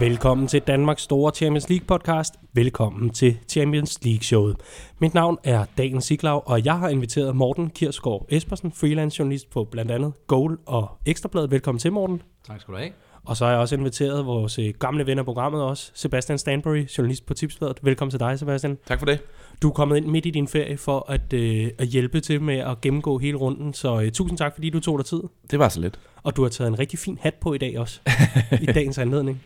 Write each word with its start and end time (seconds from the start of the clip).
Velkommen 0.00 0.46
til 0.46 0.60
Danmarks 0.60 1.02
store 1.02 1.32
Champions 1.34 1.68
League 1.68 1.86
podcast. 1.86 2.34
Velkommen 2.52 3.10
til 3.10 3.38
Champions 3.48 4.04
League 4.04 4.22
showet. 4.22 4.56
Mit 4.98 5.14
navn 5.14 5.38
er 5.44 5.64
Daniel 5.78 6.02
Siglaug, 6.02 6.42
og 6.46 6.64
jeg 6.64 6.78
har 6.78 6.88
inviteret 6.88 7.36
Morten 7.36 7.70
Kirsgaard 7.70 8.26
Espersen, 8.28 8.72
freelance 8.72 9.18
journalist 9.18 9.50
på 9.50 9.64
blandt 9.64 9.90
andet 9.90 10.12
Goal 10.26 10.58
og 10.66 10.90
Ekstrabladet. 11.06 11.50
Velkommen 11.50 11.78
til, 11.78 11.92
Morten. 11.92 12.22
Tak 12.46 12.60
skal 12.60 12.74
du 12.74 12.78
have. 12.78 12.90
Og 13.24 13.36
så 13.36 13.44
har 13.44 13.52
jeg 13.52 13.60
også 13.60 13.74
inviteret 13.74 14.26
vores 14.26 14.58
øh, 14.58 14.74
gamle 14.78 15.06
ven 15.06 15.18
af 15.18 15.24
programmet 15.24 15.62
også, 15.62 15.90
Sebastian 15.94 16.38
Stanbury, 16.38 16.86
journalist 16.98 17.26
på 17.26 17.34
Tipsbladet. 17.34 17.78
Velkommen 17.82 18.10
til 18.10 18.20
dig, 18.20 18.38
Sebastian. 18.38 18.78
Tak 18.86 18.98
for 18.98 19.06
det. 19.06 19.20
Du 19.62 19.68
er 19.68 19.72
kommet 19.72 19.96
ind 19.96 20.06
midt 20.06 20.26
i 20.26 20.30
din 20.30 20.48
ferie 20.48 20.76
for 20.76 21.10
at, 21.10 21.32
øh, 21.32 21.70
at 21.78 21.86
hjælpe 21.86 22.20
til 22.20 22.42
med 22.42 22.58
at 22.58 22.80
gennemgå 22.80 23.18
hele 23.18 23.36
runden, 23.36 23.74
så 23.74 24.00
øh, 24.00 24.12
tusind 24.12 24.38
tak, 24.38 24.54
fordi 24.54 24.70
du 24.70 24.80
tog 24.80 24.98
dig 24.98 25.06
tid. 25.06 25.22
Det 25.50 25.58
var 25.58 25.68
så 25.68 25.80
lidt. 25.80 26.00
Og 26.22 26.36
du 26.36 26.42
har 26.42 26.48
taget 26.48 26.68
en 26.68 26.78
rigtig 26.78 26.98
fin 26.98 27.18
hat 27.20 27.34
på 27.34 27.54
i 27.54 27.58
dag 27.58 27.78
også, 27.78 28.00
i 28.62 28.66
dagens 28.66 28.98
anledning. 28.98 29.42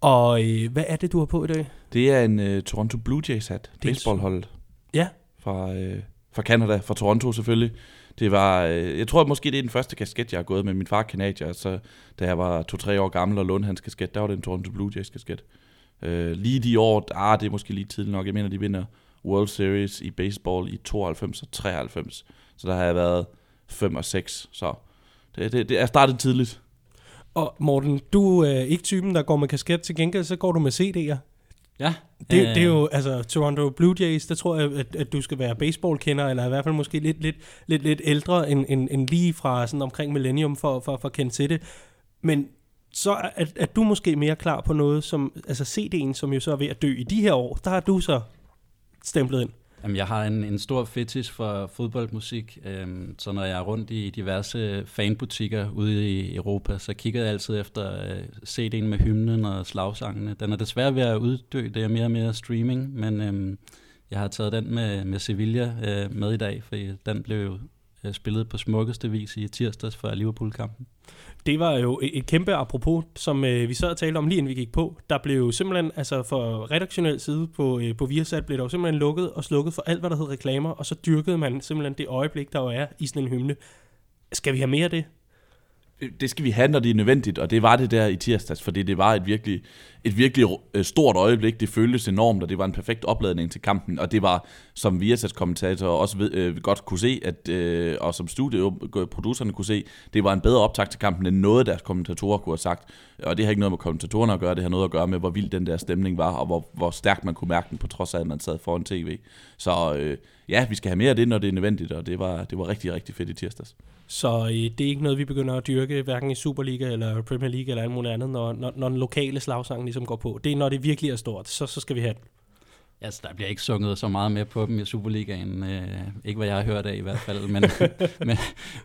Og 0.00 0.44
øh, 0.44 0.72
hvad 0.72 0.84
er 0.88 0.96
det, 0.96 1.12
du 1.12 1.18
har 1.18 1.26
på 1.26 1.44
i 1.44 1.46
dag? 1.46 1.70
Det 1.92 2.10
er 2.10 2.24
en 2.24 2.38
uh, 2.38 2.62
Toronto 2.62 2.98
Blue 2.98 3.22
Jays 3.28 3.48
hat. 3.48 3.70
Det 3.82 3.88
er 3.88 3.92
Baseballholdet. 3.92 4.48
Ja. 4.94 5.08
Fra, 5.38 5.70
uh, 5.70 5.98
fra 6.32 6.42
Canada, 6.42 6.76
fra 6.76 6.94
Toronto 6.94 7.32
selvfølgelig. 7.32 7.72
Det 8.18 8.30
var, 8.30 8.66
uh, 8.66 8.98
jeg 8.98 9.08
tror 9.08 9.20
at 9.20 9.28
måske 9.28 9.50
det 9.50 9.58
er 9.58 9.62
den 9.62 9.70
første 9.70 9.96
kasket, 9.96 10.32
jeg 10.32 10.38
har 10.38 10.42
gået 10.42 10.64
med. 10.64 10.74
Min 10.74 10.86
far 10.86 11.02
kanadier, 11.02 11.52
så 11.52 11.78
da 12.18 12.24
jeg 12.24 12.38
var 12.38 12.62
to-tre 12.62 13.00
år 13.00 13.08
gammel 13.08 13.38
og 13.38 13.46
lånte 13.46 13.66
hans 13.66 13.80
kasket, 13.80 14.14
der 14.14 14.20
var 14.20 14.26
det 14.26 14.36
en 14.36 14.42
Toronto 14.42 14.70
Blue 14.70 14.92
Jays 14.96 15.10
kasket. 15.10 15.44
Uh, 16.02 16.30
lige 16.30 16.60
de 16.60 16.80
år, 16.80 17.08
ah, 17.14 17.40
det 17.40 17.46
er 17.46 17.50
måske 17.50 17.72
lige 17.72 17.84
tidligt 17.84 18.12
nok. 18.12 18.26
Jeg 18.26 18.34
mener, 18.34 18.48
de 18.48 18.60
vinder 18.60 18.84
World 19.24 19.48
Series 19.48 20.00
i 20.00 20.10
baseball 20.10 20.74
i 20.74 20.76
92 20.76 21.42
og 21.42 21.48
93. 21.52 22.24
Så 22.56 22.68
der 22.68 22.74
har 22.74 22.84
jeg 22.84 22.94
været 22.94 23.26
5 23.66 23.96
og 23.96 24.04
6. 24.04 24.48
Så 24.52 24.74
det, 25.36 25.52
det, 25.52 25.68
det 25.68 25.80
er 25.80 25.86
startet 25.86 26.18
tidligt. 26.18 26.60
Og 27.38 27.54
Morten, 27.58 28.00
du 28.12 28.40
er 28.40 28.60
ikke 28.60 28.82
typen, 28.82 29.14
der 29.14 29.22
går 29.22 29.36
med 29.36 29.48
kasket. 29.48 29.82
Til 29.82 29.94
gengæld, 29.96 30.24
så 30.24 30.36
går 30.36 30.52
du 30.52 30.58
med 30.58 30.72
CD'er. 30.72 31.16
Ja. 31.80 31.94
Det, 32.30 32.40
øh. 32.40 32.54
det 32.54 32.56
er 32.56 32.66
jo, 32.66 32.86
altså, 32.86 33.22
Toronto 33.22 33.70
Blue 33.70 33.94
Jays, 34.00 34.26
der 34.26 34.34
tror 34.34 34.56
jeg, 34.56 34.72
at, 34.72 34.96
at 34.96 35.12
du 35.12 35.22
skal 35.22 35.38
være 35.38 35.54
baseballkender, 35.54 36.26
eller 36.26 36.46
i 36.46 36.48
hvert 36.48 36.64
fald 36.64 36.74
måske 36.74 36.98
lidt, 36.98 37.22
lidt, 37.22 37.36
lidt, 37.66 37.82
lidt 37.82 38.00
ældre 38.04 38.50
end, 38.50 38.64
end, 38.68 38.88
end 38.90 39.08
lige 39.08 39.34
fra 39.34 39.66
sådan 39.66 39.82
omkring 39.82 40.12
millennium 40.12 40.56
for, 40.56 40.80
for, 40.80 40.96
for 40.96 41.08
at 41.08 41.12
kende 41.12 41.32
til 41.32 41.50
det. 41.50 41.62
Men 42.22 42.48
så 42.92 43.12
er, 43.12 43.46
er 43.56 43.66
du 43.66 43.82
måske 43.82 44.16
mere 44.16 44.36
klar 44.36 44.60
på 44.60 44.72
noget 44.72 45.04
som, 45.04 45.32
altså 45.48 45.64
CD'en, 45.64 46.12
som 46.12 46.32
jo 46.32 46.40
så 46.40 46.52
er 46.52 46.56
ved 46.56 46.66
at 46.66 46.82
dø 46.82 46.94
i 46.94 47.04
de 47.04 47.20
her 47.20 47.32
år, 47.32 47.58
der 47.64 47.70
har 47.70 47.80
du 47.80 48.00
så 48.00 48.20
stemplet 49.04 49.40
ind. 49.40 49.50
Jamen, 49.82 49.96
jeg 49.96 50.06
har 50.06 50.24
en, 50.24 50.44
en 50.44 50.58
stor 50.58 50.84
fetish 50.84 51.32
for 51.32 51.66
fodboldmusik, 51.66 52.58
øhm, 52.64 53.14
så 53.18 53.32
når 53.32 53.44
jeg 53.44 53.58
er 53.58 53.62
rundt 53.62 53.90
i 53.90 54.10
diverse 54.10 54.86
fanbutikker 54.86 55.70
ude 55.70 56.10
i 56.10 56.36
Europa, 56.36 56.78
så 56.78 56.94
kigger 56.94 57.20
jeg 57.20 57.30
altid 57.30 57.60
efter 57.60 58.12
øh, 58.16 58.22
CD'en 58.46 58.84
med 58.84 58.98
hymnen 58.98 59.44
og 59.44 59.66
slagsangene. 59.66 60.36
Den 60.40 60.52
er 60.52 60.56
desværre 60.56 60.94
ved 60.94 61.02
at 61.02 61.16
uddø, 61.16 61.68
det 61.74 61.82
er 61.82 61.88
mere 61.88 62.04
og 62.04 62.10
mere 62.10 62.34
streaming, 62.34 62.94
men 62.94 63.20
øhm, 63.20 63.58
jeg 64.10 64.18
har 64.18 64.28
taget 64.28 64.52
den 64.52 64.74
med, 64.74 65.04
med 65.04 65.18
Sevilla 65.18 65.74
øh, 65.84 66.14
med 66.14 66.32
i 66.32 66.36
dag, 66.36 66.62
for 66.62 66.76
den 67.06 67.22
blev 67.22 67.58
øh, 68.04 68.12
spillet 68.12 68.48
på 68.48 68.58
smukkeste 68.58 69.10
vis 69.10 69.36
i 69.36 69.48
tirsdags 69.48 69.96
for 69.96 70.14
Liverpool-kampen. 70.14 70.86
Det 71.48 71.58
var 71.58 71.72
jo 71.76 72.00
et 72.02 72.26
kæmpe 72.26 72.54
apropos, 72.54 73.04
som 73.16 73.44
øh, 73.44 73.68
vi 73.68 73.74
sad 73.74 73.90
og 73.90 73.96
talte 73.96 74.18
om 74.18 74.26
lige 74.26 74.38
inden 74.38 74.48
vi 74.48 74.54
gik 74.54 74.72
på. 74.72 74.96
Der 75.10 75.18
blev 75.18 75.52
simpelthen, 75.52 75.92
altså 75.96 76.22
for 76.22 76.70
redaktionel 76.70 77.20
side 77.20 77.46
på, 77.46 77.80
øh, 77.80 77.96
på 77.96 78.06
Viasat, 78.06 78.46
blev 78.46 78.58
der 78.58 78.64
jo 78.64 78.68
simpelthen 78.68 78.98
lukket 78.98 79.32
og 79.32 79.44
slukket 79.44 79.74
for 79.74 79.82
alt, 79.86 80.00
hvad 80.00 80.10
der 80.10 80.16
hed 80.16 80.28
reklamer, 80.28 80.70
og 80.70 80.86
så 80.86 80.94
dyrkede 81.06 81.38
man 81.38 81.60
simpelthen 81.60 81.94
det 81.98 82.06
øjeblik, 82.08 82.52
der 82.52 82.60
jo 82.60 82.66
er 82.66 82.86
i 82.98 83.06
sådan 83.06 83.22
en 83.22 83.28
hymne. 83.28 83.56
Skal 84.32 84.52
vi 84.52 84.58
have 84.58 84.70
mere 84.70 84.84
af 84.84 84.90
det? 84.90 85.04
Det 86.20 86.30
skal 86.30 86.44
vi 86.44 86.50
have, 86.50 86.68
når 86.68 86.78
det 86.78 86.90
er 86.90 86.94
nødvendigt, 86.94 87.38
og 87.38 87.50
det 87.50 87.62
var 87.62 87.76
det 87.76 87.90
der 87.90 88.06
i 88.06 88.16
tirsdags, 88.16 88.62
fordi 88.62 88.82
det 88.82 88.98
var 88.98 89.14
et 89.14 89.26
virkelig, 89.26 89.62
et 90.04 90.18
virkelig 90.18 90.46
øh, 90.74 90.84
stort 90.84 91.16
øjeblik. 91.16 91.60
Det 91.60 91.68
føltes 91.68 92.08
enormt, 92.08 92.42
og 92.42 92.48
det 92.48 92.58
var 92.58 92.64
en 92.64 92.72
perfekt 92.72 93.04
opladning 93.04 93.50
til 93.50 93.60
kampen, 93.60 93.98
og 93.98 94.12
det 94.12 94.22
var, 94.22 94.46
som 94.74 95.00
Viasats 95.00 95.32
kommentator 95.32 95.88
også 95.88 96.18
ved, 96.18 96.34
øh, 96.34 96.56
godt 96.56 96.84
kunne 96.84 96.98
se, 96.98 97.20
at, 97.24 97.48
øh, 97.48 97.96
og 98.00 98.14
som 98.14 98.28
studieproducerne 98.28 99.48
øh, 99.48 99.54
kunne 99.54 99.64
se, 99.64 99.84
det 100.14 100.24
var 100.24 100.32
en 100.32 100.40
bedre 100.40 100.60
optag 100.60 100.90
til 100.90 101.00
kampen, 101.00 101.26
end 101.26 101.36
noget 101.36 101.66
deres 101.66 101.82
kommentatorer 101.82 102.38
kunne 102.38 102.52
have 102.52 102.58
sagt. 102.58 102.90
Og 103.22 103.36
det 103.36 103.44
har 103.44 103.50
ikke 103.50 103.60
noget 103.60 103.72
med 103.72 103.78
kommentatorerne 103.78 104.32
at 104.32 104.40
gøre, 104.40 104.54
det 104.54 104.62
har 104.62 104.70
noget 104.70 104.84
at 104.84 104.90
gøre 104.90 105.06
med, 105.06 105.18
hvor 105.18 105.30
vild 105.30 105.50
den 105.50 105.66
der 105.66 105.76
stemning 105.76 106.18
var, 106.18 106.32
og 106.32 106.46
hvor, 106.46 106.68
hvor 106.72 106.90
stærkt 106.90 107.24
man 107.24 107.34
kunne 107.34 107.48
mærke 107.48 107.66
den, 107.70 107.78
på 107.78 107.86
trods 107.86 108.14
af, 108.14 108.20
at 108.20 108.26
man 108.26 108.40
sad 108.40 108.58
foran 108.58 108.84
tv. 108.84 109.18
Så 109.56 109.94
øh, 109.98 110.16
ja, 110.48 110.66
vi 110.68 110.74
skal 110.74 110.88
have 110.88 110.96
mere 110.96 111.10
af 111.10 111.16
det, 111.16 111.28
når 111.28 111.38
det 111.38 111.48
er 111.48 111.52
nødvendigt, 111.52 111.92
og 111.92 112.06
det 112.06 112.18
var, 112.18 112.44
det 112.44 112.58
var 112.58 112.68
rigtig, 112.68 112.92
rigtig 112.92 113.14
fedt 113.14 113.30
i 113.30 113.34
tirsdags. 113.34 113.76
Så 114.10 114.44
øh, 114.44 114.52
det 114.52 114.80
er 114.80 114.88
ikke 114.88 115.02
noget, 115.02 115.18
vi 115.18 115.24
begynder 115.24 115.54
at 115.54 115.66
dyrke, 115.66 116.02
hverken 116.02 116.30
i 116.30 116.34
Superliga 116.34 116.92
eller 116.92 117.22
Premier 117.22 117.50
League 117.50 117.70
eller 117.70 117.82
alt 117.82 117.92
muligt 117.92 118.14
andet, 118.14 118.30
når, 118.30 118.52
når, 118.52 118.72
når 118.76 118.88
den 118.88 118.98
lokale 118.98 119.40
slagsang 119.40 119.84
ligesom 119.84 120.06
går 120.06 120.16
på. 120.16 120.40
Det 120.44 120.52
er, 120.52 120.56
når 120.56 120.68
det 120.68 120.82
virkelig 120.82 121.10
er 121.10 121.16
stort, 121.16 121.48
så, 121.48 121.66
så 121.66 121.80
skal 121.80 121.96
vi 121.96 122.00
have 122.00 122.14
det. 122.14 122.22
Altså, 123.00 123.20
der 123.28 123.34
bliver 123.34 123.48
ikke 123.48 123.62
sunget 123.62 123.98
så 123.98 124.08
meget 124.08 124.32
med 124.32 124.44
på 124.44 124.66
dem 124.66 124.78
i 124.78 124.84
Superligaen. 124.84 125.62
Øh, 125.62 125.88
ikke 126.24 126.38
hvad 126.38 126.46
jeg 126.46 126.56
har 126.56 126.64
hørt 126.64 126.86
af 126.86 126.96
i 126.96 127.00
hvert 127.00 127.18
fald. 127.18 127.48
Men, 127.48 127.64
men, 128.28 128.36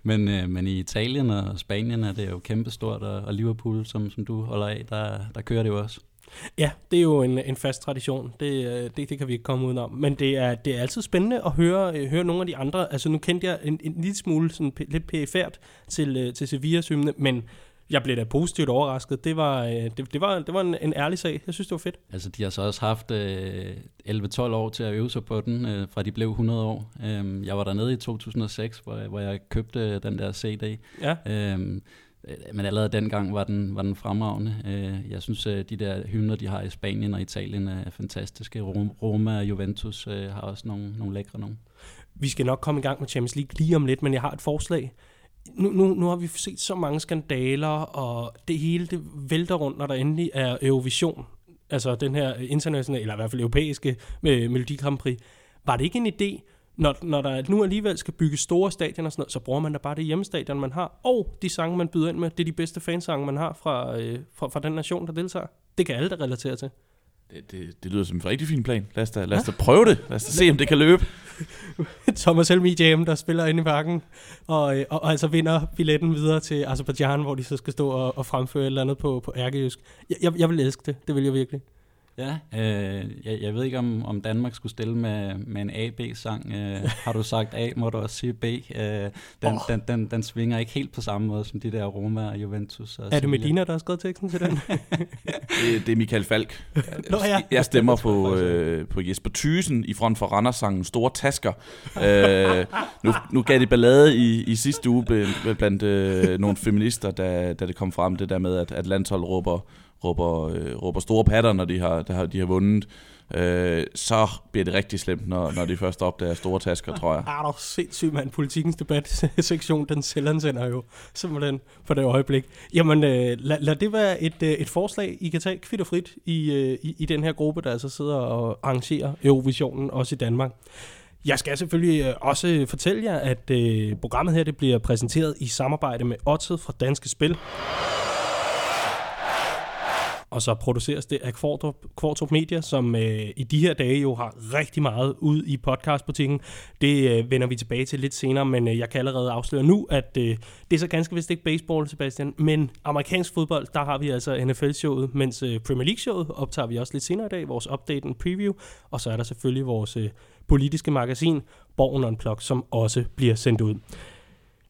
men, 0.03 0.27
øh, 0.27 0.49
men 0.49 0.67
i 0.67 0.79
Italien 0.79 1.29
og 1.29 1.59
Spanien 1.59 2.03
er 2.03 2.13
det 2.13 2.29
jo 2.29 2.39
kæmpestort, 2.39 3.01
og, 3.01 3.21
og 3.21 3.33
Liverpool, 3.33 3.85
som, 3.85 4.09
som 4.09 4.25
du 4.25 4.41
holder 4.41 4.67
af, 4.67 4.85
der, 4.89 5.19
der 5.35 5.41
kører 5.41 5.63
det 5.63 5.69
jo 5.69 5.79
også. 5.79 5.99
Ja, 6.57 6.71
det 6.91 6.97
er 6.97 7.01
jo 7.01 7.21
en, 7.21 7.39
en 7.39 7.55
fast 7.55 7.81
tradition. 7.81 8.33
Det, 8.39 8.65
øh, 8.65 8.89
det, 8.97 9.09
det 9.09 9.17
kan 9.17 9.27
vi 9.27 9.33
ikke 9.33 9.43
komme 9.43 9.65
udenom. 9.65 9.91
Men 9.91 10.15
det 10.15 10.37
er, 10.37 10.55
det 10.55 10.77
er 10.77 10.81
altid 10.81 11.01
spændende 11.01 11.41
at 11.45 11.51
høre, 11.51 11.97
øh, 11.97 12.09
høre 12.09 12.23
nogle 12.23 12.41
af 12.41 12.47
de 12.47 12.57
andre. 12.57 12.93
Altså 12.93 13.09
nu 13.09 13.17
kendte 13.17 13.47
jeg 13.47 13.59
en, 13.63 13.79
en 13.83 13.93
lille 14.01 14.15
smule 14.15 14.51
sådan, 14.51 14.73
lidt 14.87 15.07
perifært 15.07 15.59
til, 15.87 16.17
øh, 16.17 16.33
til 16.33 16.47
Sevillas 16.47 16.87
hymne, 16.87 17.13
men 17.17 17.43
jeg 17.89 18.03
blev 18.03 18.15
da 18.15 18.23
positivt 18.23 18.69
overrasket. 18.69 19.23
Det 19.23 19.37
var, 19.37 19.63
det, 19.65 20.13
det 20.13 20.21
var, 20.21 20.39
det 20.39 20.53
var 20.53 20.61
en, 20.61 20.75
en 20.81 20.93
ærlig 20.95 21.19
sag. 21.19 21.41
Jeg 21.45 21.53
synes, 21.53 21.67
det 21.67 21.71
var 21.71 21.77
fedt. 21.77 21.95
Altså, 22.13 22.29
de 22.29 22.43
har 22.43 22.49
så 22.49 22.61
også 22.61 22.81
haft 22.81 23.11
øh, 23.11 23.75
11-12 24.09 24.41
år 24.41 24.69
til 24.69 24.83
at 24.83 24.93
øve 24.93 25.09
sig 25.09 25.25
på 25.25 25.41
den, 25.41 25.65
øh, 25.65 25.87
fra 25.91 26.03
de 26.03 26.11
blev 26.11 26.29
100 26.29 26.63
år. 26.63 26.91
Øh, 27.05 27.45
jeg 27.45 27.57
var 27.57 27.63
dernede 27.63 27.93
i 27.93 27.95
2006, 27.95 28.79
hvor, 28.79 29.07
hvor 29.07 29.19
jeg 29.19 29.39
købte 29.49 29.99
den 29.99 30.17
der 30.17 30.31
CD. 30.31 30.77
Ja. 31.01 31.15
Øh, 31.25 31.43
Øh, 31.43 31.81
Øh, 32.27 32.35
men 32.53 32.65
allerede 32.65 32.89
dengang 32.89 33.33
var 33.33 33.43
den, 33.43 33.75
var 33.75 33.81
den 33.81 33.95
fremragende. 33.95 34.55
Øh, 34.65 35.11
jeg 35.11 35.21
synes, 35.21 35.47
øh, 35.47 35.65
de 35.69 35.75
der 35.75 36.07
hymner, 36.07 36.35
de 36.35 36.47
har 36.47 36.61
i 36.61 36.69
Spanien 36.69 37.13
og 37.13 37.21
Italien, 37.21 37.67
er 37.67 37.89
fantastiske. 37.89 38.61
Roma 39.01 39.37
og 39.37 39.45
Juventus 39.45 40.03
har 40.05 40.41
også 40.41 40.67
nogle, 40.67 40.97
nogle 40.97 41.13
lækre 41.13 41.39
nogle. 41.39 41.57
Vi 42.15 42.29
skal 42.29 42.45
nok 42.45 42.59
komme 42.61 42.79
i 42.79 42.81
gang 42.81 42.99
med 42.99 43.07
Champions 43.07 43.35
League 43.35 43.51
lige 43.57 43.75
om 43.75 43.85
lidt, 43.85 44.03
men 44.03 44.13
jeg 44.13 44.21
har 44.21 44.31
et 44.31 44.41
forslag. 44.41 44.93
Nu, 45.53 45.71
nu, 45.71 45.93
nu 45.93 46.07
har 46.07 46.15
vi 46.15 46.27
set 46.27 46.59
så 46.59 46.75
mange 46.75 46.99
skandaler, 46.99 47.67
og 47.67 48.35
det 48.47 48.57
hele 48.57 48.87
det 48.87 49.01
vælter 49.29 49.55
rundt, 49.55 49.77
når 49.77 49.87
der 49.87 49.93
endelig 49.93 50.31
er 50.33 50.57
Eurovision. 50.61 51.25
Altså 51.69 51.95
den 51.95 52.15
her 52.15 52.33
internationale, 52.35 53.01
eller 53.01 53.13
i 53.13 53.17
hvert 53.17 53.31
fald 53.31 53.41
europæiske 53.41 53.95
med 54.21 54.49
Melodi 54.49 54.75
Grand 54.75 54.97
Prix. 54.97 55.19
Var 55.65 55.77
det 55.77 55.83
ikke 55.83 55.97
en 55.97 56.07
idé 56.07 56.52
når, 56.77 56.95
når 57.01 57.21
der 57.21 57.43
nu 57.49 57.63
alligevel 57.63 57.97
skal 57.97 58.13
bygge 58.13 58.37
store 58.37 58.71
stadioner 58.71 59.07
og 59.07 59.11
sådan 59.11 59.21
noget, 59.21 59.31
så 59.31 59.39
bruger 59.39 59.59
man 59.59 59.71
da 59.71 59.77
bare 59.77 59.95
det 59.95 60.05
hjemmestadion, 60.05 60.59
man 60.59 60.71
har, 60.71 60.99
og 61.03 61.37
de 61.41 61.49
sange, 61.49 61.77
man 61.77 61.87
byder 61.87 62.09
ind 62.09 62.17
med, 62.17 62.29
det 62.29 62.39
er 62.39 62.45
de 62.45 62.51
bedste 62.51 62.79
fansange, 62.79 63.25
man 63.25 63.37
har 63.37 63.53
fra, 63.63 63.99
øh, 63.99 64.19
fra, 64.35 64.47
fra 64.47 64.59
den 64.59 64.71
nation, 64.71 65.07
der 65.07 65.13
deltager. 65.13 65.47
Det 65.77 65.85
kan 65.85 65.95
alle 65.95 66.09
da 66.09 66.15
relatere 66.15 66.55
til. 66.55 66.69
Det, 67.31 67.51
det, 67.51 67.83
det 67.83 67.91
lyder 67.91 68.03
som 68.03 68.17
en 68.17 68.25
rigtig 68.25 68.47
fin 68.47 68.63
plan. 68.63 68.87
Lad 68.95 69.01
os 69.01 69.11
da, 69.11 69.25
lad 69.25 69.37
os 69.37 69.43
da 69.43 69.51
prøve 69.59 69.85
det. 69.85 69.97
Lad 70.09 70.15
os 70.15 70.23
da 70.23 70.31
se, 70.31 70.49
om 70.49 70.57
det 70.57 70.67
kan 70.67 70.77
løbe. 70.77 71.05
Thomas 72.15 72.47
Helmi 72.47 72.75
Jam, 72.79 73.05
der 73.05 73.15
spiller 73.15 73.45
inde 73.45 73.61
i 73.61 73.63
parken, 73.63 74.01
og, 74.47 74.79
øh, 74.79 74.85
og, 74.89 75.03
og 75.03 75.11
altså 75.11 75.27
vinder 75.27 75.65
billetten 75.75 76.15
videre 76.15 76.39
til 76.39 76.65
Azerbaijan, 76.67 77.21
hvor 77.21 77.35
de 77.35 77.43
så 77.43 77.57
skal 77.57 77.73
stå 77.73 77.89
og, 77.89 78.17
og 78.17 78.25
fremføre 78.25 78.63
et 78.63 78.65
eller 78.65 78.81
andet 78.81 78.97
på, 78.97 79.19
på 79.19 79.33
ærkejysk. 79.35 79.79
Jeg, 80.09 80.17
jeg, 80.21 80.39
jeg 80.39 80.49
vil 80.49 80.59
elske 80.59 80.83
det. 80.85 80.95
Det 81.07 81.15
vil 81.15 81.23
jeg 81.23 81.33
virkelig. 81.33 81.61
Ja, 82.17 82.37
øh, 82.53 83.05
jeg, 83.25 83.41
jeg 83.41 83.53
ved 83.53 83.63
ikke, 83.63 83.79
om, 83.79 84.05
om 84.05 84.21
Danmark 84.21 84.55
skulle 84.55 84.71
stille 84.71 84.95
med, 84.95 85.35
med 85.37 85.61
en 85.61 85.69
A-B-sang. 85.69 86.53
Øh, 86.53 86.81
har 87.05 87.13
du 87.13 87.23
sagt 87.23 87.53
A, 87.53 87.69
må 87.75 87.89
du 87.89 87.97
også 87.97 88.15
sige 88.15 88.33
B. 88.33 88.43
Øh, 88.43 88.51
den, 88.51 89.11
oh. 89.43 89.59
den, 89.69 89.81
den, 89.87 90.05
den 90.05 90.23
svinger 90.23 90.57
ikke 90.57 90.71
helt 90.71 90.91
på 90.91 91.01
samme 91.01 91.27
måde 91.27 91.45
som 91.45 91.59
de 91.59 91.71
der 91.71 91.85
Roma 91.85 92.29
og 92.29 92.37
Juventus. 92.37 92.99
Og 92.99 93.09
er 93.11 93.19
det 93.19 93.29
Medina, 93.29 93.63
der 93.63 93.71
har 93.71 93.77
skrevet 93.77 93.99
teksten 93.99 94.29
til 94.29 94.39
den? 94.39 94.51
det, 95.61 95.85
det 95.85 95.91
er 95.91 95.95
Michael 95.95 96.23
Falk. 96.23 96.65
Nå, 97.09 97.17
ja. 97.25 97.41
Jeg 97.51 97.65
stemmer 97.65 97.95
på, 97.95 98.35
øh, 98.37 98.87
på 98.87 99.01
Jesper 99.01 99.29
Thysen 99.33 99.85
i 99.85 99.93
front 99.93 100.17
for 100.17 100.25
Randers-sangen 100.25 100.83
Store 100.83 101.11
Tasker. 101.13 101.53
øh, 102.03 102.65
nu, 103.03 103.13
nu 103.31 103.41
gav 103.41 103.59
det 103.59 103.69
ballade 103.69 104.17
i, 104.17 104.43
i 104.43 104.55
sidste 104.55 104.89
uge 104.89 105.03
blandt 105.57 105.83
øh, 105.83 106.39
nogle 106.39 106.57
feminister, 106.57 107.11
da, 107.11 107.53
da 107.53 107.67
det 107.67 107.75
kom 107.75 107.91
frem, 107.91 108.15
det 108.15 108.29
der 108.29 108.37
med, 108.37 108.57
at, 108.57 108.71
at 108.71 108.87
landshold 108.87 109.23
råber 109.23 109.59
råber, 110.03 110.43
øh, 110.43 110.75
råber 110.75 110.99
store 110.99 111.23
patter, 111.23 111.53
når 111.53 111.65
de 111.65 111.79
har, 111.79 112.01
der 112.01 112.13
har, 112.13 112.25
de 112.25 112.39
har 112.39 112.45
vundet, 112.45 112.87
øh, 113.35 113.85
så 113.95 114.27
bliver 114.51 114.65
det 114.65 114.73
rigtig 114.73 114.99
slemt, 114.99 115.27
når, 115.27 115.51
når 115.51 115.65
de 115.65 115.77
først 115.77 116.01
opdager 116.01 116.33
store 116.33 116.59
tasker, 116.59 116.95
tror 116.95 117.13
jeg. 117.13 117.23
Ah, 117.27 117.45
er 117.45 117.55
sindssygt, 117.59 118.13
mand. 118.13 118.29
Politikens 118.29 118.75
debat-sektion, 118.75 119.85
den 119.93 120.01
selvansender 120.01 120.67
jo 120.67 120.83
simpelthen 121.13 121.61
på 121.87 121.93
det 121.93 122.03
øjeblik. 122.03 122.45
Jamen, 122.73 123.03
øh, 123.03 123.37
lad, 123.39 123.57
lad 123.59 123.75
det 123.75 123.93
være 123.93 124.23
et, 124.23 124.43
øh, 124.43 124.49
et 124.49 124.69
forslag, 124.69 125.17
I 125.21 125.29
kan 125.29 125.41
tage 125.41 125.57
kvitt 125.57 125.81
og 125.81 125.87
frit 125.87 126.15
i, 126.25 126.51
øh, 126.51 126.77
i, 126.81 126.95
i 126.99 127.05
den 127.05 127.23
her 127.23 127.33
gruppe, 127.33 127.61
der 127.61 127.71
altså 127.71 127.89
sidder 127.89 128.15
og 128.15 128.59
arrangerer 128.63 129.13
Eurovisionen, 129.23 129.91
også 129.91 130.15
i 130.15 130.17
Danmark. 130.17 130.51
Jeg 131.25 131.39
skal 131.39 131.57
selvfølgelig 131.57 132.01
øh, 132.01 132.13
også 132.21 132.65
fortælle 132.69 133.03
jer, 133.03 133.17
at 133.17 133.49
øh, 133.51 133.95
programmet 133.95 134.35
her 134.35 134.43
det 134.43 134.57
bliver 134.57 134.77
præsenteret 134.77 135.35
i 135.39 135.47
samarbejde 135.47 136.03
med 136.03 136.15
Odset 136.25 136.59
fra 136.59 136.73
Danske 136.79 137.09
Spil 137.09 137.37
og 140.33 140.41
så 140.41 140.53
produceres 140.53 141.05
det 141.05 141.19
af 141.21 141.33
Kvartrup, 141.33 141.75
Kvartrup 141.97 142.31
Media, 142.31 142.61
som 142.61 142.95
øh, 142.95 143.29
i 143.37 143.43
de 143.43 143.59
her 143.59 143.73
dage 143.73 143.99
jo 143.99 144.15
har 144.15 144.35
rigtig 144.53 144.83
meget 144.83 145.15
ud 145.19 145.43
i 145.43 145.57
podcastbutikken. 145.57 146.39
Det 146.81 147.09
øh, 147.11 147.31
vender 147.31 147.47
vi 147.47 147.55
tilbage 147.55 147.85
til 147.85 147.99
lidt 147.99 148.13
senere, 148.13 148.45
men 148.45 148.67
øh, 148.67 148.77
jeg 148.77 148.89
kan 148.89 148.99
allerede 148.99 149.31
afsløre 149.31 149.63
nu, 149.63 149.87
at 149.89 150.17
øh, 150.17 150.37
det 150.71 150.75
er 150.75 150.77
så 150.77 150.87
ganske 150.87 151.15
vist 151.15 151.31
ikke 151.31 151.43
baseball, 151.43 151.87
Sebastian, 151.87 152.33
men 152.37 152.71
amerikansk 152.83 153.33
fodbold, 153.33 153.67
der 153.73 153.85
har 153.85 153.97
vi 153.97 154.09
altså 154.09 154.45
NFL-showet, 154.45 155.15
mens 155.15 155.43
øh, 155.43 155.59
Premier 155.59 155.85
League-showet 155.85 156.27
optager 156.29 156.67
vi 156.67 156.77
også 156.77 156.93
lidt 156.93 157.03
senere 157.03 157.25
i 157.25 157.29
dag, 157.29 157.47
vores 157.47 157.69
update 157.71 158.05
og 158.05 158.17
preview, 158.17 158.53
og 158.91 159.01
så 159.01 159.11
er 159.11 159.17
der 159.17 159.23
selvfølgelig 159.23 159.65
vores 159.65 159.97
øh, 159.97 160.09
politiske 160.47 160.91
magasin, 160.91 161.41
Borgen 161.77 162.03
Unplugged, 162.03 162.41
som 162.41 162.65
også 162.71 163.03
bliver 163.15 163.35
sendt 163.35 163.61
ud. 163.61 163.75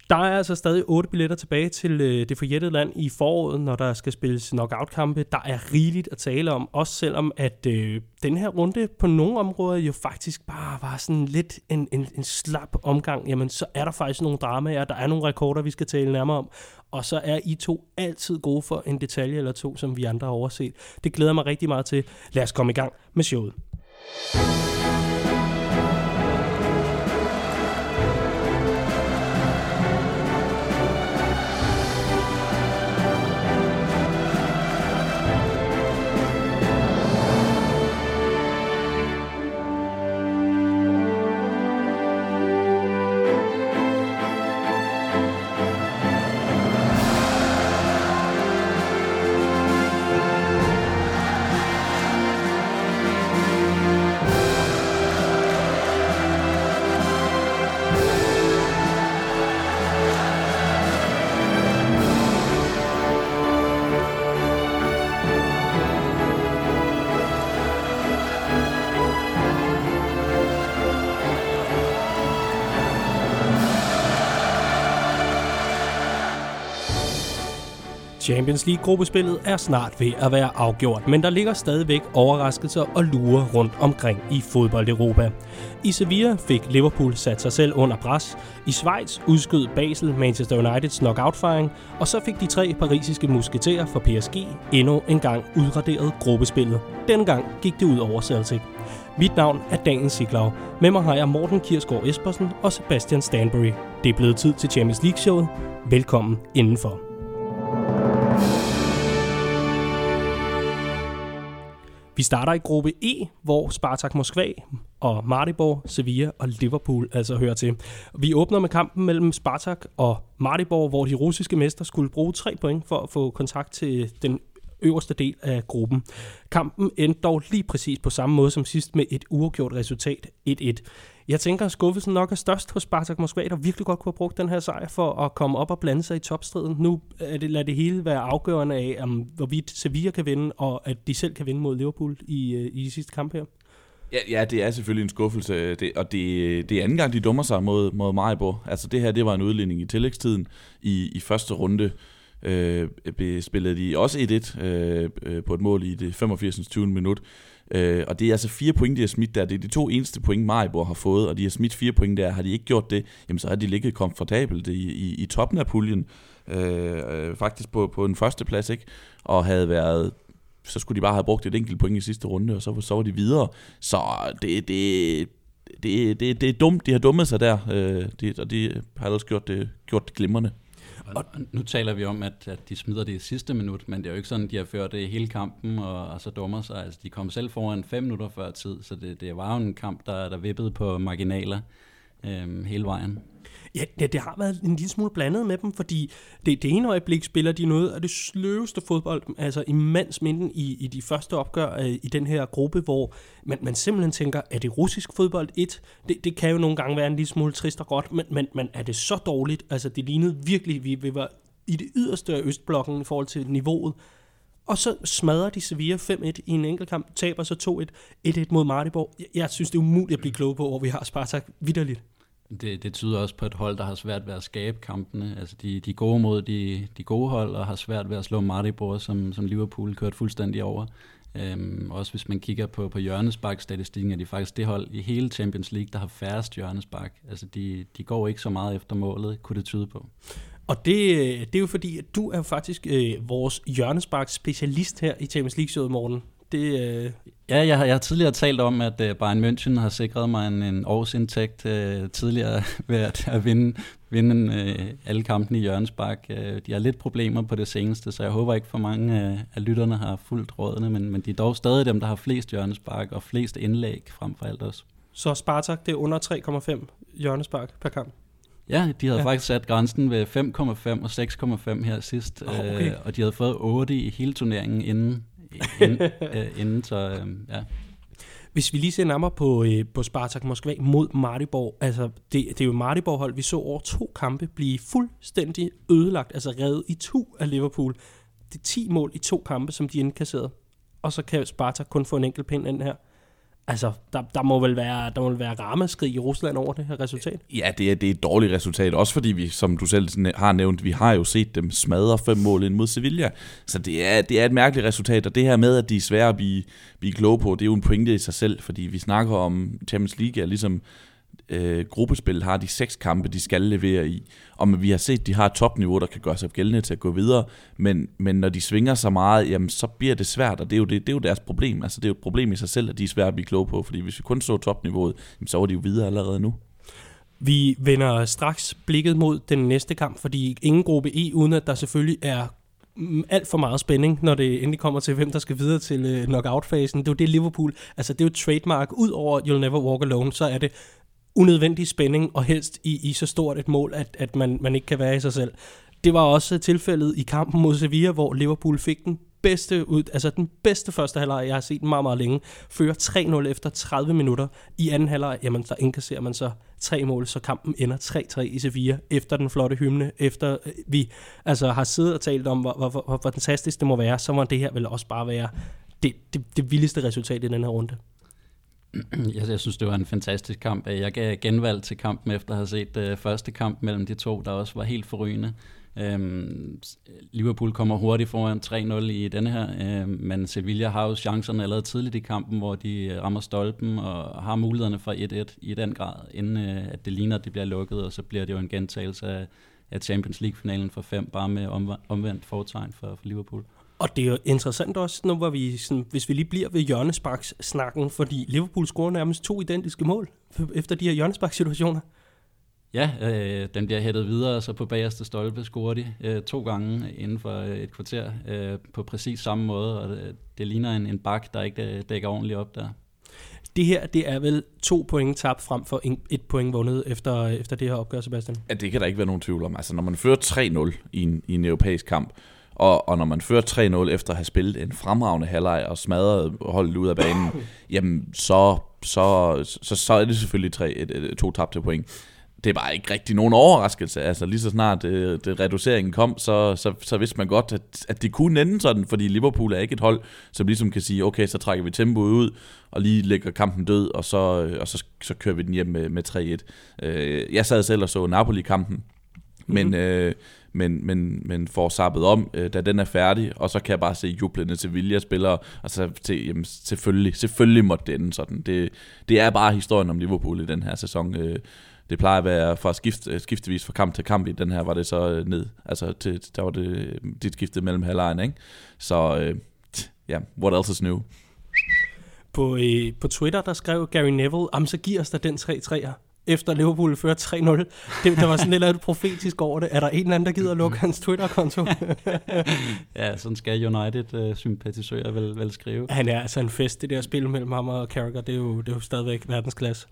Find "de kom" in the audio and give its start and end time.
187.03-187.29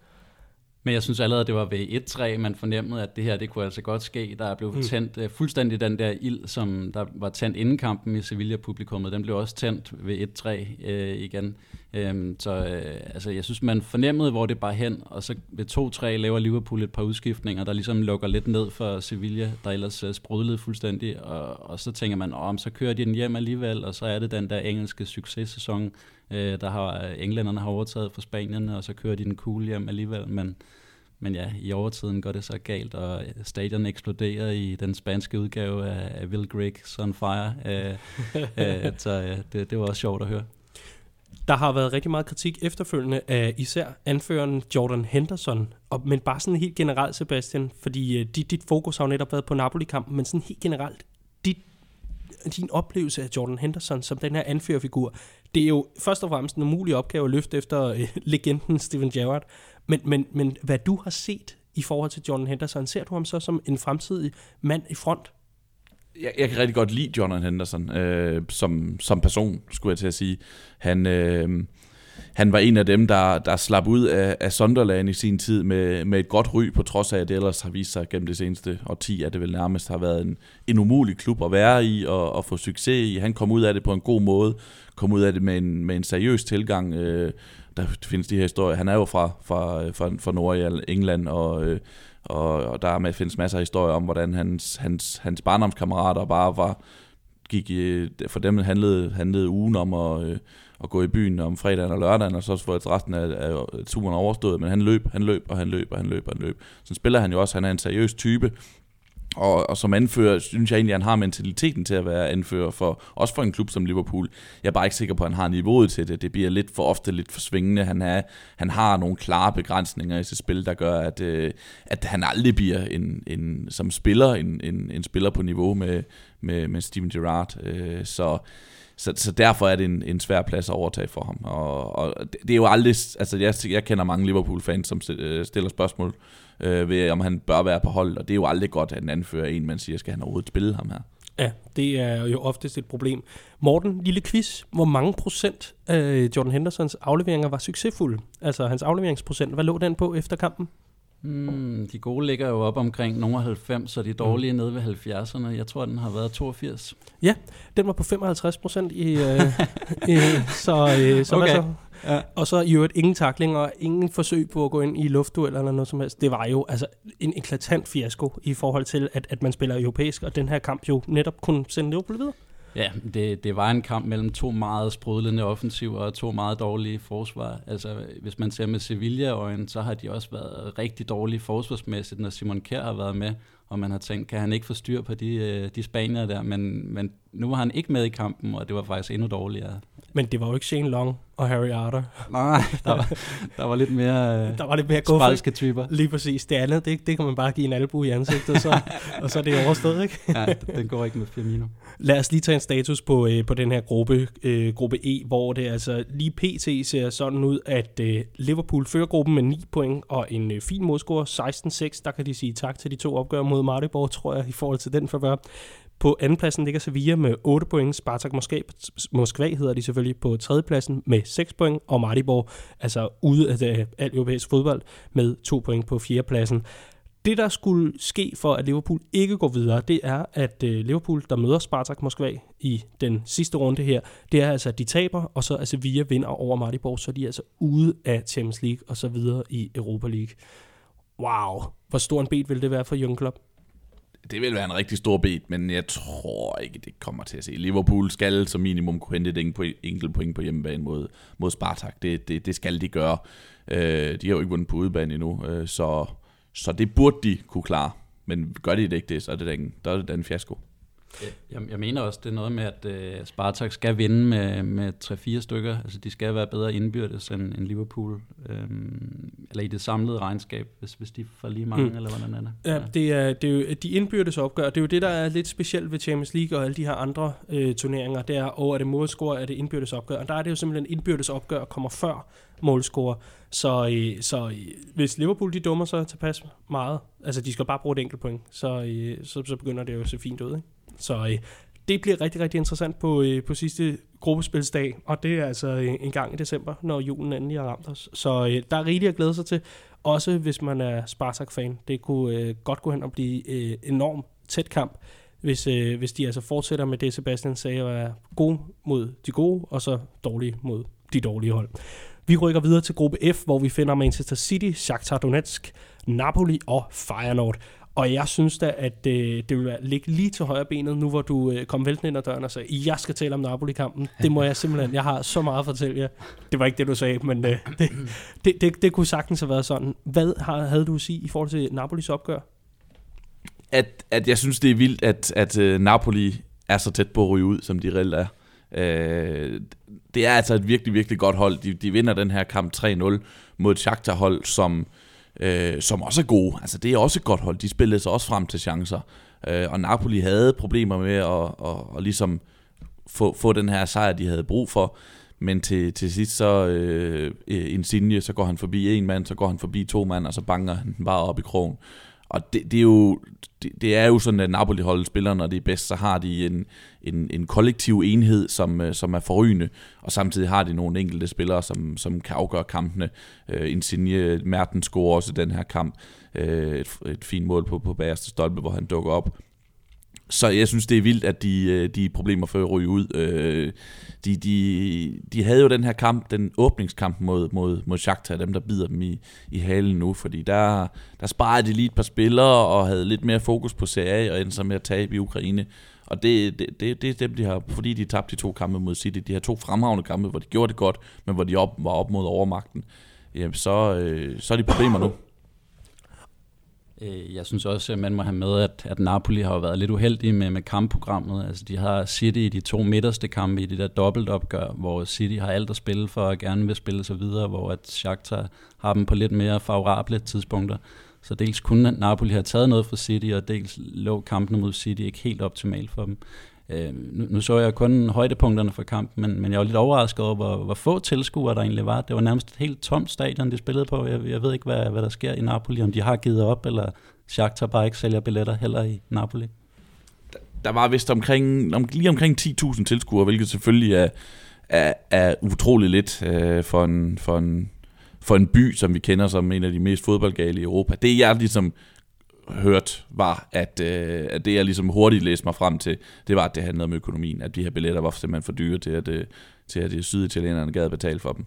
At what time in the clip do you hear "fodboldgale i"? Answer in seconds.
450.05-450.63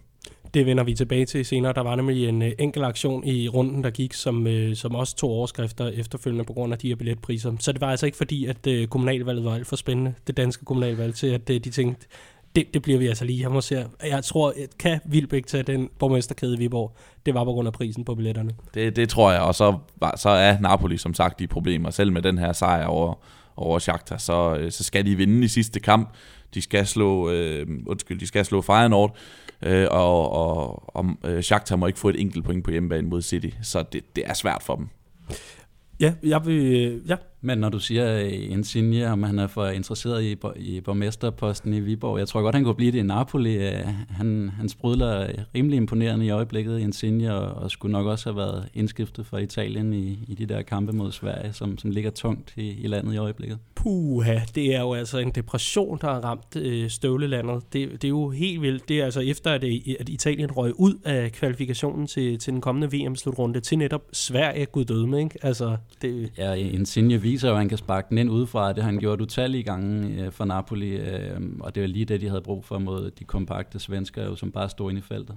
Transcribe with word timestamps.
Det 0.53 0.65
vender 0.65 0.83
vi 0.83 0.93
tilbage 0.93 1.25
til 1.25 1.45
senere. 1.45 1.73
Der 1.73 1.81
var 1.81 1.95
nemlig 1.95 2.27
en 2.27 2.41
øh, 2.41 2.51
enkel 2.59 2.83
aktion 2.83 3.23
i 3.27 3.49
runden, 3.49 3.83
der 3.83 3.89
gik, 3.89 4.13
som, 4.13 4.47
øh, 4.47 4.75
som 4.75 4.95
også 4.95 5.15
tog 5.15 5.29
overskrifter 5.29 5.87
efterfølgende 5.87 6.43
på 6.43 6.53
grund 6.53 6.73
af 6.73 6.79
de 6.79 6.87
her 6.87 6.95
billetpriser. 6.95 7.53
Så 7.59 7.71
det 7.71 7.81
var 7.81 7.87
altså 7.87 8.05
ikke 8.05 8.17
fordi, 8.17 8.45
at 8.45 8.67
øh, 8.67 8.87
kommunalvalget 8.87 9.45
var 9.45 9.55
alt 9.55 9.67
for 9.67 9.75
spændende, 9.75 10.13
det 10.27 10.37
danske 10.37 10.65
kommunalvalg, 10.65 11.15
til 11.15 11.27
at 11.27 11.49
øh, 11.49 11.59
de 11.59 11.69
tænkte, 11.69 12.07
det, 12.55 12.73
det 12.73 12.81
bliver 12.81 12.99
vi 12.99 13.07
altså 13.07 13.25
lige 13.25 13.37
hjemme 13.37 13.57
og 13.57 13.63
ser. 13.63 13.85
Jeg 14.03 14.23
tror, 14.23 14.49
at 14.49 14.77
kan 14.79 14.99
Vilbæk 15.05 15.47
tage 15.47 15.63
den 15.63 15.89
borgmesterkæde 15.99 16.55
i 16.55 16.57
Viborg? 16.57 16.95
Det 17.25 17.33
var 17.33 17.43
på 17.43 17.51
grund 17.51 17.67
af 17.67 17.73
prisen 17.73 18.05
på 18.05 18.15
billetterne. 18.15 18.51
Det, 18.73 18.95
det 18.95 19.09
tror 19.09 19.31
jeg, 19.31 19.41
og 19.41 19.55
så, 19.55 19.77
så 20.17 20.29
er 20.29 20.59
Napoli 20.59 20.97
som 20.97 21.13
sagt 21.13 21.39
de 21.39 21.47
problemer. 21.47 21.89
Selv 21.89 22.11
med 22.11 22.21
den 22.21 22.37
her 22.37 22.53
sejr 22.53 22.85
over, 22.85 23.13
over 23.55 23.79
Shakhtar, 23.79 24.17
så, 24.17 24.57
øh, 24.59 24.71
så 24.71 24.83
skal 24.83 25.05
de 25.05 25.15
vinde 25.15 25.45
i 25.45 25.47
sidste 25.47 25.79
kamp. 25.79 26.09
De 26.53 26.61
skal 26.61 26.87
slå, 26.87 27.29
øh, 27.29 27.67
undskyld, 27.87 28.19
de 28.19 28.27
skal 28.27 28.45
slå 28.45 28.61
Feyenoord, 28.61 29.17
øh, 29.61 29.87
og, 29.91 30.31
og, 30.31 30.95
og 30.95 31.05
øh, 31.23 31.43
Shakhtar 31.43 31.75
må 31.75 31.87
ikke 31.87 31.99
få 31.99 32.09
et 32.09 32.21
enkelt 32.21 32.45
point 32.45 32.63
på 32.63 32.71
hjemmebane 32.71 33.07
mod 33.07 33.21
City, 33.21 33.49
så 33.61 33.83
det, 33.93 34.15
det 34.15 34.23
er 34.27 34.33
svært 34.33 34.63
for 34.63 34.75
dem. 34.75 34.87
Ja, 35.99 36.13
jeg 36.23 36.45
vil, 36.45 36.75
øh, 36.75 37.09
ja, 37.09 37.15
men 37.45 37.57
når 37.57 37.69
du 37.69 37.79
siger 37.79 38.19
øh, 38.19 38.51
Insigne, 38.51 39.11
om 39.11 39.23
han 39.23 39.39
er 39.39 39.47
for 39.47 39.67
interesseret 39.67 40.23
i, 40.23 40.37
i 40.55 40.81
borgmesterposten 40.81 41.73
i 41.73 41.79
Viborg, 41.79 42.19
jeg 42.19 42.27
tror 42.27 42.41
godt, 42.41 42.55
han 42.55 42.63
kunne 42.63 42.75
blive 42.75 42.91
det 42.91 42.97
i 42.97 43.03
Napoli. 43.03 43.55
Øh, 43.55 43.87
han, 44.09 44.51
han 44.57 44.69
sprudler 44.69 45.27
rimelig 45.55 45.77
imponerende 45.77 46.25
i 46.25 46.29
øjeblikket, 46.29 46.79
Insigne, 46.79 47.35
og, 47.35 47.63
og 47.63 47.71
skulle 47.71 47.91
nok 47.91 48.05
også 48.05 48.29
have 48.29 48.37
været 48.37 48.69
indskiftet 48.73 49.25
for 49.25 49.37
Italien 49.37 49.93
i, 49.93 50.19
i 50.27 50.35
de 50.35 50.45
der 50.45 50.61
kampe 50.61 50.93
mod 50.93 51.11
Sverige, 51.11 51.53
som, 51.53 51.77
som 51.77 51.91
ligger 51.91 52.09
tungt 52.09 52.53
i, 52.57 52.69
i 52.69 52.87
landet 52.87 53.13
i 53.13 53.17
øjeblikket. 53.17 53.57
Puha, 53.75 54.39
det 54.55 54.75
er 54.75 54.81
jo 54.81 54.93
altså 54.93 55.17
en 55.17 55.31
depression, 55.31 55.97
der 56.01 56.07
har 56.07 56.19
ramt 56.19 56.55
øh, 56.55 56.89
støvlelandet. 56.89 57.63
Det, 57.73 57.91
det 57.91 58.03
er 58.03 58.09
jo 58.09 58.29
helt 58.29 58.61
vildt. 58.61 58.89
Det 58.89 58.99
er 58.99 59.05
altså 59.05 59.19
efter, 59.19 59.51
at, 59.51 59.63
at 59.99 60.09
Italien 60.09 60.51
røg 60.51 60.79
ud 60.79 60.93
af 61.03 61.31
kvalifikationen 61.31 62.07
til, 62.07 62.39
til 62.39 62.53
den 62.53 62.61
kommende 62.61 62.97
VM-slutrunde, 62.97 63.59
til 63.59 63.77
netop 63.77 64.01
Sverige, 64.13 64.65
gud 64.65 64.85
døde, 64.85 65.19
ikke? 65.19 65.37
Altså, 65.41 65.77
det... 66.01 66.31
Ja, 66.37 66.53
Insigne 66.53 67.21
viser 67.35 67.47
jo, 67.47 67.53
at 67.53 67.59
han 67.59 67.69
kan 67.69 67.77
sparke 67.77 68.07
den 68.09 68.17
ind 68.17 68.29
udefra. 68.29 68.73
Det 68.73 68.83
har 68.83 68.91
han 68.91 68.99
gjort 68.99 69.21
utallige 69.21 69.63
gange 69.63 70.23
øh, 70.23 70.31
for 70.31 70.45
Napoli, 70.45 70.89
øh, 70.89 71.41
og 71.59 71.75
det 71.75 71.81
var 71.81 71.87
lige 71.87 72.05
det, 72.05 72.21
de 72.21 72.29
havde 72.29 72.41
brug 72.41 72.65
for 72.65 72.79
mod 72.79 73.11
de 73.11 73.23
kompakte 73.23 73.79
svensker, 73.79 74.35
som 74.35 74.51
bare 74.51 74.69
stod 74.69 74.89
inde 74.91 74.99
i 74.99 75.03
feltet. 75.03 75.35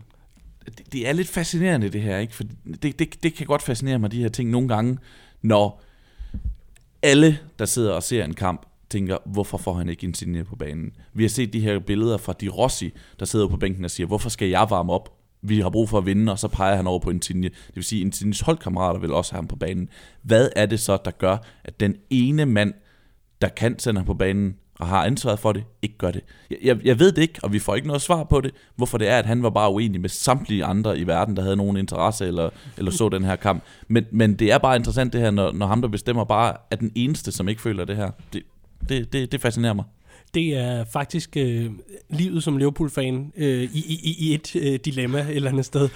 Det, 0.66 0.92
det 0.92 1.08
er 1.08 1.12
lidt 1.12 1.28
fascinerende 1.28 1.88
det 1.88 2.02
her, 2.02 2.18
ikke? 2.18 2.34
For 2.34 2.44
det, 2.82 2.98
det, 2.98 3.22
det 3.22 3.34
kan 3.34 3.46
godt 3.46 3.62
fascinere 3.62 3.98
mig, 3.98 4.12
de 4.12 4.20
her 4.20 4.28
ting 4.28 4.50
nogle 4.50 4.68
gange, 4.68 4.98
når 5.42 5.82
alle, 7.02 7.38
der 7.58 7.64
sidder 7.64 7.92
og 7.92 8.02
ser 8.02 8.24
en 8.24 8.34
kamp, 8.34 8.66
tænker, 8.90 9.18
hvorfor 9.26 9.58
får 9.58 9.74
han 9.74 9.88
ikke 9.88 10.06
Insigne 10.06 10.44
på 10.44 10.56
banen? 10.56 10.92
Vi 11.12 11.22
har 11.22 11.28
set 11.28 11.52
de 11.52 11.60
her 11.60 11.78
billeder 11.78 12.16
fra 12.16 12.34
Di 12.40 12.48
Rossi, 12.48 12.92
der 13.18 13.24
sidder 13.26 13.48
på 13.48 13.56
bænken 13.56 13.84
og 13.84 13.90
siger, 13.90 14.06
hvorfor 14.06 14.28
skal 14.28 14.48
jeg 14.48 14.66
varme 14.70 14.92
op? 14.92 15.17
Vi 15.42 15.60
har 15.60 15.70
brug 15.70 15.88
for 15.88 15.98
at 15.98 16.06
vinde, 16.06 16.32
og 16.32 16.38
så 16.38 16.48
peger 16.48 16.76
han 16.76 16.86
over 16.86 16.98
på 16.98 17.10
Insigne. 17.10 17.48
Det 17.48 17.74
vil 17.74 17.84
sige, 17.84 18.00
at 18.00 18.06
Insignes 18.06 18.40
holdkammerater 18.40 19.00
vil 19.00 19.12
også 19.12 19.32
have 19.32 19.38
ham 19.38 19.46
på 19.46 19.56
banen. 19.56 19.88
Hvad 20.22 20.48
er 20.56 20.66
det 20.66 20.80
så, 20.80 20.98
der 21.04 21.10
gør, 21.10 21.36
at 21.64 21.80
den 21.80 21.96
ene 22.10 22.46
mand, 22.46 22.74
der 23.42 23.48
kan 23.48 23.78
sende 23.78 24.00
ham 24.00 24.06
på 24.06 24.14
banen, 24.14 24.56
og 24.78 24.86
har 24.86 25.04
ansvaret 25.04 25.38
for 25.38 25.52
det, 25.52 25.64
ikke 25.82 25.98
gør 25.98 26.10
det. 26.10 26.24
Jeg, 26.50 26.58
jeg, 26.62 26.78
jeg 26.84 26.98
ved 26.98 27.12
det 27.12 27.22
ikke, 27.22 27.40
og 27.42 27.52
vi 27.52 27.58
får 27.58 27.74
ikke 27.74 27.86
noget 27.86 28.02
svar 28.02 28.24
på 28.24 28.40
det, 28.40 28.54
hvorfor 28.76 28.98
det 28.98 29.08
er, 29.08 29.18
at 29.18 29.26
han 29.26 29.42
var 29.42 29.50
bare 29.50 29.72
uenig 29.72 30.00
med 30.00 30.08
samtlige 30.08 30.64
andre 30.64 30.98
i 30.98 31.06
verden, 31.06 31.36
der 31.36 31.42
havde 31.42 31.56
nogen 31.56 31.76
interesse 31.76 32.26
eller, 32.26 32.50
eller 32.76 32.90
så 32.90 33.08
den 33.08 33.24
her 33.24 33.36
kamp. 33.36 33.62
Men, 33.88 34.04
men 34.10 34.34
det 34.34 34.52
er 34.52 34.58
bare 34.58 34.76
interessant 34.76 35.12
det 35.12 35.20
her, 35.20 35.30
når, 35.30 35.52
når 35.52 35.66
ham, 35.66 35.82
der 35.82 35.88
bestemmer, 35.88 36.24
bare 36.24 36.56
er 36.70 36.76
den 36.76 36.92
eneste, 36.94 37.32
som 37.32 37.48
ikke 37.48 37.62
føler 37.62 37.84
det 37.84 37.96
her. 37.96 38.10
Det, 38.32 38.42
det, 38.88 39.12
det, 39.12 39.32
det 39.32 39.40
fascinerer 39.40 39.72
mig 39.72 39.84
det 40.34 40.56
er 40.56 40.84
faktisk 40.84 41.36
øh, 41.36 41.70
livet 42.08 42.42
som 42.42 42.56
Liverpool-fan 42.56 43.32
øh, 43.36 43.62
i, 43.62 43.84
i, 43.88 44.16
i 44.18 44.34
et 44.34 44.56
øh, 44.56 44.78
dilemma 44.84 45.20
et 45.20 45.36
eller 45.36 45.50
andet 45.50 45.64
sted. 45.64 45.88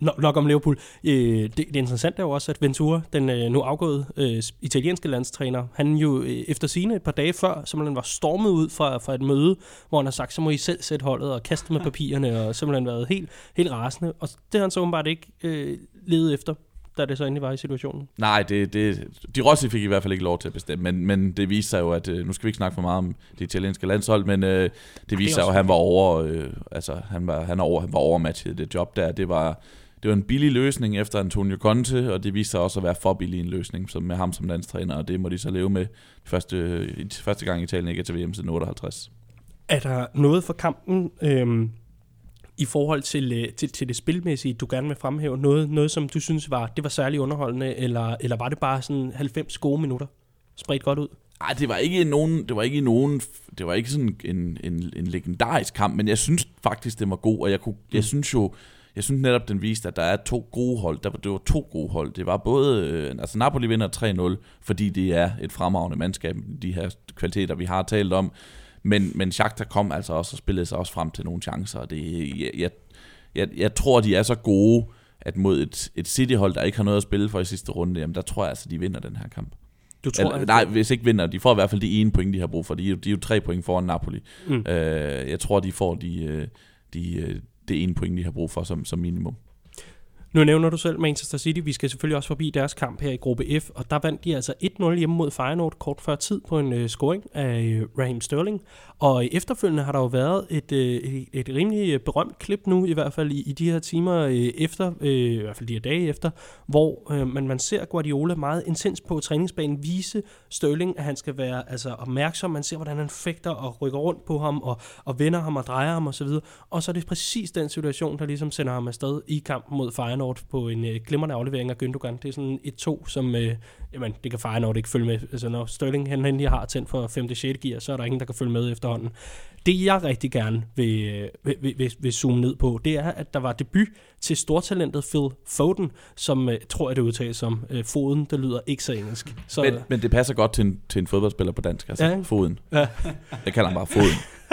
nok 0.18 0.36
om 0.36 0.46
Liverpool. 0.46 0.78
Øh, 1.04 1.42
det, 1.42 1.56
det 1.56 1.76
interessante 1.76 2.18
er 2.18 2.22
jo 2.22 2.30
også, 2.30 2.52
at 2.52 2.62
Ventura, 2.62 3.00
den 3.12 3.30
øh, 3.30 3.50
nu 3.50 3.60
afgået 3.60 4.06
øh, 4.16 4.42
italienske 4.60 5.08
landstræner, 5.08 5.66
han 5.74 5.96
jo 5.96 6.22
øh, 6.22 6.44
efter 6.48 6.68
sine 6.68 6.94
et 6.94 7.02
par 7.02 7.12
dage 7.12 7.32
før, 7.32 7.62
simpelthen 7.64 7.96
var 7.96 8.02
stormet 8.02 8.50
ud 8.50 8.68
fra, 8.68 8.98
fra 8.98 9.14
et 9.14 9.22
møde, 9.22 9.56
hvor 9.88 9.98
han 9.98 10.06
har 10.06 10.10
sagt, 10.10 10.32
så 10.32 10.40
må 10.40 10.50
I 10.50 10.56
selv 10.56 10.82
sætte 10.82 11.04
holdet 11.04 11.32
og 11.32 11.42
kaste 11.42 11.72
med 11.72 11.80
papirerne, 11.80 12.40
og 12.40 12.54
simpelthen 12.56 12.86
været 12.86 13.08
helt, 13.08 13.30
helt 13.56 13.70
rasende. 13.70 14.12
Og 14.20 14.28
det 14.28 14.58
har 14.58 14.60
han 14.60 14.70
så 14.70 14.80
åbenbart 14.80 15.06
ikke 15.06 15.26
øh, 15.42 15.78
ledet 16.06 16.34
efter 16.34 16.54
da 16.98 17.04
det 17.04 17.18
så 17.18 17.24
endelig 17.24 17.42
var 17.42 17.52
i 17.52 17.56
situationen. 17.56 18.08
Nej, 18.18 18.42
det, 18.42 18.72
det, 18.72 19.08
de 19.36 19.40
Rossi 19.40 19.68
fik 19.68 19.82
i 19.82 19.86
hvert 19.86 20.02
fald 20.02 20.12
ikke 20.12 20.24
lov 20.24 20.38
til 20.38 20.48
at 20.48 20.54
bestemme, 20.54 20.92
men, 20.92 21.06
men 21.06 21.32
det 21.32 21.50
viste 21.50 21.70
sig 21.70 21.80
jo, 21.80 21.90
at 21.90 22.08
øh, 22.08 22.26
nu 22.26 22.32
skal 22.32 22.44
vi 22.44 22.48
ikke 22.48 22.56
snakke 22.56 22.74
for 22.74 22.82
meget 22.82 22.98
om 22.98 23.14
det 23.38 23.40
italienske 23.40 23.86
landshold, 23.86 24.24
men 24.24 24.44
øh, 24.44 24.70
det 25.10 25.18
viste 25.18 25.34
sig 25.34 25.42
jo, 25.42 25.48
at 25.48 25.54
han 25.54 25.68
var 25.68 25.74
over, 25.74 26.16
øh, 26.16 26.50
altså 26.70 27.00
han 27.10 27.26
var, 27.26 27.44
han, 27.44 27.60
over, 27.60 27.80
han 27.80 27.92
var 27.92 27.98
overmatchet 27.98 28.58
det 28.58 28.74
job 28.74 28.96
der. 28.96 29.12
Det 29.12 29.28
var, 29.28 29.60
det 30.02 30.08
var 30.08 30.14
en 30.14 30.22
billig 30.22 30.52
løsning 30.52 30.98
efter 30.98 31.20
Antonio 31.20 31.56
Conte, 31.56 32.12
og 32.12 32.24
det 32.24 32.34
viste 32.34 32.50
sig 32.50 32.60
også 32.60 32.80
at 32.80 32.84
være 32.84 32.94
for 33.02 33.14
billig 33.14 33.40
en 33.40 33.48
løsning 33.48 33.90
som 33.90 34.02
med 34.02 34.16
ham 34.16 34.32
som 34.32 34.46
landstræner, 34.46 34.94
og 34.94 35.08
det 35.08 35.20
må 35.20 35.28
de 35.28 35.38
så 35.38 35.50
leve 35.50 35.70
med 35.70 35.86
første, 36.24 36.88
første 37.12 37.44
gang 37.44 37.62
Italien 37.62 37.88
ikke 37.88 38.00
er 38.00 38.04
til 38.04 38.14
VM 38.14 38.34
siden 38.34 38.48
58. 38.48 39.10
Er 39.68 39.78
der 39.78 40.06
noget 40.14 40.44
for 40.44 40.52
kampen, 40.52 41.10
øh, 41.22 41.68
i 42.62 42.64
forhold 42.64 43.02
til, 43.02 43.32
øh, 43.32 43.52
til, 43.52 43.68
til 43.68 43.88
det 43.88 43.96
spilmæssige, 43.96 44.54
du 44.54 44.66
gerne 44.70 44.88
vil 44.88 44.96
fremhæve? 44.96 45.38
Noget, 45.38 45.70
noget 45.70 45.90
som 45.90 46.08
du 46.08 46.20
synes 46.20 46.50
var, 46.50 46.66
det 46.66 46.84
var 46.84 46.90
særlig 46.90 47.20
underholdende, 47.20 47.76
eller, 47.76 48.16
eller 48.20 48.36
var 48.36 48.48
det 48.48 48.58
bare 48.58 48.82
sådan 48.82 49.12
90 49.14 49.58
gode 49.58 49.80
minutter? 49.80 50.06
Spredt 50.56 50.82
godt 50.82 50.98
ud? 50.98 51.08
Nej, 51.40 51.54
det 51.58 51.68
var 51.68 51.76
ikke 51.76 52.04
nogen, 52.04 52.48
det 52.48 52.56
var 52.56 52.62
ikke 52.62 52.80
nogen, 52.80 53.20
det 53.58 53.66
var 53.66 53.74
ikke 53.74 53.90
sådan 53.90 54.16
en, 54.24 54.58
en, 54.64 54.92
en 54.96 55.06
legendarisk 55.06 55.74
kamp, 55.74 55.96
men 55.96 56.08
jeg 56.08 56.18
synes 56.18 56.48
faktisk, 56.62 56.98
det 56.98 57.10
var 57.10 57.16
god, 57.16 57.38
og 57.38 57.50
jeg, 57.50 57.60
kunne, 57.60 57.74
jeg 57.92 57.98
mm. 57.98 58.02
synes 58.02 58.34
jo, 58.34 58.52
jeg 58.96 59.04
synes 59.04 59.22
netop, 59.22 59.48
den 59.48 59.62
viste, 59.62 59.88
at 59.88 59.96
der 59.96 60.02
er 60.02 60.16
to 60.16 60.48
gode 60.52 60.80
hold. 60.80 60.98
Der 61.02 61.10
det 61.10 61.30
var 61.30 61.42
to 61.46 61.68
gode 61.72 61.88
hold. 61.88 62.12
Det 62.12 62.26
var 62.26 62.36
både, 62.36 62.88
øh, 62.88 63.10
altså 63.10 63.38
Napoli 63.38 63.66
vinder 63.66 64.36
3-0, 64.36 64.58
fordi 64.60 64.88
det 64.88 65.14
er 65.14 65.30
et 65.40 65.52
fremragende 65.52 65.98
mandskab, 65.98 66.36
de 66.62 66.74
her 66.74 66.90
kvaliteter, 67.14 67.54
vi 67.54 67.64
har 67.64 67.82
talt 67.82 68.12
om. 68.12 68.32
Men, 68.82 69.12
men 69.14 69.32
Shakhtar 69.32 69.64
kom 69.64 69.92
altså 69.92 70.12
også 70.12 70.34
og 70.34 70.38
spillede 70.38 70.66
sig 70.66 70.78
også 70.78 70.92
frem 70.92 71.10
til 71.10 71.24
nogle 71.24 71.42
chancer, 71.42 71.78
og 71.78 71.90
det, 71.90 72.28
jeg, 72.40 72.50
jeg, 72.58 72.70
jeg, 73.34 73.48
jeg 73.56 73.74
tror, 73.74 74.00
de 74.00 74.14
er 74.14 74.22
så 74.22 74.34
gode, 74.34 74.86
at 75.20 75.36
mod 75.36 75.60
et, 75.62 75.90
et 75.96 76.08
City-hold, 76.08 76.54
der 76.54 76.62
ikke 76.62 76.76
har 76.76 76.84
noget 76.84 76.96
at 76.96 77.02
spille 77.02 77.28
for 77.28 77.40
i 77.40 77.44
sidste 77.44 77.72
runde, 77.72 78.00
jamen 78.00 78.14
der 78.14 78.22
tror 78.22 78.42
jeg 78.44 78.48
altså, 78.48 78.68
de 78.68 78.80
vinder 78.80 79.00
den 79.00 79.16
her 79.16 79.28
kamp. 79.28 79.48
Du 80.04 80.10
tror, 80.10 80.24
Eller, 80.24 80.36
at- 80.40 80.46
nej, 80.46 80.64
hvis 80.64 80.90
ikke 80.90 81.04
vinder, 81.04 81.26
de 81.26 81.40
får 81.40 81.52
i 81.52 81.54
hvert 81.54 81.70
fald 81.70 81.80
de 81.80 82.00
ene 82.00 82.12
point, 82.12 82.34
de 82.34 82.40
har 82.40 82.46
brug 82.46 82.66
for. 82.66 82.74
De 82.74 82.82
jo, 82.82 82.94
de 82.96 83.08
er 83.08 83.10
jo 83.10 83.20
tre 83.20 83.40
point 83.40 83.64
foran 83.64 83.84
Napoli. 83.84 84.20
Mm. 84.48 84.54
Øh, 84.68 85.30
jeg 85.30 85.40
tror, 85.40 85.60
de 85.60 85.72
får 85.72 85.94
de, 85.94 86.24
øh, 86.24 86.48
de, 86.94 87.16
øh, 87.16 87.40
det 87.68 87.82
ene 87.82 87.94
point, 87.94 88.18
de 88.18 88.24
har 88.24 88.30
brug 88.30 88.50
for 88.50 88.62
som, 88.62 88.84
som 88.84 88.98
minimum. 88.98 89.36
Nu 90.32 90.44
nævner 90.44 90.70
du 90.70 90.76
selv 90.76 91.00
Manchester 91.00 91.38
City. 91.38 91.60
Vi 91.64 91.72
skal 91.72 91.90
selvfølgelig 91.90 92.16
også 92.16 92.26
forbi 92.26 92.50
deres 92.50 92.74
kamp 92.74 93.00
her 93.00 93.10
i 93.10 93.16
gruppe 93.16 93.60
F, 93.60 93.70
og 93.74 93.90
der 93.90 93.98
vandt 94.02 94.24
de 94.24 94.34
altså 94.34 94.54
1-0 94.64 94.94
hjemme 94.94 95.16
mod 95.16 95.30
Feyenoord 95.30 95.78
kort 95.78 96.00
før 96.00 96.16
tid 96.16 96.40
på 96.48 96.58
en 96.58 96.72
øh, 96.72 96.88
scoring 96.88 97.24
af 97.34 97.62
øh, 97.62 97.88
Raheem 97.98 98.20
Sterling. 98.20 98.62
Og 98.98 99.28
efterfølgende 99.32 99.82
har 99.82 99.92
der 99.92 99.98
jo 99.98 100.06
været 100.06 100.46
et, 100.50 100.72
øh, 100.72 100.94
et, 100.96 101.28
et 101.32 101.48
rimelig 101.48 101.94
øh, 101.94 102.00
berømt 102.00 102.38
klip 102.38 102.66
nu, 102.66 102.86
i 102.86 102.92
hvert 102.92 103.12
fald 103.12 103.30
i, 103.32 103.42
i 103.42 103.52
de 103.52 103.70
her 103.70 103.78
timer 103.78 104.18
øh, 104.18 104.32
efter, 104.34 104.92
øh, 105.00 105.10
i 105.10 105.36
hvert 105.36 105.56
fald 105.56 105.68
de 105.68 105.72
her 105.72 105.80
dage 105.80 106.08
efter, 106.08 106.30
hvor 106.66 107.12
øh, 107.12 107.26
man, 107.26 107.46
man 107.46 107.58
ser 107.58 107.84
Guardiola 107.84 108.34
meget 108.34 108.62
intens 108.66 109.00
på 109.00 109.20
træningsbanen 109.20 109.82
vise 109.82 110.22
Sterling, 110.50 110.98
at 110.98 111.04
han 111.04 111.16
skal 111.16 111.36
være 111.36 111.70
altså, 111.70 111.90
opmærksom. 111.90 112.50
Man 112.50 112.62
ser, 112.62 112.76
hvordan 112.76 112.96
han 112.96 113.08
fægter 113.08 113.50
og 113.50 113.82
rykker 113.82 113.98
rundt 113.98 114.24
på 114.24 114.38
ham 114.38 114.58
og, 114.62 114.80
og 115.04 115.18
vender 115.18 115.40
ham 115.40 115.56
og 115.56 115.66
drejer 115.66 115.92
ham 115.92 116.06
osv. 116.06 116.28
Og 116.70 116.82
så 116.82 116.90
er 116.90 116.92
det 116.92 117.06
præcis 117.06 117.50
den 117.50 117.68
situation, 117.68 118.18
der 118.18 118.26
ligesom 118.26 118.50
sender 118.50 118.72
ham 118.72 118.88
afsted 118.88 119.20
i 119.28 119.38
kampen 119.38 119.78
mod 119.78 119.92
Feyenoord 119.92 120.21
på 120.50 120.68
en 120.68 120.84
øh, 120.84 121.00
glimrende 121.06 121.34
aflevering 121.34 121.70
af 121.70 121.76
Gündogan. 121.82 122.18
Det 122.22 122.28
er 122.28 122.32
sådan 122.32 122.60
et 122.64 122.74
2 122.74 123.06
som 123.06 123.34
øh, 123.34 123.54
jamen, 123.94 124.14
det 124.24 124.30
kan 124.32 124.40
Feyenoord 124.40 124.76
ikke 124.76 124.88
følge 124.88 125.06
med. 125.06 125.18
Altså, 125.32 125.48
når 125.48 125.66
Sterling 125.66 126.08
han 126.08 126.24
endelig 126.26 126.48
har 126.50 126.64
tændt 126.64 126.88
for 126.90 127.06
5. 127.06 127.34
6. 127.34 127.58
gear, 127.62 127.78
så 127.80 127.92
er 127.92 127.96
der 127.96 128.04
ingen, 128.04 128.20
der 128.20 128.26
kan 128.26 128.34
følge 128.34 128.52
med 128.52 128.72
efterhånden. 128.72 129.08
Det 129.66 129.84
jeg 129.84 130.02
rigtig 130.02 130.30
gerne 130.30 130.62
vil, 130.76 131.04
øh, 131.08 131.28
vil, 131.44 131.56
vil, 131.60 131.74
vil, 131.78 131.92
vil 131.98 132.12
zoome 132.12 132.40
ned 132.40 132.56
på, 132.56 132.80
det 132.84 132.92
er, 132.96 133.08
at 133.12 133.34
der 133.34 133.40
var 133.40 133.52
debut 133.52 133.88
til 134.20 134.36
stortalentet 134.36 135.04
Phil 135.10 135.28
Foden, 135.46 135.90
som 136.16 136.48
øh, 136.48 136.58
tror 136.68 136.90
jeg 136.90 136.96
det 136.96 137.02
udtales 137.02 137.36
som 137.36 137.64
øh, 137.70 137.84
Foden, 137.84 138.24
det 138.30 138.40
lyder 138.40 138.60
ikke 138.66 138.84
så 138.84 138.92
engelsk. 138.92 139.34
Så, 139.48 139.62
Men, 139.62 139.74
men 139.88 140.02
det 140.02 140.10
passer 140.10 140.34
godt 140.34 140.52
til 140.52 140.64
en, 140.64 140.80
til 140.88 140.98
en 140.98 141.06
fodboldspiller 141.06 141.52
på 141.52 141.60
dansk, 141.62 141.88
altså 141.88 142.04
Ja, 142.04 142.20
foden. 142.22 142.58
Ja. 142.72 142.86
Jeg 143.44 143.52
kalder 143.54 143.70
ham 143.70 143.74
bare 143.74 143.86
foden. 143.86 144.16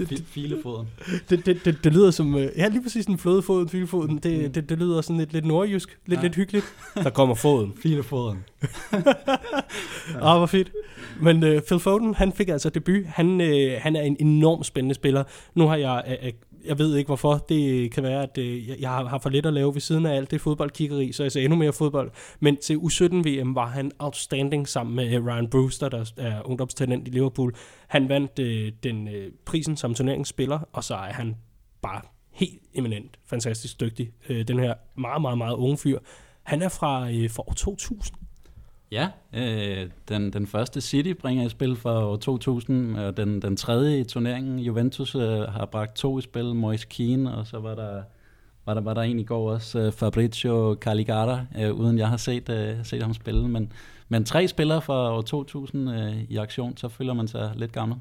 Fi- 0.00 0.22
Filefoden. 0.26 0.88
det, 1.30 1.46
det, 1.46 1.64
det, 1.64 1.84
det 1.84 1.92
lyder 1.92 2.10
som, 2.10 2.36
ja 2.36 2.68
lige 2.68 2.82
præcis 2.82 3.06
en 3.06 3.18
flådefoden, 3.18 3.68
fyldefoden, 3.68 4.18
det, 4.18 4.54
det, 4.54 4.68
det 4.68 4.78
lyder 4.78 5.00
sådan 5.00 5.16
lidt, 5.18 5.32
lidt 5.32 5.44
nordjysk, 5.46 5.98
lidt, 6.06 6.18
Ja. 6.18 6.22
lidt 6.22 6.34
hyggeligt. 6.34 6.64
Der 6.94 7.10
kommer 7.10 7.34
foden. 7.34 7.72
Filefoden. 7.82 8.44
Ah, 10.22 10.38
hvor 10.38 10.46
fedt. 10.46 10.72
Men 11.20 11.42
uh, 11.42 11.60
Phil 11.66 11.78
Foden, 11.80 12.14
han 12.14 12.32
fik 12.32 12.48
altså 12.48 12.70
debut. 12.70 13.04
Han, 13.06 13.40
uh, 13.40 13.72
han 13.82 13.96
er 13.96 14.02
en 14.02 14.16
enormt 14.20 14.66
spændende 14.66 14.94
spiller. 14.94 15.24
Nu 15.54 15.66
har 15.66 15.76
jeg, 15.76 16.18
Uh, 16.22 16.28
jeg 16.68 16.78
ved 16.78 16.96
ikke 16.96 17.06
hvorfor, 17.08 17.34
det 17.48 17.90
kan 17.92 18.02
være, 18.02 18.22
at 18.22 18.38
uh, 18.38 18.68
jeg- 18.68 18.76
jeg 18.80 18.90
har, 18.90 19.18
for 19.22 19.30
lidt 19.30 19.46
at 19.46 19.52
lave 19.54 19.74
ved 19.74 19.80
siden 19.80 20.06
af 20.06 20.16
alt 20.16 20.30
det 20.30 20.40
fodboldkiggeri, 20.40 21.12
så 21.12 21.22
jeg 21.22 21.32
ser 21.32 21.40
endnu 21.40 21.56
mere 21.58 21.72
fodbold. 21.72 22.10
Men 22.40 22.56
til 22.56 22.76
U17-VM 22.76 23.54
var 23.54 23.66
han 23.66 23.92
outstanding 23.98 24.68
sammen 24.68 24.96
med 24.96 25.18
uh, 25.18 25.26
Ryan 25.26 25.48
Brewster, 25.50 25.88
der 25.88 26.12
er 26.16 26.42
ungdomstalent 26.48 27.08
i 27.08 27.10
Liverpool. 27.10 27.54
Han 27.88 28.08
vandt 28.08 28.38
uh, 28.38 28.72
den 28.82 29.08
uh, 29.08 29.14
prisen 29.44 29.76
som 29.76 29.94
turneringsspiller, 29.94 30.58
og 30.72 30.84
så 30.84 30.94
er 30.94 31.12
han 31.12 31.36
bare 31.82 32.00
helt 32.32 32.62
eminent, 32.74 33.18
fantastisk 33.26 33.80
dygtig. 33.80 34.10
Øh, 34.28 34.48
den 34.48 34.58
her 34.58 34.74
meget, 34.98 35.20
meget, 35.22 35.38
meget 35.38 35.54
unge 35.54 35.78
fyr. 35.78 35.98
Han 36.42 36.62
er 36.62 36.68
fra, 36.68 37.10
øh, 37.10 37.30
fra 37.30 37.42
år 37.48 37.52
2000. 37.56 38.16
Ja, 38.92 39.08
øh, 39.32 39.90
den, 40.08 40.32
den 40.32 40.46
første 40.46 40.80
City 40.80 41.12
bringer 41.20 41.46
i 41.46 41.48
spil 41.48 41.76
for 41.76 42.00
år 42.00 42.16
2000, 42.16 42.98
og 42.98 43.16
den, 43.16 43.42
den 43.42 43.56
tredje 43.56 44.00
i 44.00 44.04
turneringen, 44.04 44.58
Juventus, 44.58 45.14
øh, 45.14 45.40
har 45.40 45.66
bragt 45.66 45.96
to 45.96 46.18
i 46.18 46.22
spil, 46.22 46.54
Moise 46.54 46.86
Keane, 46.90 47.34
og 47.34 47.46
så 47.46 47.58
var 47.58 47.74
der, 47.74 48.02
var 48.66 48.74
der, 48.74 48.80
var 48.80 48.94
der 48.94 49.02
en 49.02 49.18
i 49.18 49.24
går 49.24 49.52
også, 49.52 49.78
øh, 49.78 49.92
Fabrizio 49.92 50.76
Caligara, 50.80 51.44
øh, 51.58 51.72
uden 51.72 51.98
jeg 51.98 52.08
har 52.08 52.16
set, 52.16 52.48
øh, 52.48 52.76
set 52.84 53.02
ham 53.02 53.14
spille, 53.14 53.48
men, 53.48 53.72
men 54.08 54.24
tre 54.24 54.48
spillere 54.48 54.82
fra 54.82 55.16
år 55.16 55.22
2000 55.22 55.90
øh, 55.90 56.22
i 56.28 56.36
aktion, 56.36 56.76
så 56.76 56.88
føler 56.88 57.14
man 57.14 57.28
sig 57.28 57.52
lidt 57.56 57.72
gammel. 57.72 57.98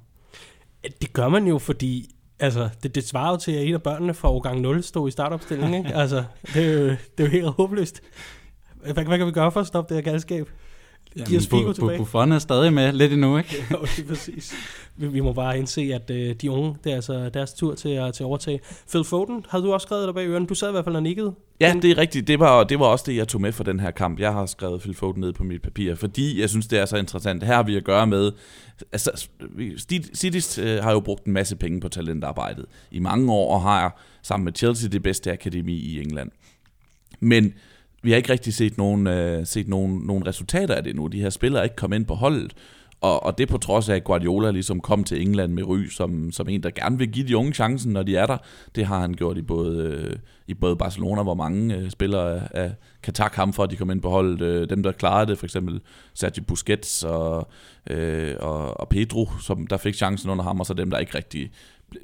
Det 1.01 1.13
gør 1.13 1.27
man 1.27 1.47
jo, 1.47 1.58
fordi 1.58 2.15
altså, 2.39 2.69
det, 2.84 2.95
det 2.95 3.08
svarer 3.08 3.32
jo 3.32 3.38
til, 3.38 3.51
at 3.51 3.67
en 3.67 3.73
af 3.73 3.84
børnene 3.84 4.13
fra 4.13 4.30
årgang 4.30 4.62
0 4.62 4.84
stod 4.84 5.08
i 5.08 5.12
startopstillingen. 5.12 5.86
Ikke? 5.86 5.95
Altså, 6.01 6.23
det 6.54 6.65
er, 6.65 6.80
jo, 6.80 6.88
det 6.89 7.19
er 7.19 7.23
jo 7.23 7.30
helt 7.30 7.47
håbløst. 7.47 8.01
Hvad, 8.75 8.93
hvad 8.93 9.17
kan 9.17 9.27
vi 9.27 9.32
gøre 9.32 9.51
for 9.51 9.60
at 9.60 9.67
stoppe 9.67 9.95
det 9.95 10.04
her 10.04 10.12
galskab? 10.12 10.49
Giv 11.28 11.38
os 11.38 11.47
Figo 11.47 11.69
Bu- 11.71 11.74
tilbage. 11.74 11.97
Buffon 11.97 12.32
er 12.32 12.39
stadig 12.39 12.74
med 12.74 12.93
lidt 12.93 13.13
endnu, 13.13 13.38
ikke? 13.38 13.56
Jo, 13.71 13.78
det 13.82 14.00
er 14.04 14.08
præcis. 14.08 14.54
Vi, 14.97 15.08
vi 15.08 15.19
må 15.19 15.34
bare 15.34 15.58
indse, 15.58 15.82
at 15.82 16.10
øh, 16.10 16.36
de 16.36 16.52
unge, 16.52 16.76
det 16.84 16.91
er 16.91 16.95
altså 16.95 17.30
deres 17.30 17.54
tur 17.54 17.76
til 17.76 17.89
at, 17.89 18.13
til 18.13 18.24
at 18.24 18.26
overtage. 18.28 18.60
Phil 18.89 19.04
Foden, 19.04 19.45
havde 19.50 19.63
du 19.63 19.74
også 19.74 19.86
skrevet 19.86 20.08
dig 20.08 20.13
bag 20.15 20.28
ørerne? 20.28 20.47
Du 20.47 20.54
sad 20.56 20.67
i 20.67 20.71
hvert 20.71 20.84
fald 20.84 20.95
og 20.95 21.04
nikkede. 21.04 21.34
Ja, 21.60 21.76
det 21.82 21.91
er 21.91 21.97
rigtigt. 21.97 22.28
Det 22.28 22.39
var, 22.39 22.63
det 22.63 22.80
var 22.80 22.86
også 22.86 23.06
det, 23.08 23.15
jeg 23.15 23.28
tog 23.28 23.41
med 23.41 23.52
for 23.52 23.63
den 23.63 23.80
her 23.80 23.91
kamp. 23.91 24.19
Jeg 24.19 24.34
har 24.34 24.45
skrevet 24.45 24.82
Phil 24.82 24.93
Foden 24.95 25.21
ned 25.21 25.34
på 25.34 25.43
mit 25.43 25.62
papir, 25.62 25.95
fordi 25.95 26.41
jeg 26.41 26.50
synes, 26.50 26.67
det 26.67 26.80
er 26.80 26.86
så 26.86 26.97
interessant. 26.97 27.43
Her 27.43 27.56
har 27.56 27.63
vi 27.63 27.76
at 27.76 27.84
gøre 27.84 28.08
med... 28.08 28.32
Altså, 28.91 29.28
Cities 30.13 30.58
øh, 30.58 30.84
har 30.84 30.91
jo 30.91 31.00
brugt 31.00 31.26
en 31.26 31.34
masse 31.34 31.56
penge 31.56 31.80
på 31.82 31.89
talentarbejdet 31.89 32.65
i 32.91 33.00
mange 33.00 33.32
år, 33.32 33.54
og 33.54 33.62
har 33.62 34.02
sammen 34.21 34.45
med 34.45 34.54
Chelsea 34.56 34.89
det 34.89 35.04
bedste 35.04 35.32
akademi 35.32 35.74
i 35.74 36.02
England. 36.02 36.32
Men 37.19 37.54
vi 38.02 38.10
har 38.10 38.18
ikke 38.18 38.32
rigtig 38.32 38.54
set 38.54 38.78
nogen, 38.78 39.08
øh, 39.08 39.46
set 39.46 39.68
nogen, 39.68 40.02
nogen 40.06 40.28
resultater 40.28 40.76
af 40.76 40.84
det 40.84 40.96
nu. 40.96 41.08
De 41.08 41.22
her 41.22 41.30
spillere 41.30 41.60
er 41.60 41.64
ikke 41.64 41.76
kommet 41.76 41.98
ind 41.98 42.06
på 42.06 42.16
holdet. 42.16 42.54
Og, 43.02 43.24
og 43.24 43.38
det 43.38 43.50
på 43.50 43.58
trods 43.58 43.90
af, 43.90 43.96
at 43.96 44.04
Guardiola 44.04 44.52
ligesom 44.52 44.80
kom 44.80 45.04
til 45.04 45.22
England 45.22 45.54
med 45.54 45.64
ry 45.64 45.86
som, 45.86 46.32
som 46.32 46.50
en, 46.50 46.64
der 46.64 46.70
gerne 46.70 46.98
vil 46.98 47.12
give 47.12 47.28
de 47.28 47.38
unge 47.38 47.54
chancen, 47.54 47.94
når 47.94 48.04
de 48.04 48.16
er 48.16 48.26
der. 48.26 48.38
Det 48.76 48.86
har 48.86 49.00
han 49.00 49.14
gjort 49.14 49.38
i 49.38 49.42
både, 49.42 49.84
øh, 49.84 50.16
i 50.48 50.54
både 50.54 50.76
Barcelona, 50.76 51.24
hvor 51.24 51.34
mange 51.34 51.76
øh, 51.76 51.90
spillere 51.90 52.42
er, 52.52 52.72
kan 53.04 53.14
takke 53.14 53.38
ham 53.38 53.54
for, 53.54 53.64
at 53.64 53.72
de 53.72 53.76
kom 53.76 53.92
ind 53.92 54.02
på 54.02 54.10
holdet. 54.10 54.42
Øh, 54.42 54.70
dem, 54.70 54.84
der 54.84 54.92
klarede 54.92 55.32
det, 55.32 55.38
for 55.38 55.46
eksempel 55.46 55.82
Sergio 56.14 56.44
Busquets 56.44 57.04
og, 57.04 57.50
øh, 57.90 58.36
og, 58.40 58.80
og 58.80 58.90
Pedro, 58.90 59.30
som 59.40 59.68
der 59.68 59.78
fik 59.78 59.96
chancen 59.96 60.30
under 60.30 60.44
ham, 60.44 60.60
og 60.60 60.66
så 60.66 60.74
dem, 60.74 60.90
der 60.90 60.98
ikke 60.98 61.18
rigtig 61.18 61.52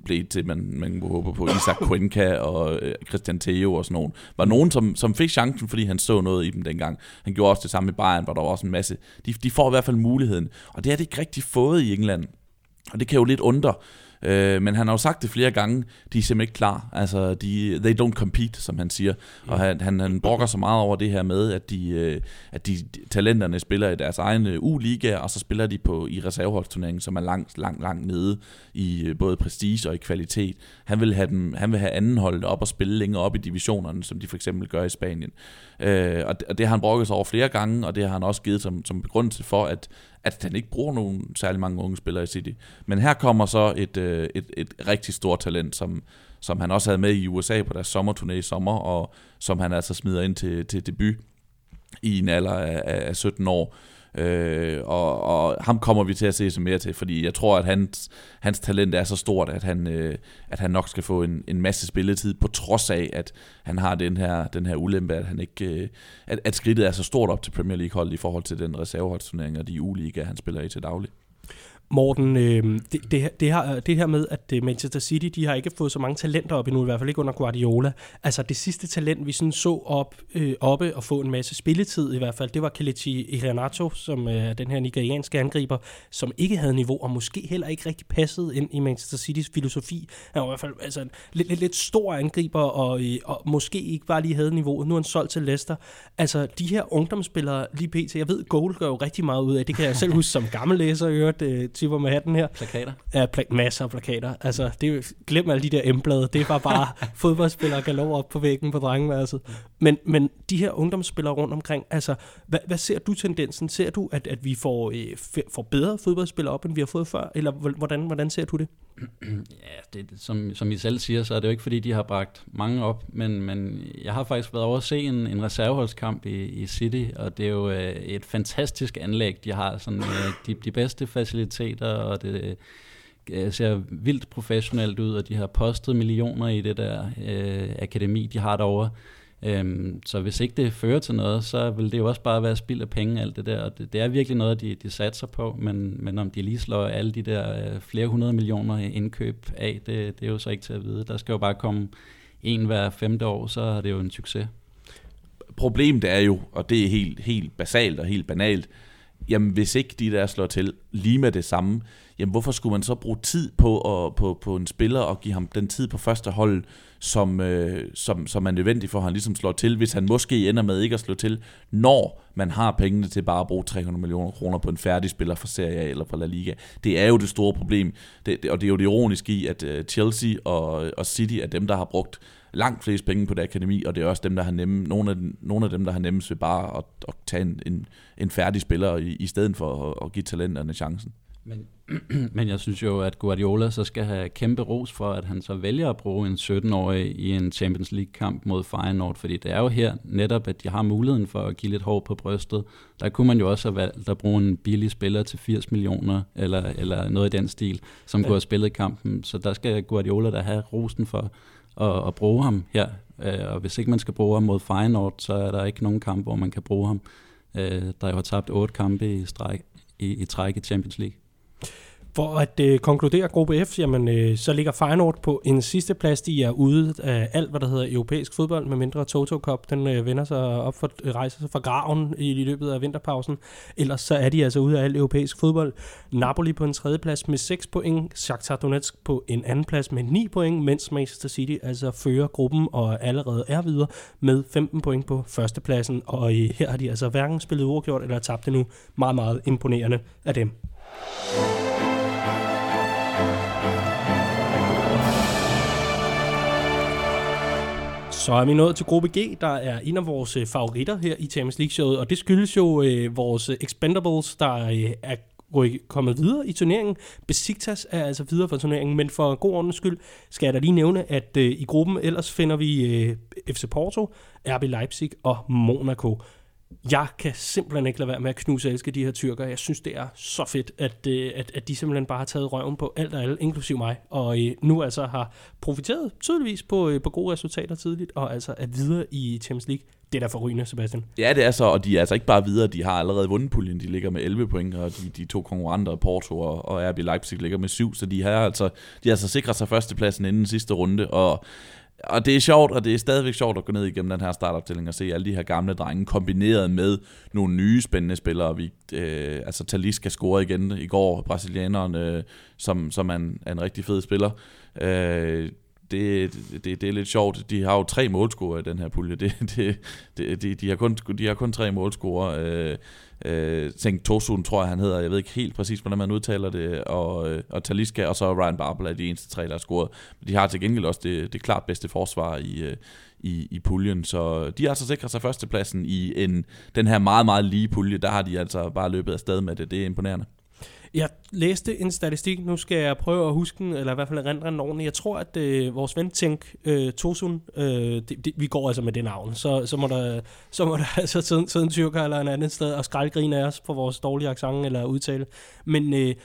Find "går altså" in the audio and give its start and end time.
348.48-348.82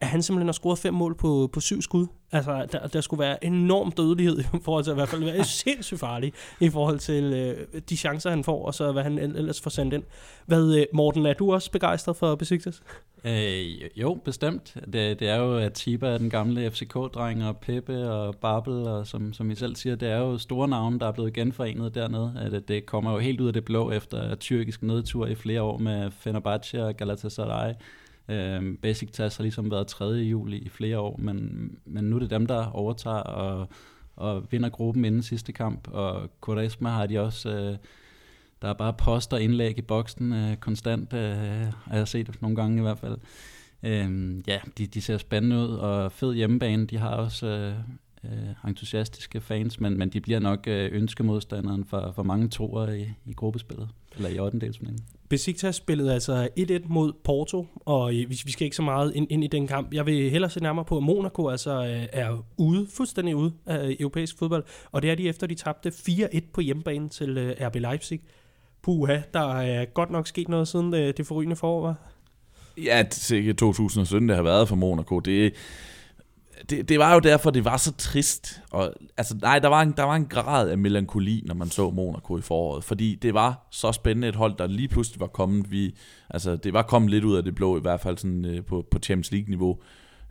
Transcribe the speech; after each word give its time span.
at 0.00 0.08
han 0.08 0.22
simpelthen 0.22 0.48
har 0.48 0.52
scoret 0.52 0.78
fem 0.78 0.94
mål 0.94 1.14
på, 1.14 1.50
på 1.52 1.60
syv 1.60 1.82
skud. 1.82 2.06
Altså, 2.32 2.66
der, 2.72 2.86
der 2.86 3.00
skulle 3.00 3.20
være 3.20 3.44
enorm 3.44 3.92
dødelighed 3.92 4.38
i 4.40 4.44
forhold 4.62 4.84
til 4.84 4.90
at 4.90 4.94
i 4.94 4.98
hvert 4.98 5.08
fald 5.08 5.24
være 5.24 5.44
sindssygt 5.44 6.00
farlig 6.00 6.32
i 6.60 6.70
forhold 6.70 6.98
til 6.98 7.24
øh, 7.24 7.80
de 7.88 7.96
chancer, 7.96 8.30
han 8.30 8.44
får, 8.44 8.66
og 8.66 8.74
så 8.74 8.92
hvad 8.92 9.02
han 9.02 9.18
ellers 9.18 9.60
får 9.60 9.70
sendt 9.70 9.94
ind. 9.94 10.02
Hvad, 10.46 10.74
øh, 10.74 10.86
Morten, 10.92 11.26
er 11.26 11.32
du 11.32 11.52
også 11.52 11.70
begejstret 11.70 12.16
for 12.16 12.34
Besiktas? 12.34 12.82
Øh, 13.24 14.00
jo, 14.00 14.14
bestemt. 14.24 14.76
Det, 14.92 15.20
det 15.20 15.28
er 15.28 15.36
jo, 15.36 15.56
at 15.58 15.72
Tiba 15.72 16.06
er 16.06 16.18
den 16.18 16.30
gamle 16.30 16.70
FCK-dreng, 16.70 17.44
og 17.44 17.56
Peppe 17.56 18.10
og 18.10 18.36
Babel, 18.36 18.74
og 18.74 19.06
som, 19.06 19.32
som 19.32 19.50
I 19.50 19.54
selv 19.54 19.76
siger, 19.76 19.96
det 19.96 20.08
er 20.08 20.18
jo 20.18 20.38
store 20.38 20.68
navne, 20.68 20.98
der 20.98 21.06
er 21.06 21.12
blevet 21.12 21.32
genforenet 21.32 21.94
dernede. 21.94 22.32
At 22.40 22.52
det, 22.52 22.68
det 22.68 22.86
kommer 22.86 23.12
jo 23.12 23.18
helt 23.18 23.40
ud 23.40 23.46
af 23.46 23.52
det 23.52 23.64
blå 23.64 23.90
efter 23.90 24.34
tyrkisk 24.34 24.82
nedtur 24.82 25.26
i 25.26 25.34
flere 25.34 25.62
år 25.62 25.78
med 25.78 26.10
Fenerbahce 26.10 26.84
og 26.84 26.96
Galatasaray. 26.96 27.72
Øh, 28.28 28.78
Besiktas 28.82 29.36
har 29.36 29.42
ligesom 29.42 29.70
været 29.70 29.86
tredje 29.86 30.22
juli 30.22 30.58
i 30.58 30.68
flere 30.68 30.98
år, 30.98 31.16
men, 31.16 31.70
men 31.84 32.04
nu 32.04 32.16
er 32.16 32.20
det 32.20 32.30
dem, 32.30 32.46
der 32.46 32.66
overtager 32.66 33.16
og, 33.16 33.68
og 34.16 34.52
vinder 34.52 34.68
gruppen 34.68 35.04
inden 35.04 35.22
sidste 35.22 35.52
kamp, 35.52 35.88
og 35.88 36.30
Quaresma 36.46 36.88
har 36.88 37.06
de 37.06 37.20
også... 37.20 37.50
Øh, 37.50 37.76
der 38.62 38.70
er 38.70 38.74
bare 38.74 38.92
poster 38.92 39.36
indlæg 39.36 39.78
i 39.78 39.82
boksen 39.82 40.32
øh, 40.32 40.56
konstant, 40.56 41.12
øh, 41.12 41.72
har 41.84 41.96
jeg 41.96 42.08
set 42.08 42.42
nogle 42.42 42.56
gange 42.56 42.78
i 42.78 42.82
hvert 42.82 42.98
fald. 42.98 43.18
Øh, 43.82 44.36
ja, 44.46 44.60
de, 44.78 44.86
de 44.86 45.02
ser 45.02 45.18
spændende 45.18 45.56
ud, 45.56 45.68
og 45.68 46.12
fed 46.12 46.34
hjemmebane. 46.34 46.86
De 46.86 46.98
har 46.98 47.08
også 47.08 47.46
øh, 47.46 47.74
øh, 48.24 48.68
entusiastiske 48.68 49.40
fans, 49.40 49.80
men, 49.80 49.98
men 49.98 50.08
de 50.08 50.20
bliver 50.20 50.38
nok 50.38 50.64
øh, 50.66 50.90
ønskemodstanderen 50.92 51.84
for, 51.84 52.12
for 52.14 52.22
mange 52.22 52.48
toer 52.48 52.88
i, 52.88 53.06
i 53.26 53.32
gruppespillet, 53.32 53.88
eller 54.16 54.28
i 54.28 54.38
8. 54.38 54.72
Besiktas 55.28 55.76
spillede 55.76 56.12
altså 56.14 56.48
1-1 56.58 56.88
mod 56.88 57.12
Porto, 57.24 57.66
og 57.84 58.14
øh, 58.14 58.30
vi, 58.30 58.40
vi 58.44 58.52
skal 58.52 58.64
ikke 58.64 58.76
så 58.76 58.82
meget 58.82 59.12
ind, 59.14 59.26
ind 59.30 59.44
i 59.44 59.46
den 59.46 59.66
kamp. 59.66 59.94
Jeg 59.94 60.06
vil 60.06 60.30
hellere 60.30 60.50
se 60.50 60.60
nærmere 60.60 60.84
på, 60.84 60.96
at 60.96 61.02
Monaco 61.02 61.48
altså 61.48 61.70
øh, 61.70 62.06
er 62.12 62.44
ude, 62.58 62.86
fuldstændig 62.90 63.36
ude 63.36 63.52
af 63.66 63.96
europæisk 64.00 64.38
fodbold, 64.38 64.64
og 64.92 65.02
det 65.02 65.10
er 65.10 65.14
de 65.14 65.28
efter, 65.28 65.46
de 65.46 65.54
tabte 65.54 65.88
4-1 65.88 66.40
på 66.52 66.60
hjemmebane 66.60 67.08
til 67.08 67.38
øh, 67.38 67.56
RB 67.60 67.74
Leipzig. 67.74 68.20
Puha, 68.82 69.20
der 69.34 69.54
er 69.54 69.84
godt 69.84 70.10
nok 70.10 70.26
sket 70.26 70.48
noget 70.48 70.68
siden 70.68 70.92
det, 70.92 71.26
forrygende 71.26 71.56
forår, 71.56 71.80
var. 71.80 71.94
Ja, 72.84 73.02
det 73.02 73.48
er 73.48 73.54
2017, 73.54 74.28
det 74.28 74.36
har 74.36 74.42
været 74.42 74.68
for 74.68 74.76
Monaco. 74.76 75.20
Det, 75.20 75.54
det, 76.70 76.88
det 76.88 76.98
var 76.98 77.14
jo 77.14 77.20
derfor, 77.20 77.50
det 77.50 77.64
var 77.64 77.76
så 77.76 77.92
trist. 77.92 78.60
Og, 78.70 78.94
altså, 79.16 79.36
nej, 79.42 79.58
der 79.58 79.68
var, 79.68 79.82
en, 79.82 79.94
der 79.96 80.02
var 80.02 80.16
en 80.16 80.26
grad 80.26 80.68
af 80.68 80.78
melankoli, 80.78 81.42
når 81.46 81.54
man 81.54 81.70
så 81.70 81.90
Monaco 81.90 82.38
i 82.38 82.40
foråret. 82.40 82.84
Fordi 82.84 83.14
det 83.14 83.34
var 83.34 83.68
så 83.70 83.92
spændende 83.92 84.28
et 84.28 84.36
hold, 84.36 84.54
der 84.58 84.66
lige 84.66 84.88
pludselig 84.88 85.20
var 85.20 85.26
kommet. 85.26 85.70
Vi, 85.70 85.94
altså, 86.30 86.56
det 86.56 86.72
var 86.72 86.82
kommet 86.82 87.10
lidt 87.10 87.24
ud 87.24 87.36
af 87.36 87.42
det 87.42 87.54
blå, 87.54 87.78
i 87.78 87.80
hvert 87.80 88.00
fald 88.00 88.18
sådan, 88.18 88.44
øh, 88.44 88.64
på, 88.64 88.86
på 88.90 88.98
Champions 88.98 89.32
League-niveau. 89.32 89.78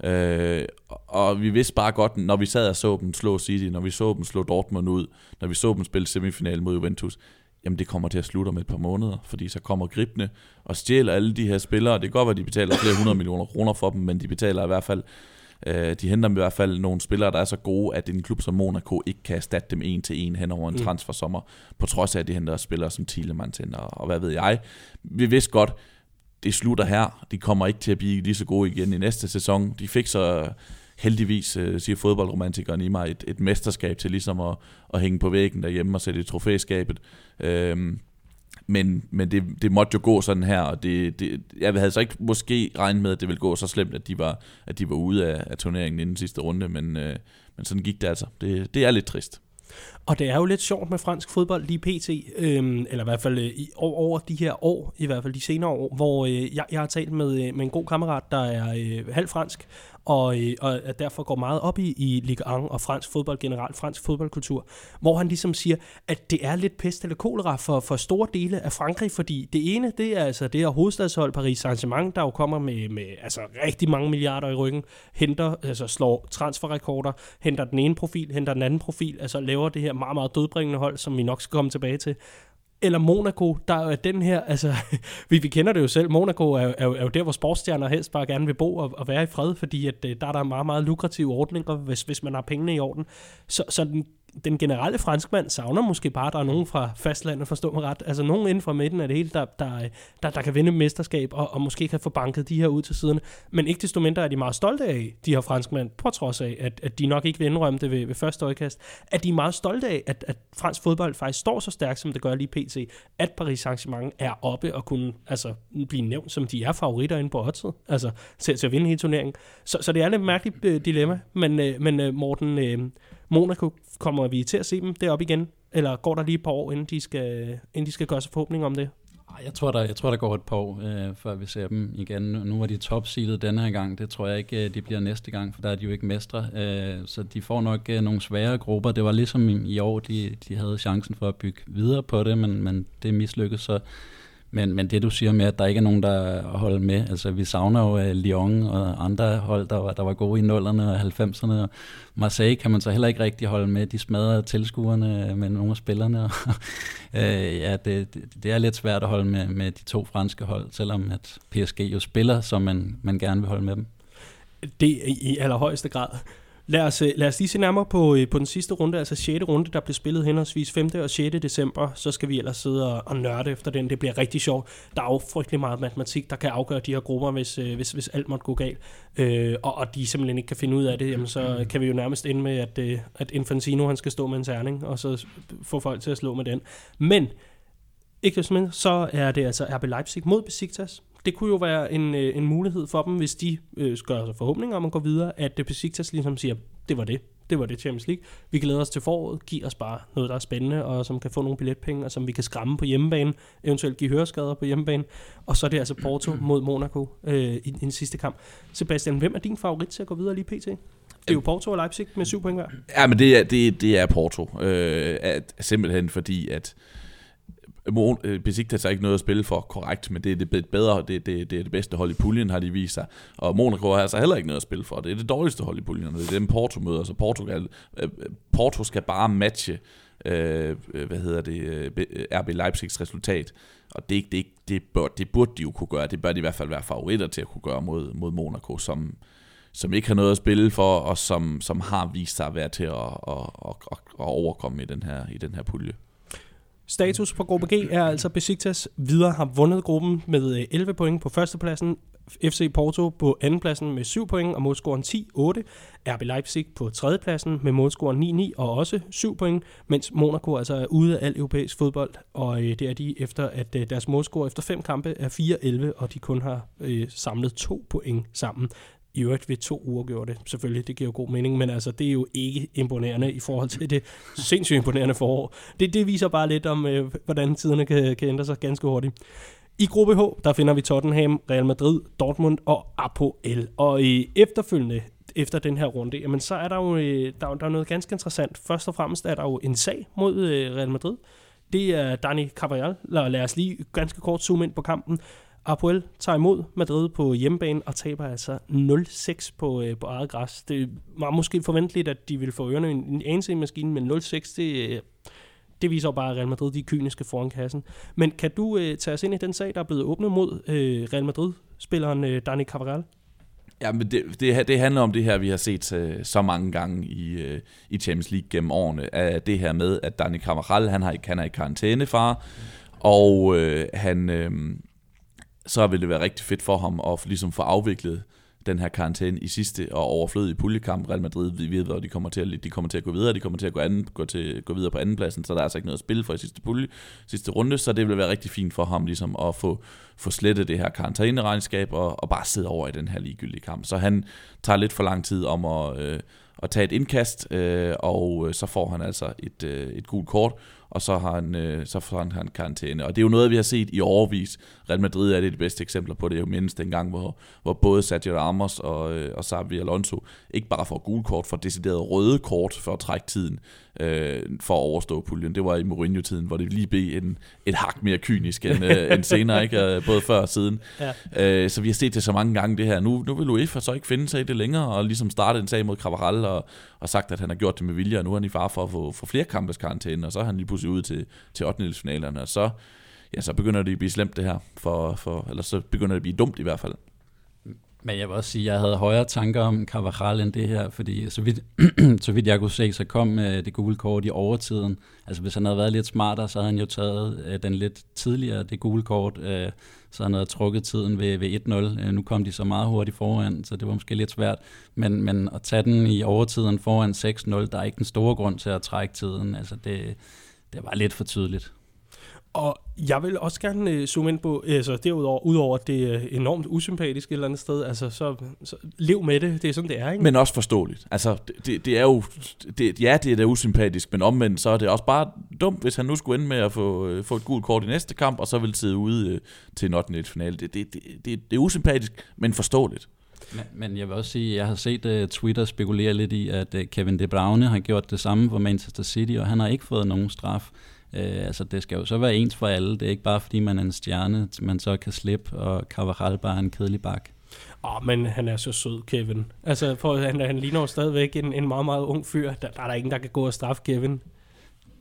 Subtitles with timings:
[0.04, 0.66] Øh,
[1.08, 3.92] og vi vidste bare godt, når vi sad og så dem slå City, når vi
[3.92, 5.08] så dem slå Dortmund ud,
[5.42, 7.18] når vi så dem spille semifinal mod Juventus,
[7.66, 10.30] jamen det kommer til at slutte om et par måneder, fordi så kommer gribende
[10.66, 11.94] og stjæler alle de her spillere.
[11.94, 14.28] Det kan godt være, at de betaler flere hundrede millioner kroner for dem, men de
[14.28, 15.04] betaler i hvert fald
[15.68, 18.42] Øh, de henter i hvert fald nogle spillere, der er så gode, at en klub
[18.42, 20.84] som Monaco ikke kan erstatte dem en til en hen over en mm.
[20.84, 21.42] transfersommer,
[21.80, 24.60] på trods af, at de henter spillere som Thielemann og, og hvad ved jeg.
[25.04, 25.74] Vi vidste godt,
[26.44, 27.26] det slutter her.
[27.32, 29.76] De kommer ikke til at blive lige så gode igen i næste sæson.
[29.80, 30.50] De fik så
[30.98, 34.56] heldigvis, øh, siger fodboldromantikeren i mig, et, et mesterskab til ligesom at,
[34.94, 37.00] at hænge på væggen derhjemme og sætte i trofæskabet.
[37.40, 38.00] Øhm,
[38.68, 42.00] men, men det, det måtte jo gå sådan her, og det, det, jeg havde så
[42.00, 44.90] ikke måske regnet med, at det ville gå så slemt, at de var, at de
[44.90, 47.16] var ude af, af turneringen inden sidste runde, men, øh,
[47.58, 48.26] men sådan gik det altså.
[48.42, 49.42] Det, det er lidt trist.
[50.06, 53.22] Og det er jo lidt sjovt med fransk fodbold lige pt, øhm, eller i hvert
[53.22, 56.26] fald øh, i, over, over de her år, i hvert fald de senere år, hvor
[56.26, 59.28] øh, jeg, jeg har talt med, øh, med en god kammerat, der er øh, halv
[59.28, 59.68] fransk,
[60.06, 63.76] og, øh, og derfor går meget op i, i Ligue 1 og fransk fodbold generelt,
[63.76, 64.68] fransk fodboldkultur,
[65.02, 65.76] hvor han ligesom siger,
[66.08, 69.76] at det er lidt pest eller kolera for, for store dele af Frankrig, fordi det
[69.76, 73.42] ene, det er altså det her hovedstadshold Paris Saint-Germain, der jo kommer med, med altså
[73.66, 74.84] rigtig mange milliarder i ryggen,
[75.14, 79.82] henter, altså slår transferrekorder, henter den ene profil, henter den anden profil, altså laver det
[79.82, 82.16] her meget, meget dødbringende hold, som vi nok skal komme tilbage til
[82.84, 84.74] eller Monaco, der er den her, altså,
[85.30, 88.12] vi, vi kender det jo selv, Monaco er, er, er jo der, hvor sportsstjerner helst
[88.12, 90.44] bare gerne vil bo og, og være i fred, fordi at, øh, der er der
[90.44, 93.06] meget, meget lukrative ordninger, hvis, hvis man har pengene i orden.
[93.48, 94.06] Så, så den
[94.46, 98.04] den generelle franskmand savner måske bare, at der er nogen fra fastlandet, forstå mig ret.
[98.06, 99.90] Altså nogen inden for midten af det hele, der, der,
[100.24, 102.96] der, der kan vinde mesterskab, og, og måske kan få banket de her ud til
[102.96, 103.20] siden.
[103.52, 106.58] Men ikke desto mindre er de meget stolte af, de her franskmænd, på trods af,
[106.60, 108.80] at, at de nok ikke vil indrømme det ved, ved første øjekast,
[109.12, 112.14] at de er meget stolte af, at, at fransk fodbold faktisk står så stærkt, som
[112.14, 112.78] det gør lige pt.
[113.20, 115.54] At Paris Saint-Germain er oppe og kunne altså,
[115.90, 119.00] blive nævnt, som de er favoritter inde på oddset, altså til, til at vinde hele
[119.00, 119.34] turneringen.
[119.66, 122.80] Så, så det er et mærkeligt øh, dilemma, men, øh, men øh, Morten, Øh,
[123.30, 125.48] Monaco, kommer vi til at se dem deroppe igen?
[125.72, 128.32] Eller går der lige et par år, inden de skal, inden de skal gøre sig
[128.32, 128.90] forhåbning om det?
[129.46, 131.92] Jeg tror, der, jeg tror, der går et par år, øh, før vi ser dem
[131.96, 132.22] igen.
[132.22, 133.98] Nu var de topseedet denne her gang.
[133.98, 136.06] Det tror jeg ikke, øh, de bliver næste gang, for der er de jo ikke
[136.06, 136.48] mestre.
[136.56, 138.92] Øh, så de får nok øh, nogle svære grupper.
[138.92, 142.24] Det var ligesom i, i år, de, de havde chancen for at bygge videre på
[142.24, 143.62] det, men, men det mislykkedes.
[143.62, 143.80] Så
[144.54, 147.32] men, men det du siger med, at der ikke er nogen, der holder med, altså
[147.32, 150.82] vi savner jo uh, Lyon og andre hold, der var, der var gode i 0'erne
[150.82, 151.70] og 90'erne, og
[152.16, 155.78] Marseille kan man så heller ikke rigtig holde med, de smadrer tilskuerne med nogle af
[155.78, 156.32] spillerne, og,
[157.14, 157.20] uh,
[157.66, 160.68] ja, det, det, det er lidt svært at holde med, med de to franske hold,
[160.72, 163.86] selvom at PSG jo spiller, som man, man gerne vil holde med dem.
[164.80, 166.08] Det i allerhøjeste grad.
[166.68, 169.16] Lad os, øh, lad os lige se nærmere på, øh, på den sidste runde, altså
[169.16, 169.44] 6.
[169.48, 170.90] runde, der blev spillet henholdsvis 5.
[170.96, 171.36] og 6.
[171.42, 171.92] december.
[171.96, 173.90] Så skal vi ellers sidde og, og nørde efter den.
[173.90, 174.70] Det bliver rigtig sjovt.
[174.96, 177.92] Der er jo frygtelig meget matematik, der kan afgøre de her grupper, hvis, øh, hvis,
[177.92, 178.78] hvis alt måtte gå galt.
[179.18, 181.86] Øh, og, og de simpelthen ikke kan finde ud af det, jamen så kan vi
[181.86, 182.80] jo nærmest ende med, at,
[183.16, 185.26] at Infantino han skal stå med en terning, og så
[185.64, 186.62] få folk til at slå med den.
[186.98, 187.28] Men
[188.24, 192.38] ikke så er det altså RB Leipzig mod Besiktas det kunne jo være en, øh,
[192.38, 195.62] en mulighed for dem, hvis de øh, gør sig forhåbninger om at gå videre, at
[195.68, 196.56] Besiktas ligesom siger,
[196.90, 197.22] det var det.
[197.50, 198.24] Det var det Champions League.
[198.52, 201.32] Vi glæder os til foråret, giv os bare noget, der er spændende, og som kan
[201.32, 205.04] få nogle billetpenge, og som vi kan skræmme på hjemmebane, eventuelt give høreskader på hjemmebane.
[205.46, 208.36] Og så er det altså Porto mod Monaco øh, i, den sidste kamp.
[208.74, 210.66] Sebastian, hvem er din favorit til at gå videre lige pt?
[210.66, 212.68] Det er jo Porto og Leipzig med syv point hver.
[212.98, 214.50] Ja, men det er, det, det er Porto.
[214.62, 216.76] Øh, at, simpelthen fordi, at
[218.44, 221.26] Besiktas øh, har ikke noget at spille for korrekt, men det er det bedre, det,
[221.26, 223.06] det, det er det bedste hold i puljen, har de vist sig.
[223.38, 225.00] Og Monaco har altså heller ikke noget at spille for.
[225.00, 227.04] Det er det dårligste hold i puljen, det er dem Porto møder.
[227.04, 227.68] Så Portugal,
[227.98, 228.10] øh,
[228.52, 229.80] Porto skal bare matche,
[230.26, 231.92] øh, øh hvad hedder det,
[232.34, 233.54] RB Leipzigs resultat.
[233.92, 236.08] Og det, det, det, bør, det burde de jo kunne gøre.
[236.08, 238.78] Det bør de i hvert fald være favoritter til at kunne gøre mod, mod Monaco,
[238.78, 239.16] som,
[239.72, 242.70] som ikke har noget at spille for, og som, som har vist sig at være
[242.70, 245.94] til at, at, at, at overkomme i den her, i den her pulje.
[246.94, 251.22] Status på gruppe G er altså Besiktas videre har vundet gruppen med øh, 11 point
[251.22, 251.98] på førstepladsen,
[252.44, 255.62] FC Porto på andenpladsen med 7 point og målscoren 10-8.
[256.08, 260.86] RB Leipzig på tredjepladsen med målscoren 9-9 og også 7 point, mens Monaco altså er
[260.86, 264.48] ude af al europæisk fodbold, og øh, det er de efter, at øh, deres målscore
[264.48, 265.30] efter fem kampe er
[265.96, 268.70] 4-11, og de kun har øh, samlet to point sammen.
[269.16, 271.92] I øvrigt ved to uger gjorde det, selvfølgelig, det giver jo god mening, men altså,
[271.92, 274.04] det er jo ikke imponerende i forhold til det
[274.50, 275.54] sindssygt imponerende forår.
[275.80, 279.14] Det, det viser bare lidt om, øh, hvordan tiderne kan, kan ændre sig ganske hurtigt.
[279.80, 283.68] I gruppe H, der finder vi Tottenham, Real Madrid, Dortmund og Apoel.
[283.78, 285.02] Og i efterfølgende,
[285.36, 288.14] efter den her runde, jamen så er der jo øh, der, der er noget ganske
[288.14, 288.58] interessant.
[288.58, 291.18] Først og fremmest er der jo en sag mod øh, Real Madrid.
[291.74, 292.96] Det er Dani Carvajal.
[293.04, 295.20] Lad os lige ganske kort zoome ind på kampen.
[295.66, 300.64] Apoel tager imod Madrid på hjemmebane og taber altså 0-6 på, øh, på eget græs.
[300.64, 304.12] Det var måske forventeligt, at de ville få ørerne en, en anelse i maskinen, men
[304.12, 305.00] 0-6, det, øh,
[305.82, 307.84] det viser jo bare, at Real Madrid de er kyniske foran kassen.
[308.16, 310.62] Men kan du øh, tage os ind i den sag, der er blevet åbnet mod
[310.68, 313.04] øh, Real Madrid-spilleren øh, Dani Carvajal?
[313.82, 316.72] Ja, men det, det, det handler om det her, vi har set øh, så mange
[316.72, 319.16] gange i, øh, i Champions League gennem årene.
[319.16, 323.00] at det her med, at Dani Carvajal, han, har, han er i karantænefar, mm.
[323.00, 324.30] og øh, han...
[324.30, 324.52] Øh,
[325.66, 328.24] så vil det være rigtig fedt for ham at ligesom få afviklet
[328.66, 331.10] den her karantæne i sidste og overflødige puljekamp.
[331.10, 333.34] Real Madrid, vi ved, hvor de kommer til at, de kommer til at gå videre,
[333.34, 335.64] de kommer til at gå, anden, gå, til, gå videre på andenpladsen, så der er
[335.64, 336.88] altså ikke noget at spille for i sidste pulje,
[337.28, 339.84] sidste runde, så det vil være rigtig fint for ham ligesom at få,
[340.18, 343.86] få slettet det her karantæneregnskab og, og bare sidde over i den her ligegyldige kamp.
[343.86, 344.24] Så han
[344.64, 346.20] tager lidt for lang tid om at, øh,
[346.64, 350.28] at tage et indkast, øh, og øh, så får han altså et, øh, et gult
[350.28, 350.54] kort,
[350.94, 353.06] og så har han, øh, så får han, han karantæne.
[353.06, 354.58] Og det er jo noget, vi har set i overvis.
[354.90, 356.36] Real Madrid er det de bedste eksempler på det.
[356.36, 360.68] Jeg jo mindst dengang, hvor, hvor både Sergio Ramos og, øh, og Xavi Alonso ikke
[360.68, 363.60] bare får gul kort, for decideret røde kort for at trække tiden
[364.00, 365.56] øh, for at overstå puljen.
[365.56, 369.14] Det var i Mourinho-tiden, hvor det lige blev en, et hak mere kynisk end, øh,
[369.14, 369.82] end senere, ikke?
[369.82, 370.80] Øh, både før og siden.
[371.36, 371.64] Ja.
[371.64, 373.00] Øh, så vi har set det så mange gange det her.
[373.00, 375.68] Nu, nu vil UEFA så ikke finde sig i det længere, og ligesom starte en
[375.68, 376.66] sag mod Cavaral, og,
[377.00, 378.68] og sagt, at han har gjort det med vilje, og nu er han i far
[378.68, 381.26] for at få, få flere kampes karantæne, og så er han lige pludselig ude til,
[381.54, 381.94] til 8.
[381.94, 382.70] finalerne, og så,
[383.36, 386.16] ja, så begynder det at blive slemt det her, for, for, eller så begynder det
[386.16, 386.94] at blive dumt i hvert fald.
[388.06, 390.90] Men jeg vil også sige, at jeg havde højere tanker om Carvajal end det her,
[390.90, 391.64] fordi så vidt,
[392.26, 394.98] så vidt jeg kunne se, så kom øh, det gule kort i overtiden.
[395.28, 398.02] Altså hvis han havde været lidt smartere, så havde han jo taget øh, den lidt
[398.16, 399.72] tidligere, det gule kort, uh,
[400.12, 402.08] så han havde trukket tiden ved, ved 1-0.
[402.08, 404.58] Uh, nu kom de så meget hurtigt foran, så det var måske lidt svært.
[404.96, 408.60] Men, men at tage den i overtiden foran 6-0, der er ikke den store grund
[408.60, 409.56] til at trække tiden.
[409.56, 410.16] Altså det,
[410.74, 411.74] det var lidt for tydeligt.
[412.54, 416.20] Og jeg vil også gerne øh, zoome ind på, altså derudover, udover at det er
[416.32, 419.90] enormt usympatisk et eller andet sted, altså så, så lev med det, det er sådan
[419.90, 420.24] det er, ikke?
[420.24, 421.08] Men også forståeligt.
[421.12, 422.24] Altså det, det er jo,
[422.78, 425.96] det, ja det er da usympatisk, men omvendt så er det også bare dumt, hvis
[425.96, 428.40] han nu skulle ende med at få, øh, få et gult kort i næste kamp,
[428.40, 429.40] og så vil sidde ude øh,
[429.76, 430.24] til en 8.
[430.24, 430.58] finale.
[430.58, 433.10] Det, det, det, det, det er usympatisk, men forståeligt.
[433.54, 436.50] Men, men jeg vil også sige, at jeg har set uh, Twitter spekulere lidt i,
[436.50, 439.68] at uh, Kevin De Bruyne har gjort det samme for Manchester City, og han har
[439.68, 440.70] ikke fået nogen straf.
[441.14, 442.92] Uh, altså det skal jo så være ens for alle.
[442.98, 446.38] Det er ikke bare fordi man er en stjerne, man så kan slippe, og Carvajal
[446.38, 447.30] bare er en kedelig bak.
[447.84, 449.46] Åh, oh, men han er så sød, Kevin.
[449.64, 452.54] Altså, for, han, han ligner jo stadigvæk en, en meget, meget ung fyr.
[452.54, 454.22] Der, der er der ingen, der kan gå og straffe Kevin.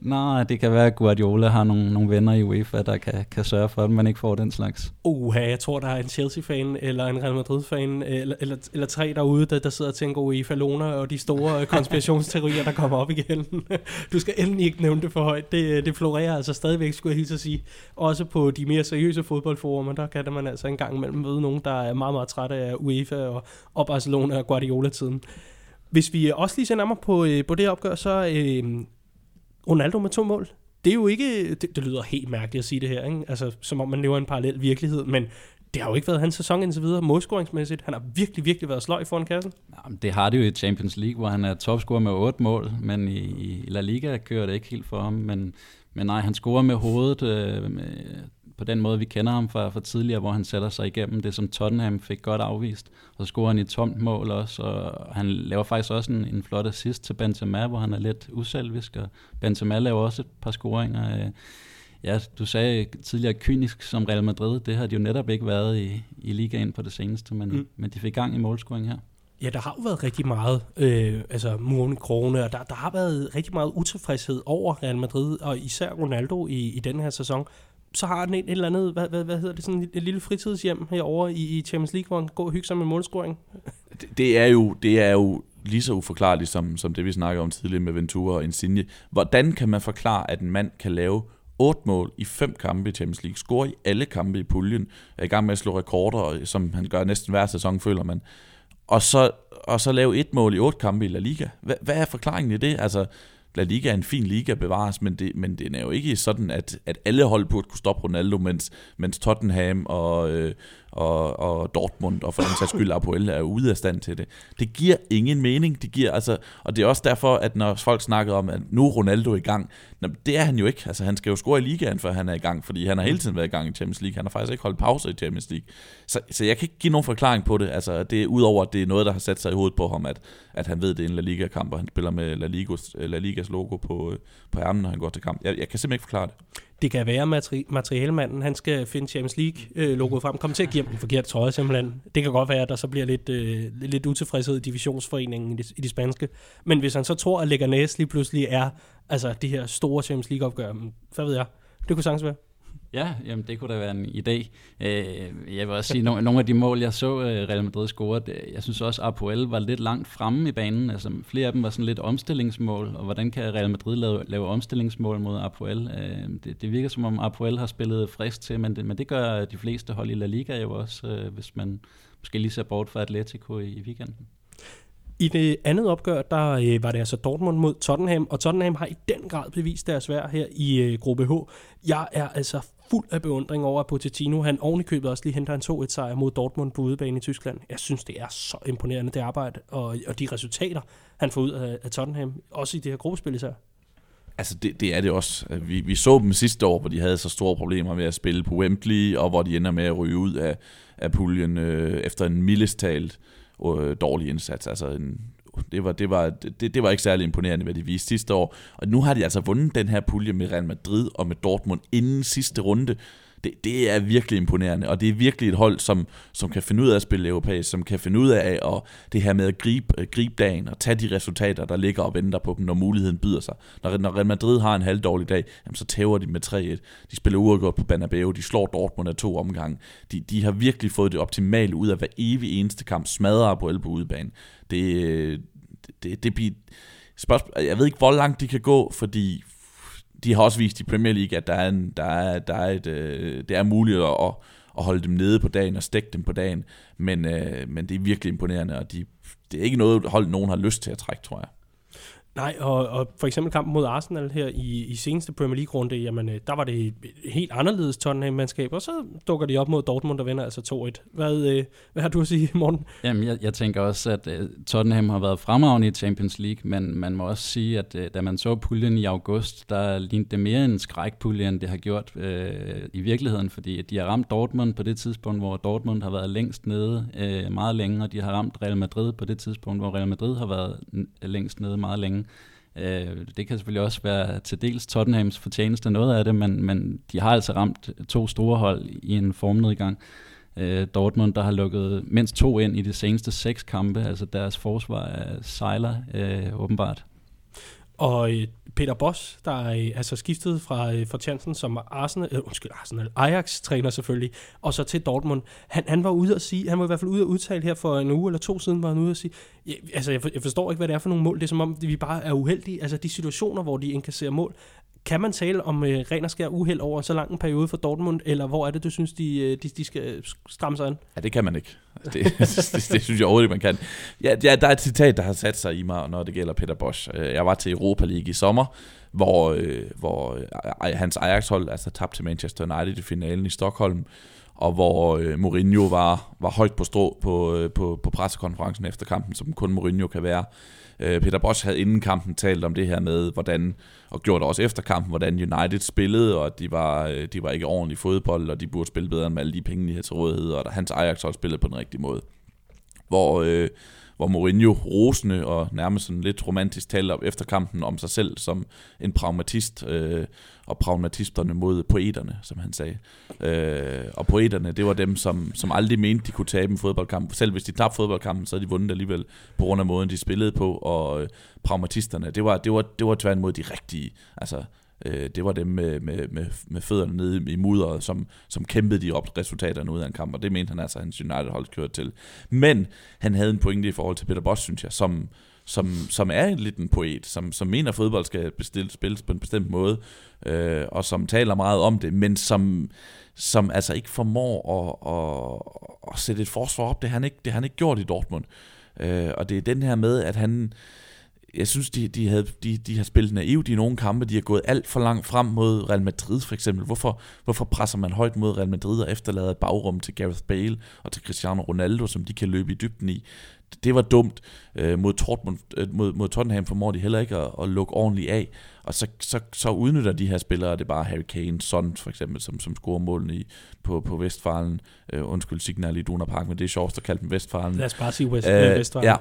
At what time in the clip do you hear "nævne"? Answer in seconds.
14.82-15.00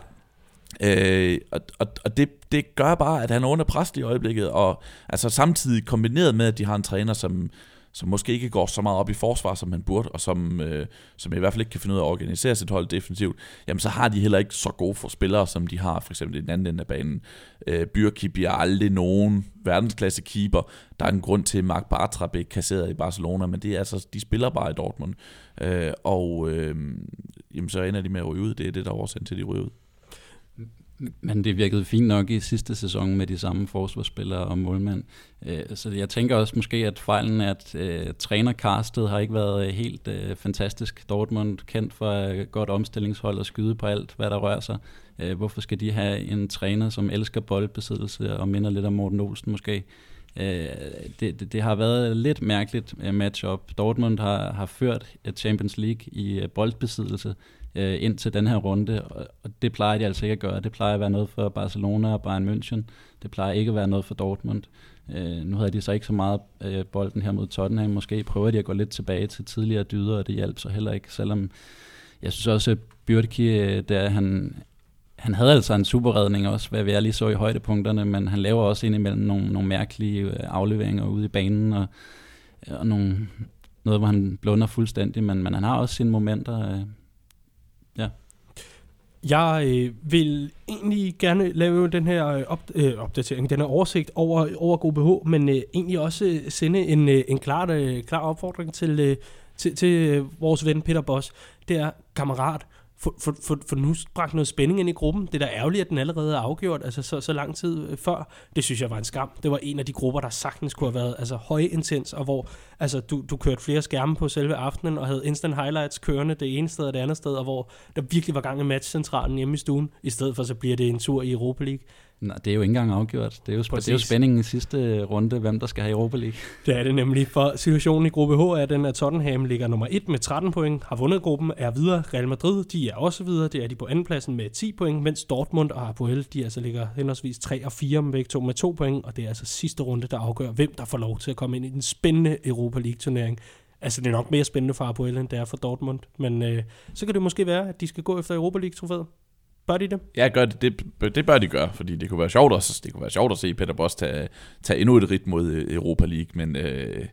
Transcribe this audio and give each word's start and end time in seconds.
Øh, 0.80 1.40
og 1.52 1.62
og, 1.80 1.88
og 2.06 2.18
det, 2.18 2.30
det 2.52 2.76
gør 2.76 2.96
bare, 2.96 3.24
at 3.24 3.32
han 3.32 3.44
er 3.44 3.48
under 3.48 3.66
pres 3.66 3.92
i 3.98 4.02
øjeblikket, 4.02 4.50
og 4.50 4.84
altså 5.10 5.30
samtidig 5.30 5.86
kombineret 5.86 6.36
med, 6.36 6.46
at 6.46 6.58
de 6.58 6.66
har 6.66 6.76
en 6.76 6.84
træner, 6.84 7.14
som, 7.14 7.50
som 7.92 8.10
måske 8.10 8.34
ikke 8.34 8.50
går 8.50 8.66
så 8.66 8.82
meget 8.82 8.98
op 8.98 9.10
i 9.10 9.14
forsvar, 9.14 9.56
som 9.56 9.72
han 9.72 9.84
burde, 9.84 10.10
og 10.10 10.22
som, 10.22 10.62
øh, 10.62 10.86
som 11.18 11.34
i 11.34 11.40
hvert 11.40 11.54
fald 11.54 11.62
ikke 11.62 11.70
kan 11.70 11.80
finde 11.80 11.96
ud 11.96 12.00
af 12.00 12.04
at 12.04 12.08
organisere 12.08 12.56
sit 12.56 12.70
hold 12.70 12.88
defensivt, 12.88 13.36
jamen 13.68 13.80
så 13.80 13.90
har 13.90 14.10
de 14.10 14.20
heller 14.20 14.38
ikke 14.38 14.56
så 14.56 14.70
gode 14.70 14.96
for 14.96 15.08
spillere, 15.08 15.48
som 15.48 15.68
de 15.68 15.80
har 15.80 16.00
for 16.00 16.12
eksempel 16.12 16.38
i 16.38 16.42
den 16.42 16.50
anden 16.50 16.68
ende 16.68 16.82
af 16.82 16.88
banen. 16.88 17.22
Øh, 17.68 17.86
Byrki 17.86 18.28
bliver 18.28 18.52
aldrig 18.52 18.90
nogen 18.90 19.46
verdensklasse 19.64 20.22
keeper. 20.22 20.72
Der 21.00 21.06
er 21.06 21.10
en 21.10 21.22
grund 21.22 21.44
til, 21.44 21.58
at 21.58 21.66
Mark 21.66 21.90
Bartra 21.90 22.28
blev 22.28 22.46
kasseret 22.46 22.90
i 22.90 22.94
Barcelona, 22.94 23.46
men 23.46 23.60
det 23.60 23.74
er 23.74 23.80
altså, 23.80 24.08
de 24.14 24.20
spiller 24.20 24.50
bare 24.50 24.72
i 24.72 24.74
Dortmund. 24.74 25.14
Øh, 25.62 25.92
og 26.04 26.50
øh, 26.50 26.76
jamen, 27.56 27.70
så 27.70 27.82
ender 27.82 28.02
de 28.02 28.10
med 28.10 28.22
at 28.22 28.28
ryge 28.28 28.42
ud. 28.42 28.54
Det 28.54 28.68
er 28.68 28.72
det, 28.72 28.86
der 28.86 28.92
er 28.92 28.96
årsagen 28.96 29.26
til, 29.26 29.36
at 29.36 29.40
de 29.40 29.44
ryger 29.44 29.64
ud. 29.64 29.70
Men 31.22 31.44
det 31.44 31.58
virkede 31.58 31.86
fint 31.86 32.08
nok 32.08 32.30
i 32.30 32.40
sidste 32.40 32.76
sæson 32.76 33.16
med 33.16 33.28
de 33.28 33.38
samme 33.38 33.68
forsvarsspillere 33.68 34.44
og 34.44 34.58
målmænd. 34.58 35.04
Øh, 35.46 35.64
så 35.76 35.90
jeg 35.90 36.10
tænker 36.10 36.36
også 36.36 36.54
måske, 36.56 36.78
at 36.78 37.00
fejlen 37.00 37.42
er, 37.42 37.50
at 37.50 37.76
øh, 37.76 38.08
trænerkastet 38.20 39.10
har 39.10 39.20
ikke 39.20 39.34
været 39.34 39.68
øh, 39.68 39.74
helt 39.74 40.10
fantastisk. 40.36 41.10
Dortmund 41.10 41.58
kendt 41.58 41.94
for 41.94 42.46
godt 42.46 42.70
omstillingshold 42.70 43.38
og 43.38 43.46
skyde 43.46 43.76
på 43.76 43.86
alt, 43.86 44.14
hvad 44.18 44.30
der 44.30 44.38
rører 44.38 44.60
sig. 44.60 44.78
Hvorfor 45.36 45.62
skal 45.62 45.80
de 45.80 45.92
have 45.92 46.20
en 46.20 46.48
træner, 46.48 46.90
som 46.90 47.10
elsker 47.10 47.42
boldbesiddelse 47.42 48.38
og 48.38 48.48
minder 48.48 48.70
lidt 48.70 48.86
om 48.86 48.94
Morten 48.94 49.20
Olsen 49.20 49.52
måske? 49.52 49.84
Det, 50.36 51.20
det, 51.20 51.54
det 51.54 51.62
har 51.62 51.76
været 51.76 52.18
lidt 52.18 52.42
mærkeligt 52.42 53.14
matchup. 53.14 53.72
Dortmund 53.78 54.20
har, 54.20 54.54
har 54.54 54.66
ført 54.66 55.06
Champions 55.36 55.78
League 55.78 56.02
i 56.12 56.48
boldbesiddelse, 56.48 57.36
øh, 57.76 57.98
ind 58.04 58.18
til 58.18 58.34
den 58.34 58.48
her 58.48 58.56
runde, 58.56 59.02
og, 59.02 59.28
det 59.62 59.72
plejer 59.72 59.98
de 59.98 60.06
altså 60.06 60.26
ikke 60.26 60.34
at 60.34 60.40
gøre. 60.40 60.60
Det 60.60 60.72
plejer 60.72 60.94
at 60.94 61.00
være 61.00 61.10
noget 61.10 61.30
for 61.30 61.50
Barcelona 61.50 62.14
og 62.14 62.22
Bayern 62.22 62.50
München. 62.50 62.82
Det 63.22 63.32
plejer 63.32 63.54
ikke 63.54 63.70
at 63.70 63.76
være 63.76 63.88
noget 63.88 64.06
for 64.06 64.16
Dortmund. 64.16 64.64
Øh, 65.16 65.46
nu 65.46 65.58
havde 65.58 65.72
de 65.72 65.82
så 65.82 65.92
ikke 65.92 66.06
så 66.06 66.14
meget 66.14 66.40
øh, 66.62 66.86
bolden 66.86 67.22
her 67.22 67.32
mod 67.32 67.48
Tottenham. 67.48 67.90
Måske 67.90 68.24
prøver 68.24 68.52
de 68.52 68.60
at 68.60 68.66
gå 68.66 68.74
lidt 68.74 68.90
tilbage 68.90 69.28
til 69.28 69.46
tidligere 69.46 69.84
dyder, 69.84 70.18
og 70.18 70.28
det 70.28 70.36
hjalp 70.36 70.60
så 70.60 70.70
heller 70.70 70.92
ikke, 70.92 71.14
selvom 71.14 71.52
jeg 72.22 72.34
synes 72.34 72.48
også, 72.48 72.72
at 72.72 72.78
Bjørki, 73.06 73.48
øh, 73.48 73.84
der 73.90 74.10
han, 74.10 74.56
han 75.16 75.36
havde 75.36 75.52
altså 75.52 75.74
en 75.74 75.86
superredning 75.86 76.48
også, 76.48 76.70
hvad 76.70 76.84
vi 76.84 76.92
lige 76.92 77.14
så 77.14 77.30
i 77.30 77.34
højdepunkterne, 77.34 78.06
men 78.06 78.28
han 78.28 78.40
laver 78.40 78.64
også 78.64 78.86
indimellem 78.86 79.22
nogle, 79.22 79.54
nogle 79.54 79.68
mærkelige 79.68 80.22
øh, 80.22 80.34
afleveringer 80.44 81.08
ude 81.08 81.26
i 81.26 81.28
banen, 81.28 81.74
og, 81.74 81.86
og 82.68 82.88
nogle, 82.88 83.28
noget, 83.84 84.00
hvor 84.00 84.08
han 84.08 84.38
blunder 84.42 84.68
fuldstændig, 84.68 85.24
men, 85.24 85.44
men 85.44 85.54
han 85.54 85.64
har 85.64 85.78
også 85.78 85.96
sine 85.96 86.10
momenter. 86.10 86.74
Øh, 86.74 86.80
Ja. 89.30 89.52
Jeg 89.52 89.68
øh, 89.68 89.94
vil 90.12 90.52
egentlig 90.68 91.16
gerne 91.20 91.52
lave 91.52 91.88
den 91.88 92.08
her 92.08 92.28
øh, 92.28 92.44
op, 92.48 92.60
øh, 92.76 92.98
opdatering, 92.98 93.50
den 93.50 93.60
her 93.60 93.68
oversigt 93.68 94.12
over, 94.16 94.48
over 94.58 94.78
gruppe 94.78 95.30
men 95.30 95.50
øh, 95.50 95.62
egentlig 95.74 96.00
også 96.00 96.26
øh, 96.26 96.52
sende 96.52 96.80
en, 96.80 97.10
øh, 97.10 97.24
en 97.28 97.38
klar, 97.38 97.68
øh, 97.70 98.04
klar 98.04 98.20
opfordring 98.20 98.74
til, 98.74 99.00
øh, 99.00 99.18
til, 99.58 99.76
til 99.76 99.90
øh, 99.90 100.42
vores 100.42 100.66
ven 100.66 100.82
Peter 100.82 101.02
Boss. 101.02 101.32
Det 101.68 101.78
er, 101.78 101.92
kammerat, 102.16 102.66
få, 103.04 103.16
få, 103.20 103.36
få, 103.44 103.58
få 103.68 103.76
nu 103.76 103.96
bragt 104.16 104.34
noget 104.34 104.48
spænding 104.48 104.80
ind 104.80 104.90
i 104.90 104.92
gruppen. 104.92 105.26
Det 105.26 105.36
er 105.42 105.46
da 105.46 105.52
ærgerligt, 105.54 105.82
at 105.82 105.90
den 105.90 105.98
allerede 105.98 106.36
er 106.36 106.40
afgjort, 106.40 106.82
altså 106.84 107.02
så, 107.02 107.22
så 107.22 107.34
lang 107.34 107.56
tid 107.56 107.90
øh, 107.90 107.98
før. 107.98 108.32
Det 108.56 108.64
synes 108.64 108.82
jeg 108.82 108.90
var 108.90 108.98
en 108.98 109.04
skam. 109.04 109.32
Det 109.44 109.52
var 109.52 109.60
en 109.62 109.80
af 109.80 109.86
de 109.86 109.94
grupper, 109.94 110.20
der 110.20 110.30
sagtens 110.30 110.74
kunne 110.74 110.92
have 110.92 110.96
været 110.96 111.16
altså, 111.20 111.36
højintens, 111.36 112.14
og 112.14 112.24
hvor 112.24 112.48
altså, 112.80 113.00
du, 113.00 113.24
du 113.30 113.38
kørte 113.38 113.62
flere 113.62 113.82
skærme 113.82 114.16
på 114.16 114.30
selve 114.30 114.56
aftenen, 114.56 114.98
og 114.98 115.08
havde 115.08 115.26
instant 115.26 115.56
highlights 115.56 115.98
kørende 115.98 116.36
det 116.36 116.58
ene 116.58 116.70
sted 116.70 116.86
og 116.86 116.94
det 116.94 117.00
andet 117.00 117.18
sted, 117.18 117.34
og 117.34 117.44
hvor 117.44 117.70
der 117.96 118.02
virkelig 118.02 118.36
var 118.36 118.42
gang 118.42 118.60
i 118.60 118.64
matchcentralen 118.64 119.38
hjemme 119.38 119.54
i 119.54 119.58
stuen, 119.58 119.90
i 120.04 120.10
stedet 120.10 120.36
for 120.36 120.44
så 120.44 120.56
bliver 120.56 120.76
det 120.76 120.90
en 120.90 121.00
tur 121.00 121.22
i 121.22 121.32
Europa 121.32 121.64
League. 121.64 121.84
Nej, 122.22 122.38
det 122.46 122.52
er 122.52 122.56
jo 122.56 122.62
ikke 122.62 122.70
engang 122.70 122.92
afgjort. 122.92 123.42
Det 123.46 123.52
er 123.52 123.58
jo, 123.58 123.64
det 123.64 123.88
er 123.88 123.92
jo 123.92 123.98
spændingen 123.98 124.40
i 124.40 124.44
sidste 124.44 125.04
runde, 125.04 125.40
hvem 125.40 125.60
der 125.60 125.68
skal 125.68 125.84
have 125.84 125.92
Europa 125.92 126.18
League. 126.18 126.38
Det 126.66 126.78
er 126.78 126.84
det 126.84 126.96
nemlig, 126.96 127.28
for 127.28 127.54
situationen 127.56 128.06
i 128.06 128.10
gruppe 128.10 128.38
H 128.38 128.62
er 128.62 128.66
den, 128.66 128.86
at 128.86 128.96
Tottenham 128.96 129.46
ligger 129.46 129.68
nummer 129.68 129.88
1 129.90 130.10
med 130.10 130.20
13 130.20 130.52
point, 130.52 130.84
har 130.84 130.96
vundet 130.96 131.22
gruppen, 131.22 131.52
er 131.58 131.72
videre. 131.72 132.04
Real 132.14 132.28
Madrid, 132.28 132.64
de 132.64 132.90
er 132.90 132.96
også 132.96 133.24
videre, 133.24 133.48
det 133.48 133.64
er 133.64 133.68
de 133.68 133.76
på 133.76 133.88
andenpladsen 133.88 134.36
med 134.36 134.50
10 134.50 134.72
point, 134.72 135.04
mens 135.04 135.24
Dortmund 135.24 135.72
og 135.72 135.90
Apoel, 135.90 136.28
de 136.34 136.44
altså 136.44 136.60
ligger 136.60 136.88
henholdsvis 136.96 137.40
3 137.40 137.66
og 137.66 137.72
4 137.72 138.02
med 138.02 138.12
begge 138.12 138.28
to 138.28 138.40
med 138.40 138.54
2 138.54 138.72
point, 138.72 139.06
og 139.06 139.16
det 139.16 139.24
er 139.24 139.28
altså 139.28 139.46
sidste 139.46 139.84
runde, 139.84 140.08
der 140.08 140.20
afgør, 140.20 140.52
hvem 140.52 140.74
der 140.78 140.86
får 140.86 140.98
lov 140.98 141.20
til 141.20 141.32
at 141.32 141.38
komme 141.38 141.58
ind 141.58 141.66
i 141.66 141.70
den 141.70 141.82
spændende 141.82 142.48
Europa 142.48 142.80
League-turnering. 142.80 143.40
Altså, 143.82 144.02
det 144.02 144.08
er 144.08 144.12
nok 144.12 144.32
mere 144.32 144.44
spændende 144.44 144.74
for 144.74 144.86
Apoel, 144.86 145.18
end 145.18 145.30
det 145.30 145.40
er 145.40 145.46
for 145.46 145.58
Dortmund, 145.58 146.00
men 146.18 146.44
øh, 146.44 146.64
så 146.94 147.06
kan 147.06 147.14
det 147.14 147.22
måske 147.22 147.46
være, 147.46 147.70
at 147.70 147.82
de 147.82 147.88
skal 147.88 148.04
gå 148.04 148.20
efter 148.20 148.36
Europa 148.36 148.60
League-trofæet. 148.60 149.06
Bør 149.68 149.78
de 149.78 149.88
det? 149.88 150.00
Ja, 150.18 150.28
gør 150.28 150.46
det. 150.46 150.62
det. 150.62 151.16
Det 151.16 151.26
bør 151.26 151.38
de 151.38 151.48
gøre, 151.48 151.74
fordi 151.74 151.96
det 151.96 152.10
kunne 152.10 152.20
være 152.20 152.30
sjovt 152.30 152.54
at, 152.54 152.80
det 152.84 152.94
kunne 152.94 153.02
være 153.02 153.10
sjovt 153.10 153.32
at 153.32 153.38
se 153.38 153.54
Peter 153.54 153.74
Boss 153.74 153.96
tage, 153.96 154.28
tage 154.64 154.80
endnu 154.80 154.98
et 154.98 155.12
rit 155.12 155.28
mod 155.28 155.46
øh, 155.46 155.74
Europa 155.74 156.06
League, 156.06 156.32
men 156.34 156.56
øh, 156.56 157.06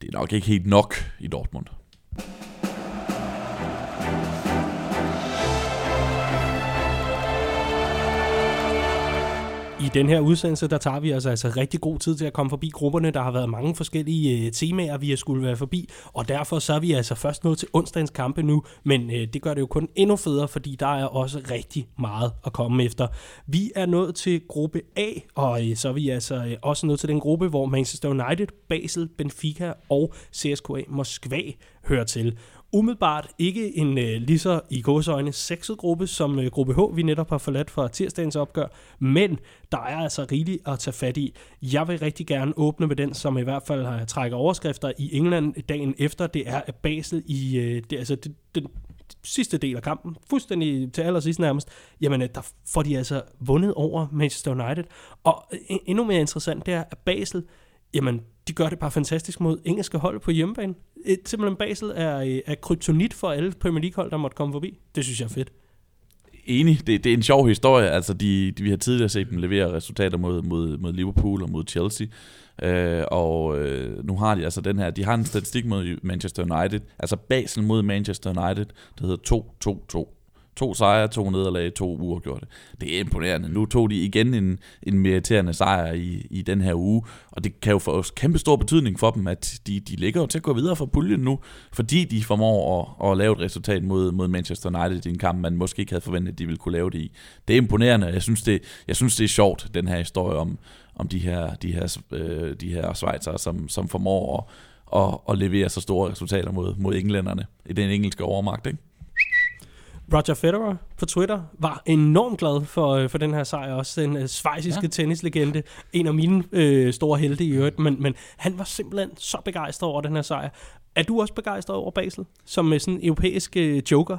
det 0.00 0.08
er 0.08 0.18
nok 0.18 0.32
ikke 0.32 0.46
helt 0.46 0.66
nok 0.66 0.94
i 1.20 1.28
Dortmund. 1.28 1.66
I 9.80 9.90
den 9.94 10.08
her 10.08 10.20
udsendelse, 10.20 10.68
der 10.68 10.78
tager 10.78 11.00
vi 11.00 11.10
altså, 11.10 11.30
altså 11.30 11.52
rigtig 11.56 11.80
god 11.80 11.98
tid 11.98 12.16
til 12.16 12.24
at 12.24 12.32
komme 12.32 12.50
forbi 12.50 12.68
grupperne. 12.68 13.10
Der 13.10 13.22
har 13.22 13.30
været 13.30 13.50
mange 13.50 13.74
forskellige 13.74 14.46
øh, 14.46 14.52
temaer, 14.52 14.98
vi 14.98 15.08
har 15.08 15.16
skulle 15.16 15.42
være 15.42 15.56
forbi, 15.56 15.88
og 16.04 16.28
derfor 16.28 16.58
så 16.58 16.72
er 16.74 16.78
vi 16.80 16.92
altså 16.92 17.14
først 17.14 17.44
nået 17.44 17.58
til 17.58 17.68
onsdagens 17.72 18.10
kampe 18.10 18.42
nu, 18.42 18.62
men 18.84 19.10
øh, 19.10 19.28
det 19.32 19.42
gør 19.42 19.54
det 19.54 19.60
jo 19.60 19.66
kun 19.66 19.88
endnu 19.94 20.16
federe, 20.16 20.48
fordi 20.48 20.76
der 20.80 20.86
er 20.86 21.04
også 21.04 21.40
rigtig 21.50 21.88
meget 21.98 22.32
at 22.46 22.52
komme 22.52 22.84
efter. 22.84 23.06
Vi 23.46 23.70
er 23.76 23.86
nået 23.86 24.14
til 24.14 24.40
gruppe 24.48 24.80
A, 24.96 25.08
og 25.34 25.68
øh, 25.68 25.76
så 25.76 25.88
er 25.88 25.92
vi 25.92 26.08
altså 26.08 26.34
øh, 26.34 26.56
også 26.62 26.86
nået 26.86 27.00
til 27.00 27.08
den 27.08 27.20
gruppe, 27.20 27.48
hvor 27.48 27.66
Manchester 27.66 28.08
United, 28.08 28.46
Basel, 28.68 29.08
Benfica 29.18 29.72
og 29.88 30.14
CSKA 30.34 30.82
Moskva 30.88 31.40
hører 31.88 32.04
til. 32.04 32.38
Umiddelbart 32.72 33.28
ikke 33.38 33.78
en 33.78 33.98
øh, 33.98 34.04
lige 34.04 34.38
så 34.38 34.60
i 34.70 34.82
gåsøjne 34.82 35.32
sexet 35.32 35.78
gruppe 35.78 36.06
som 36.06 36.38
øh, 36.38 36.46
gruppe 36.46 36.74
H, 36.74 36.96
vi 36.96 37.02
netop 37.02 37.30
har 37.30 37.38
forladt 37.38 37.70
fra 37.70 37.88
tirsdagens 37.88 38.36
opgør, 38.36 38.66
men 38.98 39.38
der 39.72 39.78
er 39.78 39.96
altså 39.96 40.26
rigeligt 40.32 40.68
at 40.68 40.78
tage 40.78 40.94
fat 40.94 41.16
i. 41.16 41.34
Jeg 41.62 41.88
vil 41.88 41.98
rigtig 41.98 42.26
gerne 42.26 42.52
åbne 42.56 42.86
med 42.86 42.96
den, 42.96 43.14
som 43.14 43.38
i 43.38 43.42
hvert 43.42 43.62
fald 43.66 43.84
har 43.84 44.04
trækket 44.04 44.36
overskrifter 44.36 44.92
i 44.98 45.16
England 45.16 45.54
dagen 45.68 45.94
efter. 45.98 46.26
Det 46.26 46.48
er 46.48 46.60
Basel 46.82 47.22
i 47.26 47.58
øh, 47.58 47.82
det, 47.90 47.96
altså 47.96 48.16
det, 48.16 48.34
den 48.54 48.66
sidste 49.24 49.58
del 49.58 49.76
af 49.76 49.82
kampen, 49.82 50.16
fuldstændig 50.30 50.92
til 50.92 51.02
allersidst 51.02 51.38
nærmest, 51.38 51.68
jamen 52.00 52.22
øh, 52.22 52.28
der 52.34 52.52
får 52.66 52.82
de 52.82 52.98
altså 52.98 53.22
vundet 53.40 53.74
over 53.74 54.06
Manchester 54.12 54.50
United. 54.50 54.84
Og 55.24 55.44
øh, 55.52 55.76
endnu 55.86 56.04
mere 56.04 56.20
interessant, 56.20 56.66
det 56.66 56.74
er, 56.74 56.84
at 56.90 56.98
Basel, 56.98 57.42
jamen 57.94 58.20
de 58.48 58.52
gør 58.52 58.68
det 58.68 58.78
bare 58.78 58.90
fantastisk 58.90 59.40
mod 59.40 59.58
engelske 59.64 59.98
hold 59.98 60.20
på 60.20 60.30
hjemmebane. 60.30 60.74
Et, 61.04 61.20
simpelthen 61.24 61.56
Basel 61.56 61.92
er, 61.94 62.40
er 62.46 62.54
kryptonit 62.54 63.14
for 63.14 63.30
alle 63.30 63.52
Premier 63.52 63.80
League-hold, 63.80 64.10
der 64.10 64.16
måtte 64.16 64.34
komme 64.34 64.52
forbi. 64.52 64.78
Det 64.94 65.04
synes 65.04 65.20
jeg 65.20 65.24
er 65.26 65.30
fedt. 65.30 65.52
Enig, 66.44 66.86
det, 66.86 67.04
det 67.04 67.12
er 67.12 67.16
en 67.16 67.22
sjov 67.22 67.48
historie. 67.48 67.90
Altså, 67.90 68.14
de, 68.14 68.50
de, 68.50 68.62
vi 68.62 68.70
har 68.70 68.76
tidligere 68.76 69.08
set 69.08 69.30
dem 69.30 69.38
levere 69.38 69.72
resultater 69.72 70.18
mod, 70.18 70.42
mod, 70.42 70.78
mod 70.78 70.92
Liverpool 70.92 71.42
og 71.42 71.50
mod 71.50 71.64
Chelsea. 71.68 72.06
Øh, 72.62 73.04
og 73.10 73.58
øh, 73.58 74.06
nu 74.06 74.16
har 74.16 74.34
de 74.34 74.44
altså 74.44 74.60
den 74.60 74.78
her, 74.78 74.90
de 74.90 75.04
har 75.04 75.14
en 75.14 75.24
statistik 75.24 75.66
mod 75.66 75.96
Manchester 76.02 76.42
United, 76.42 76.80
altså 76.98 77.16
Basel 77.16 77.62
mod 77.62 77.82
Manchester 77.82 78.30
United, 78.30 78.66
der 78.98 79.06
hedder 79.06 79.42
2-2-2. 80.04 80.17
To 80.58 80.74
sejre, 80.74 81.08
to 81.08 81.30
nederlag, 81.30 81.74
to 81.74 81.96
uafgjorte. 81.96 82.46
Det 82.80 82.96
er 82.96 83.00
imponerende. 83.00 83.48
Nu 83.48 83.66
tog 83.66 83.90
de 83.90 84.04
igen 84.04 84.34
en, 84.34 84.58
en 84.82 84.98
meriterende 84.98 85.54
sejr 85.54 85.92
i, 85.92 86.26
i 86.30 86.42
den 86.42 86.60
her 86.60 86.74
uge, 86.74 87.02
og 87.30 87.44
det 87.44 87.60
kan 87.60 87.72
jo 87.72 87.78
få 87.78 88.04
kæmpe 88.16 88.38
stor 88.38 88.56
betydning 88.56 88.98
for 88.98 89.10
dem, 89.10 89.26
at 89.26 89.60
de, 89.66 89.80
de 89.80 89.96
ligger 89.96 90.20
jo 90.20 90.26
til 90.26 90.38
at 90.38 90.42
gå 90.42 90.52
videre 90.52 90.76
fra 90.76 90.86
puljen 90.86 91.20
nu, 91.20 91.38
fordi 91.72 92.04
de 92.04 92.24
formår 92.24 92.96
at, 93.02 93.10
at 93.10 93.18
lave 93.18 93.32
et 93.32 93.40
resultat 93.40 93.84
mod, 93.84 94.12
mod 94.12 94.28
Manchester 94.28 94.84
United 94.84 95.06
i 95.06 95.08
en 95.08 95.18
kamp, 95.18 95.40
man 95.40 95.56
måske 95.56 95.80
ikke 95.80 95.92
havde 95.92 96.04
forventet, 96.04 96.32
at 96.32 96.38
de 96.38 96.46
ville 96.46 96.58
kunne 96.58 96.72
lave 96.72 96.90
det 96.90 96.98
i. 96.98 97.12
Det 97.48 97.54
er 97.54 97.58
imponerende. 97.58 98.06
Jeg 98.06 98.22
synes, 98.22 98.42
det, 98.42 98.62
jeg 98.88 98.96
synes, 98.96 99.16
det 99.16 99.24
er 99.24 99.28
sjovt, 99.28 99.66
den 99.74 99.88
her 99.88 99.98
historie 99.98 100.36
om, 100.36 100.58
om 100.94 101.08
de 101.08 101.18
her, 101.18 101.54
de 101.54 101.72
her, 101.72 101.98
øh, 102.10 102.56
de 102.60 102.68
her 102.68 102.92
Schweizere, 102.92 103.38
som, 103.38 103.68
som 103.68 103.88
formår 103.88 104.48
at, 104.94 105.02
at, 105.02 105.18
at 105.28 105.38
levere 105.38 105.68
så 105.68 105.80
store 105.80 106.10
resultater 106.10 106.52
mod, 106.52 106.74
mod 106.78 106.94
englænderne 106.94 107.46
i 107.66 107.72
den 107.72 107.90
engelske 107.90 108.24
overmagt. 108.24 108.66
Ikke? 108.66 108.78
Roger 110.12 110.34
Federer 110.34 110.76
på 110.98 111.06
Twitter 111.06 111.42
var 111.58 111.82
enormt 111.86 112.38
glad 112.38 112.64
for, 112.64 112.88
øh, 112.88 113.08
for 113.08 113.18
den 113.18 113.34
her 113.34 113.44
sejr. 113.44 113.74
Også 113.74 114.00
den 114.00 114.16
uh, 114.16 114.26
svejsiske 114.26 114.82
ja. 114.82 114.88
tennislegende. 114.88 115.62
En 115.92 116.06
af 116.06 116.14
mine 116.14 116.44
øh, 116.52 116.92
store 116.92 117.18
helte 117.18 117.44
i 117.44 117.50
øvrigt. 117.50 117.78
Men, 117.78 118.02
men 118.02 118.14
han 118.36 118.58
var 118.58 118.64
simpelthen 118.64 119.10
så 119.16 119.38
begejstret 119.44 119.88
over 119.88 120.00
den 120.00 120.14
her 120.14 120.22
sejr. 120.22 120.48
Er 120.94 121.02
du 121.02 121.20
også 121.20 121.34
begejstret 121.34 121.76
over 121.76 121.90
Basel? 121.90 122.24
Som 122.44 122.72
uh, 122.72 122.78
sådan 122.78 122.94
en 122.94 123.00
europæisk 123.02 123.56
uh, 123.56 123.90
joker? 123.90 124.18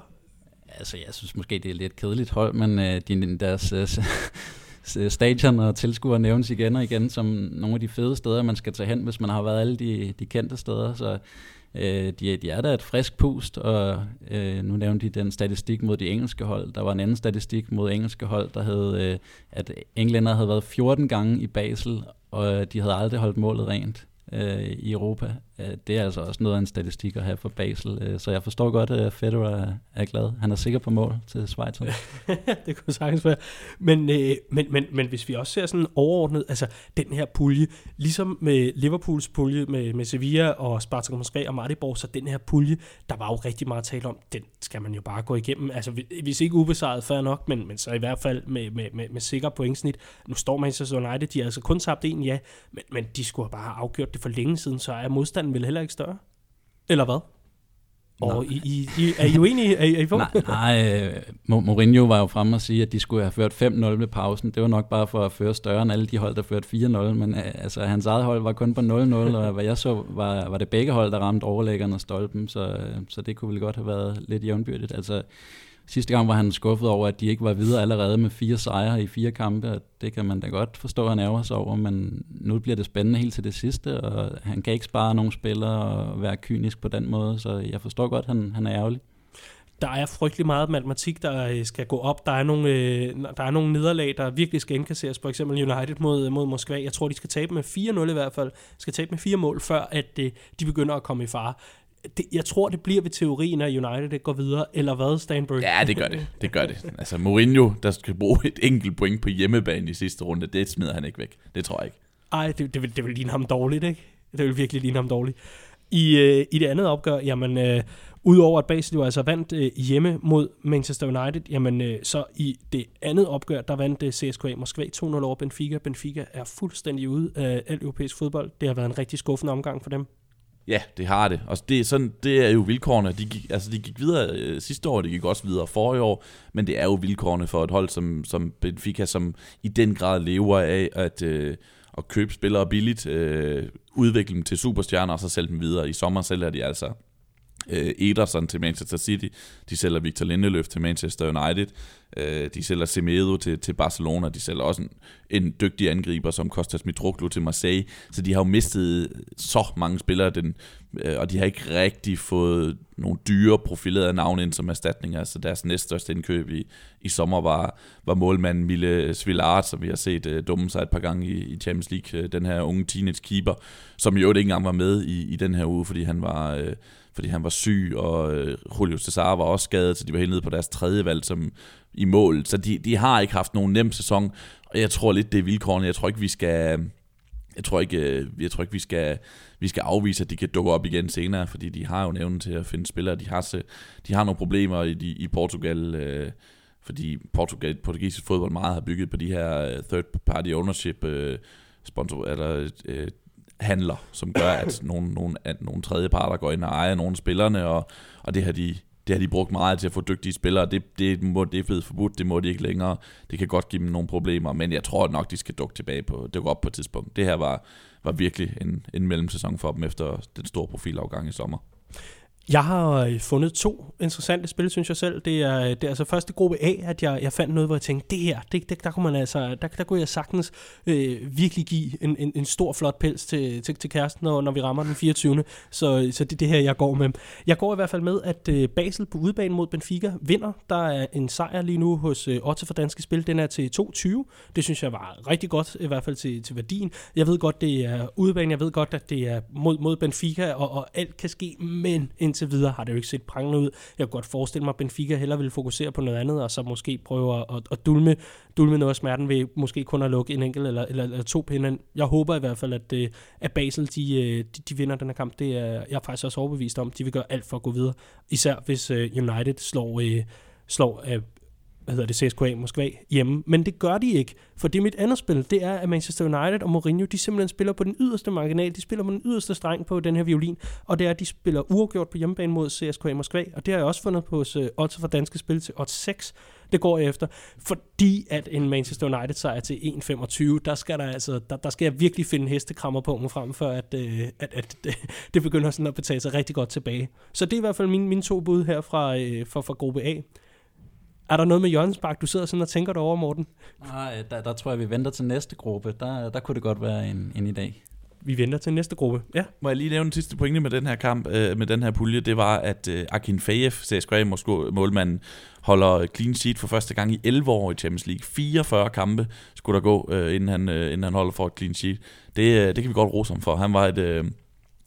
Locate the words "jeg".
1.06-1.14, 28.32-28.44, 69.64-69.78, 87.58-87.82, 96.84-96.94, 102.32-102.46, 111.82-111.86, 184.80-184.90, 185.86-185.96, 187.56-187.64, 188.40-188.52, 214.72-214.84, 222.52-222.64, 224.90-224.98, 227.04-227.20, 227.22-227.34, 227.76-227.82, 230.00-230.08, 236.60-236.78, 237.48-237.58, 244.84-244.92, 247.16-247.28, 248.52-248.60, 253.98-254.08, 261.96-262.06, 265.90-265.96, 283.80-283.88, 286.98-287.08, 291.86-292.00, 304.72-304.80, 309.70-309.76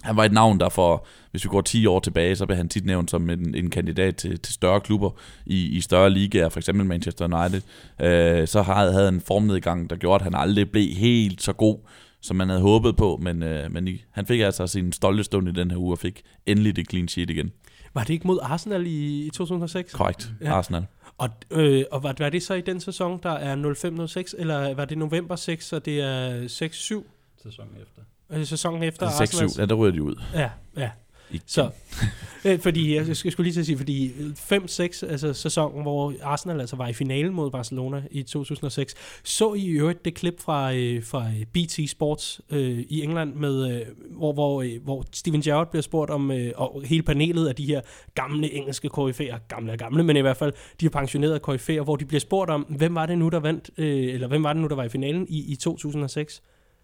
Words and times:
han 0.02 0.16
var 0.16 0.24
et 0.24 0.32
navn, 0.32 0.60
der 0.60 0.68
for, 0.68 1.06
hvis 1.30 1.44
vi 1.44 1.48
går 1.48 1.60
10 1.60 1.86
år 1.86 2.00
tilbage, 2.00 2.36
så 2.36 2.46
blev 2.46 2.56
han 2.56 2.68
tit 2.68 2.86
nævnt 2.86 3.10
som 3.10 3.30
en, 3.30 3.54
en 3.54 3.70
kandidat 3.70 4.16
til, 4.16 4.38
til 4.38 4.54
større 4.54 4.80
klubber 4.80 5.10
i, 5.46 5.66
i 5.66 5.80
større 5.80 6.10
ligaer, 6.10 6.48
for 6.48 6.60
eksempel 6.60 6.86
Manchester 6.86 7.24
United. 7.24 7.60
Øh, 8.00 8.48
så 8.48 8.62
havde, 8.62 8.92
havde 8.92 9.04
han 9.04 9.14
en 9.14 9.20
formnedgang, 9.20 9.90
der 9.90 9.96
gjorde, 9.96 10.14
at 10.14 10.22
han 10.22 10.34
aldrig 10.34 10.70
blev 10.70 10.94
helt 10.94 11.42
så 11.42 11.52
god, 11.52 11.78
som 12.20 12.36
man 12.36 12.48
havde 12.48 12.62
håbet 12.62 12.96
på, 12.96 13.18
men, 13.22 13.42
øh, 13.42 13.72
men 13.72 13.88
i, 13.88 14.04
han 14.10 14.26
fik 14.26 14.40
altså 14.40 14.66
sin 14.66 14.92
stolte 14.92 15.24
stund 15.24 15.48
i 15.48 15.52
den 15.52 15.70
her 15.70 15.78
uge 15.78 15.94
og 15.94 15.98
fik 15.98 16.22
endelig 16.46 16.76
det 16.76 16.90
clean 16.90 17.08
sheet 17.08 17.30
igen. 17.30 17.52
Var 17.94 18.02
det 18.04 18.10
ikke 18.10 18.26
mod 18.26 18.38
Arsenal 18.42 18.86
i, 18.86 19.26
i 19.26 19.30
2006? 19.30 19.94
Korrekt, 19.94 20.32
ja. 20.40 20.54
Arsenal. 20.54 20.86
Og, 21.18 21.28
øh, 21.50 21.84
og 21.92 22.02
var, 22.02 22.14
var 22.18 22.28
det 22.28 22.42
så 22.42 22.54
i 22.54 22.60
den 22.60 22.80
sæson, 22.80 23.20
der 23.22 23.30
er 23.30 23.56
05-06, 23.56 24.40
eller 24.40 24.74
var 24.74 24.84
det 24.84 24.98
november 24.98 25.36
6, 25.36 25.66
så 25.66 25.78
det 25.78 26.00
er 26.00 26.42
6-7? 26.42 27.04
Sæsonen 27.42 27.72
efter 27.82 28.02
øh, 28.32 28.46
sæsonen 28.46 28.82
efter 28.82 29.06
6-7, 29.08 29.22
Arsenal. 29.22 29.50
ja, 29.58 29.66
der 29.66 29.74
ryger 29.74 29.92
de 29.92 30.02
ud. 30.02 30.14
Ja, 30.34 30.50
ja. 30.76 30.90
Igen. 31.32 31.42
Så, 31.46 31.70
øh, 32.46 32.58
fordi, 32.60 32.96
jeg 32.96 33.16
skulle 33.16 33.42
lige 33.42 33.52
til 33.52 33.60
at 33.60 33.66
sige, 33.66 33.78
fordi 33.78 34.10
5-6, 34.10 35.06
altså 35.06 35.32
sæsonen, 35.32 35.82
hvor 35.82 36.14
Arsenal 36.22 36.60
altså 36.60 36.76
var 36.76 36.88
i 36.88 36.92
finalen 36.92 37.34
mod 37.34 37.50
Barcelona 37.50 38.02
i 38.10 38.22
2006, 38.22 38.94
så 39.24 39.54
I 39.54 39.68
øvrigt 39.68 40.04
det 40.04 40.14
klip 40.14 40.40
fra, 40.40 40.74
øh, 40.74 41.04
fra 41.04 41.26
BT 41.52 41.90
Sports 41.90 42.40
øh, 42.50 42.84
i 42.88 43.02
England, 43.02 43.34
med, 43.34 43.74
øh, 43.74 43.86
hvor, 44.10 44.32
hvor, 44.32 44.62
øh, 44.62 44.84
hvor 44.84 45.04
Steven 45.12 45.40
Gerrard 45.40 45.70
bliver 45.70 45.82
spurgt 45.82 46.10
om, 46.10 46.30
øh, 46.30 46.52
og 46.56 46.82
hele 46.84 47.02
panelet 47.02 47.48
af 47.48 47.54
de 47.54 47.66
her 47.66 47.80
gamle 48.14 48.52
engelske 48.52 48.88
koryfæer, 48.88 49.38
gamle 49.48 49.72
og 49.72 49.78
gamle, 49.78 50.04
men 50.04 50.16
i 50.16 50.20
hvert 50.20 50.36
fald 50.36 50.52
de 50.80 50.84
her 50.84 50.90
pensionerede 50.90 51.38
koryfæer, 51.38 51.82
hvor 51.82 51.96
de 51.96 52.04
bliver 52.04 52.20
spurgt 52.20 52.50
om, 52.50 52.62
hvem 52.62 52.94
var 52.94 53.06
det 53.06 53.18
nu, 53.18 53.28
der 53.28 53.40
vandt, 53.40 53.70
øh, 53.78 54.14
eller 54.14 54.28
hvem 54.28 54.44
var 54.44 54.52
det 54.52 54.62
nu, 54.62 54.68
der 54.68 54.76
var 54.76 54.84
i 54.84 54.88
finalen 54.88 55.26
i, 55.28 55.52
i 55.52 55.56
2006? 55.56 56.42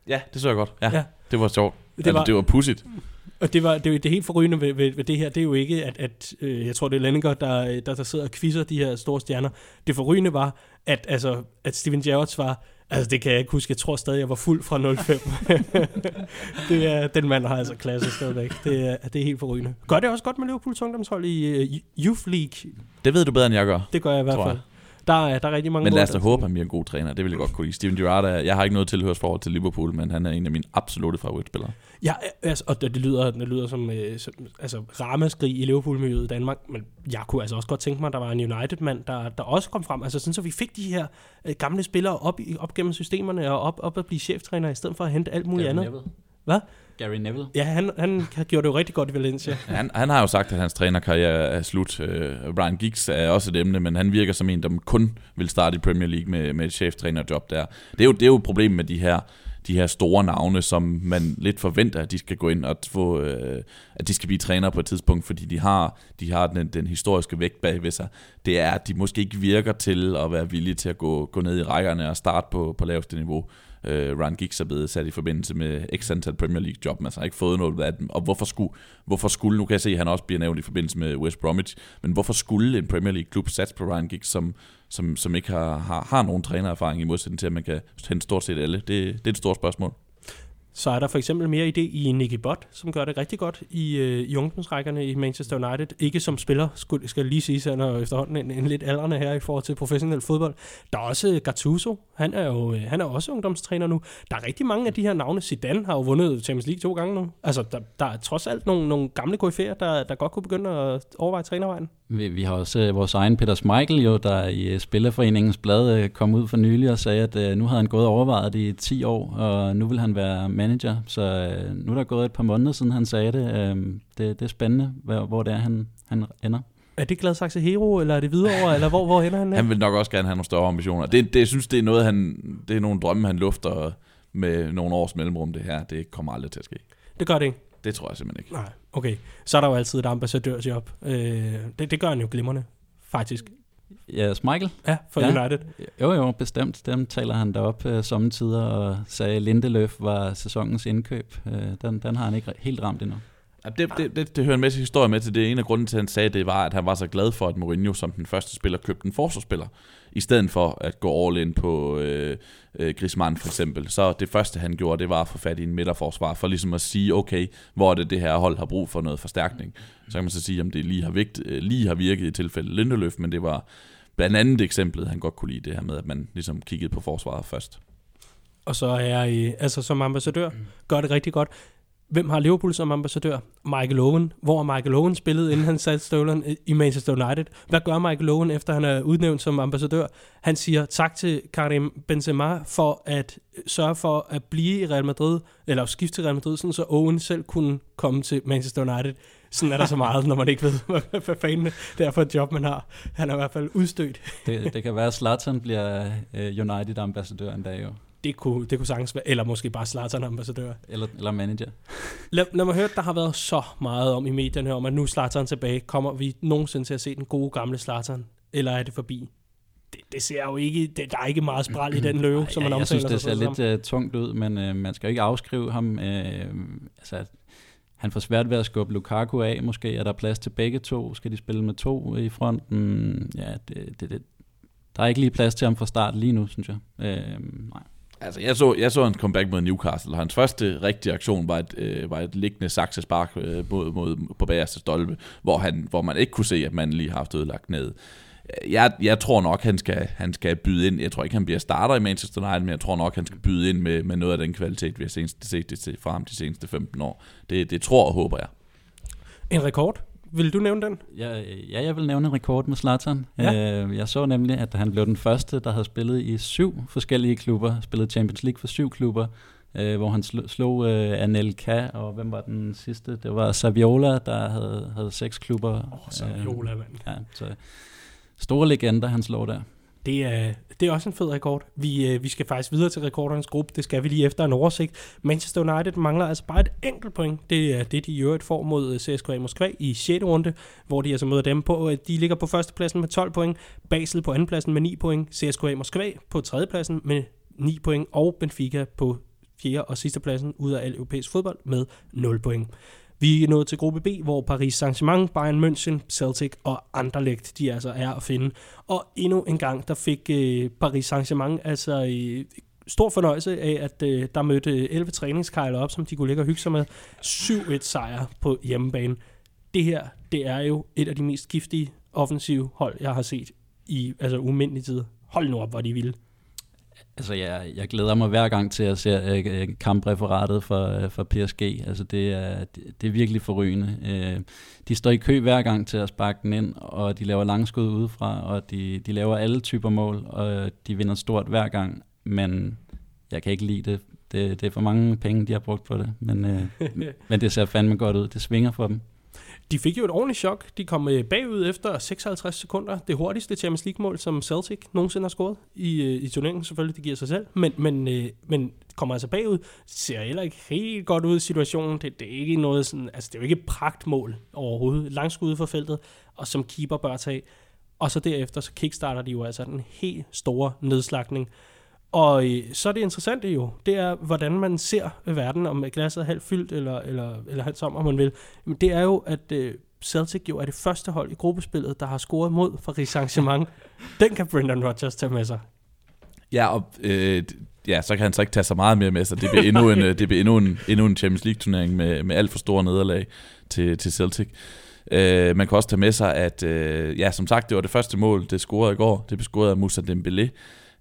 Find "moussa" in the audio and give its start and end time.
399.76-400.00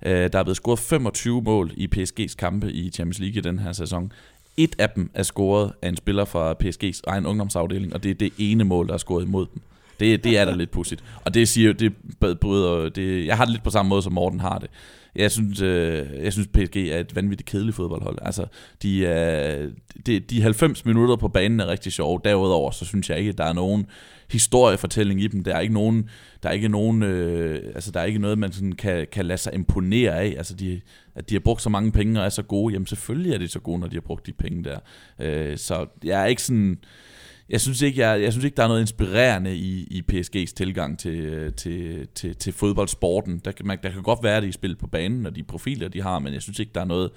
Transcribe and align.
Øh, 0.05 0.29
der 0.33 0.39
er 0.39 0.43
blevet 0.43 0.57
scoret 0.57 0.79
25 0.79 1.41
mål 1.41 1.71
i 1.77 1.87
PSG's 1.95 2.35
kampe 2.35 2.71
i 2.71 2.89
Champions 2.89 3.19
League 3.19 3.37
i 3.37 3.41
den 3.41 3.59
her 3.59 3.71
sæson. 3.71 4.11
Et 4.57 4.75
af 4.79 4.89
dem 4.89 5.11
er 5.13 5.23
scoret 5.23 5.73
af 5.81 5.89
en 5.89 5.97
spiller 5.97 6.25
fra 6.25 6.55
PSG's 6.63 7.01
egen 7.07 7.25
ungdomsafdeling, 7.25 7.93
og 7.93 8.03
det 8.03 8.11
er 8.11 8.15
det 8.15 8.33
ene 8.37 8.63
mål, 8.63 8.87
der 8.87 8.93
er 8.93 8.97
scoret 8.97 9.23
imod 9.23 9.45
dem. 9.53 9.61
Det, 9.99 10.23
det 10.23 10.37
er 10.37 10.45
da 10.45 10.51
lidt 10.51 10.71
pudsigt. 10.71 11.03
Og 11.25 11.33
det 11.33 11.47
siger 11.47 11.73
det 11.73 11.93
bryder, 12.41 12.89
det, 12.89 13.25
jeg 13.25 13.37
har 13.37 13.45
det 13.45 13.51
lidt 13.51 13.63
på 13.63 13.69
samme 13.69 13.89
måde, 13.89 14.01
som 14.01 14.13
Morten 14.13 14.39
har 14.39 14.59
det. 14.59 14.69
Jeg 15.17 15.31
synes, 15.31 15.61
øh, 15.61 16.05
jeg 16.23 16.33
synes 16.33 16.47
PSG 16.47 16.77
er 16.77 16.99
et 16.99 17.15
vanvittigt 17.15 17.49
kedeligt 17.49 17.75
fodboldhold. 17.75 18.17
Altså, 18.21 18.45
de, 18.81 19.05
er, 19.05 19.67
de, 20.05 20.19
de 20.19 20.41
90 20.41 20.85
minutter 20.85 21.15
på 21.15 21.27
banen 21.27 21.59
er 21.59 21.67
rigtig 21.67 21.91
sjove. 21.91 22.19
Derudover, 22.23 22.71
så 22.71 22.85
synes 22.85 23.09
jeg 23.09 23.19
ikke, 23.19 23.29
at 23.29 23.37
der 23.37 23.43
er 23.43 23.53
nogen 23.53 23.85
historiefortælling 24.31 25.21
i 25.21 25.27
dem. 25.27 25.43
Der 25.43 25.55
er 25.55 25.59
ikke 25.59 25.73
nogen, 25.73 26.09
der 26.43 26.49
er 26.49 26.53
ikke 26.53 26.67
nogen, 26.67 27.03
øh, 27.03 27.71
altså 27.75 27.91
der 27.91 27.99
er 27.99 28.05
ikke 28.05 28.19
noget, 28.19 28.37
man 28.37 28.51
sådan 28.51 28.71
kan, 28.71 29.07
kan 29.11 29.25
lade 29.25 29.37
sig 29.37 29.53
imponere 29.53 30.19
af. 30.19 30.33
Altså, 30.37 30.53
de, 30.53 30.81
at 31.15 31.29
de 31.29 31.35
har 31.35 31.39
brugt 31.39 31.61
så 31.61 31.69
mange 31.69 31.91
penge 31.91 32.19
og 32.19 32.25
er 32.25 32.29
så 32.29 32.43
gode. 32.43 32.73
Jamen, 32.73 32.87
selvfølgelig 32.87 33.33
er 33.33 33.37
de 33.37 33.47
så 33.47 33.59
gode, 33.59 33.79
når 33.79 33.87
de 33.87 33.95
har 33.95 34.01
brugt 34.01 34.25
de 34.25 34.33
penge 34.33 34.63
der. 34.63 34.79
Øh, 35.19 35.57
så 35.57 35.85
jeg 36.03 36.21
er 36.21 36.25
ikke 36.25 36.43
sådan 36.43 36.77
jeg 37.49 37.61
synes 37.61 37.81
ikke, 37.81 38.01
jeg, 38.01 38.21
jeg 38.21 38.31
synes 38.31 38.45
ikke, 38.45 38.57
der 38.57 38.63
er 38.63 38.67
noget 38.67 38.81
inspirerende 38.81 39.55
i, 39.55 39.83
i 39.83 40.03
PSG's 40.11 40.53
tilgang 40.53 40.99
til, 40.99 41.19
øh, 41.19 41.53
til, 41.53 42.07
til, 42.15 42.35
til 42.35 42.53
fodboldsporten. 42.53 43.39
Der 43.45 43.51
kan, 43.51 43.67
man, 43.67 43.79
der 43.83 43.89
kan 43.89 44.03
godt 44.03 44.23
være, 44.23 44.37
at 44.37 44.43
de 44.43 44.51
spiller 44.51 44.77
på 44.77 44.87
banen, 44.87 45.25
og 45.25 45.35
de 45.35 45.43
profiler, 45.43 45.87
de 45.87 46.01
har, 46.01 46.19
men 46.19 46.33
jeg 46.33 46.41
synes 46.41 46.59
ikke, 46.59 46.71
der 46.75 46.81
er 46.81 46.85
noget, 46.85 47.11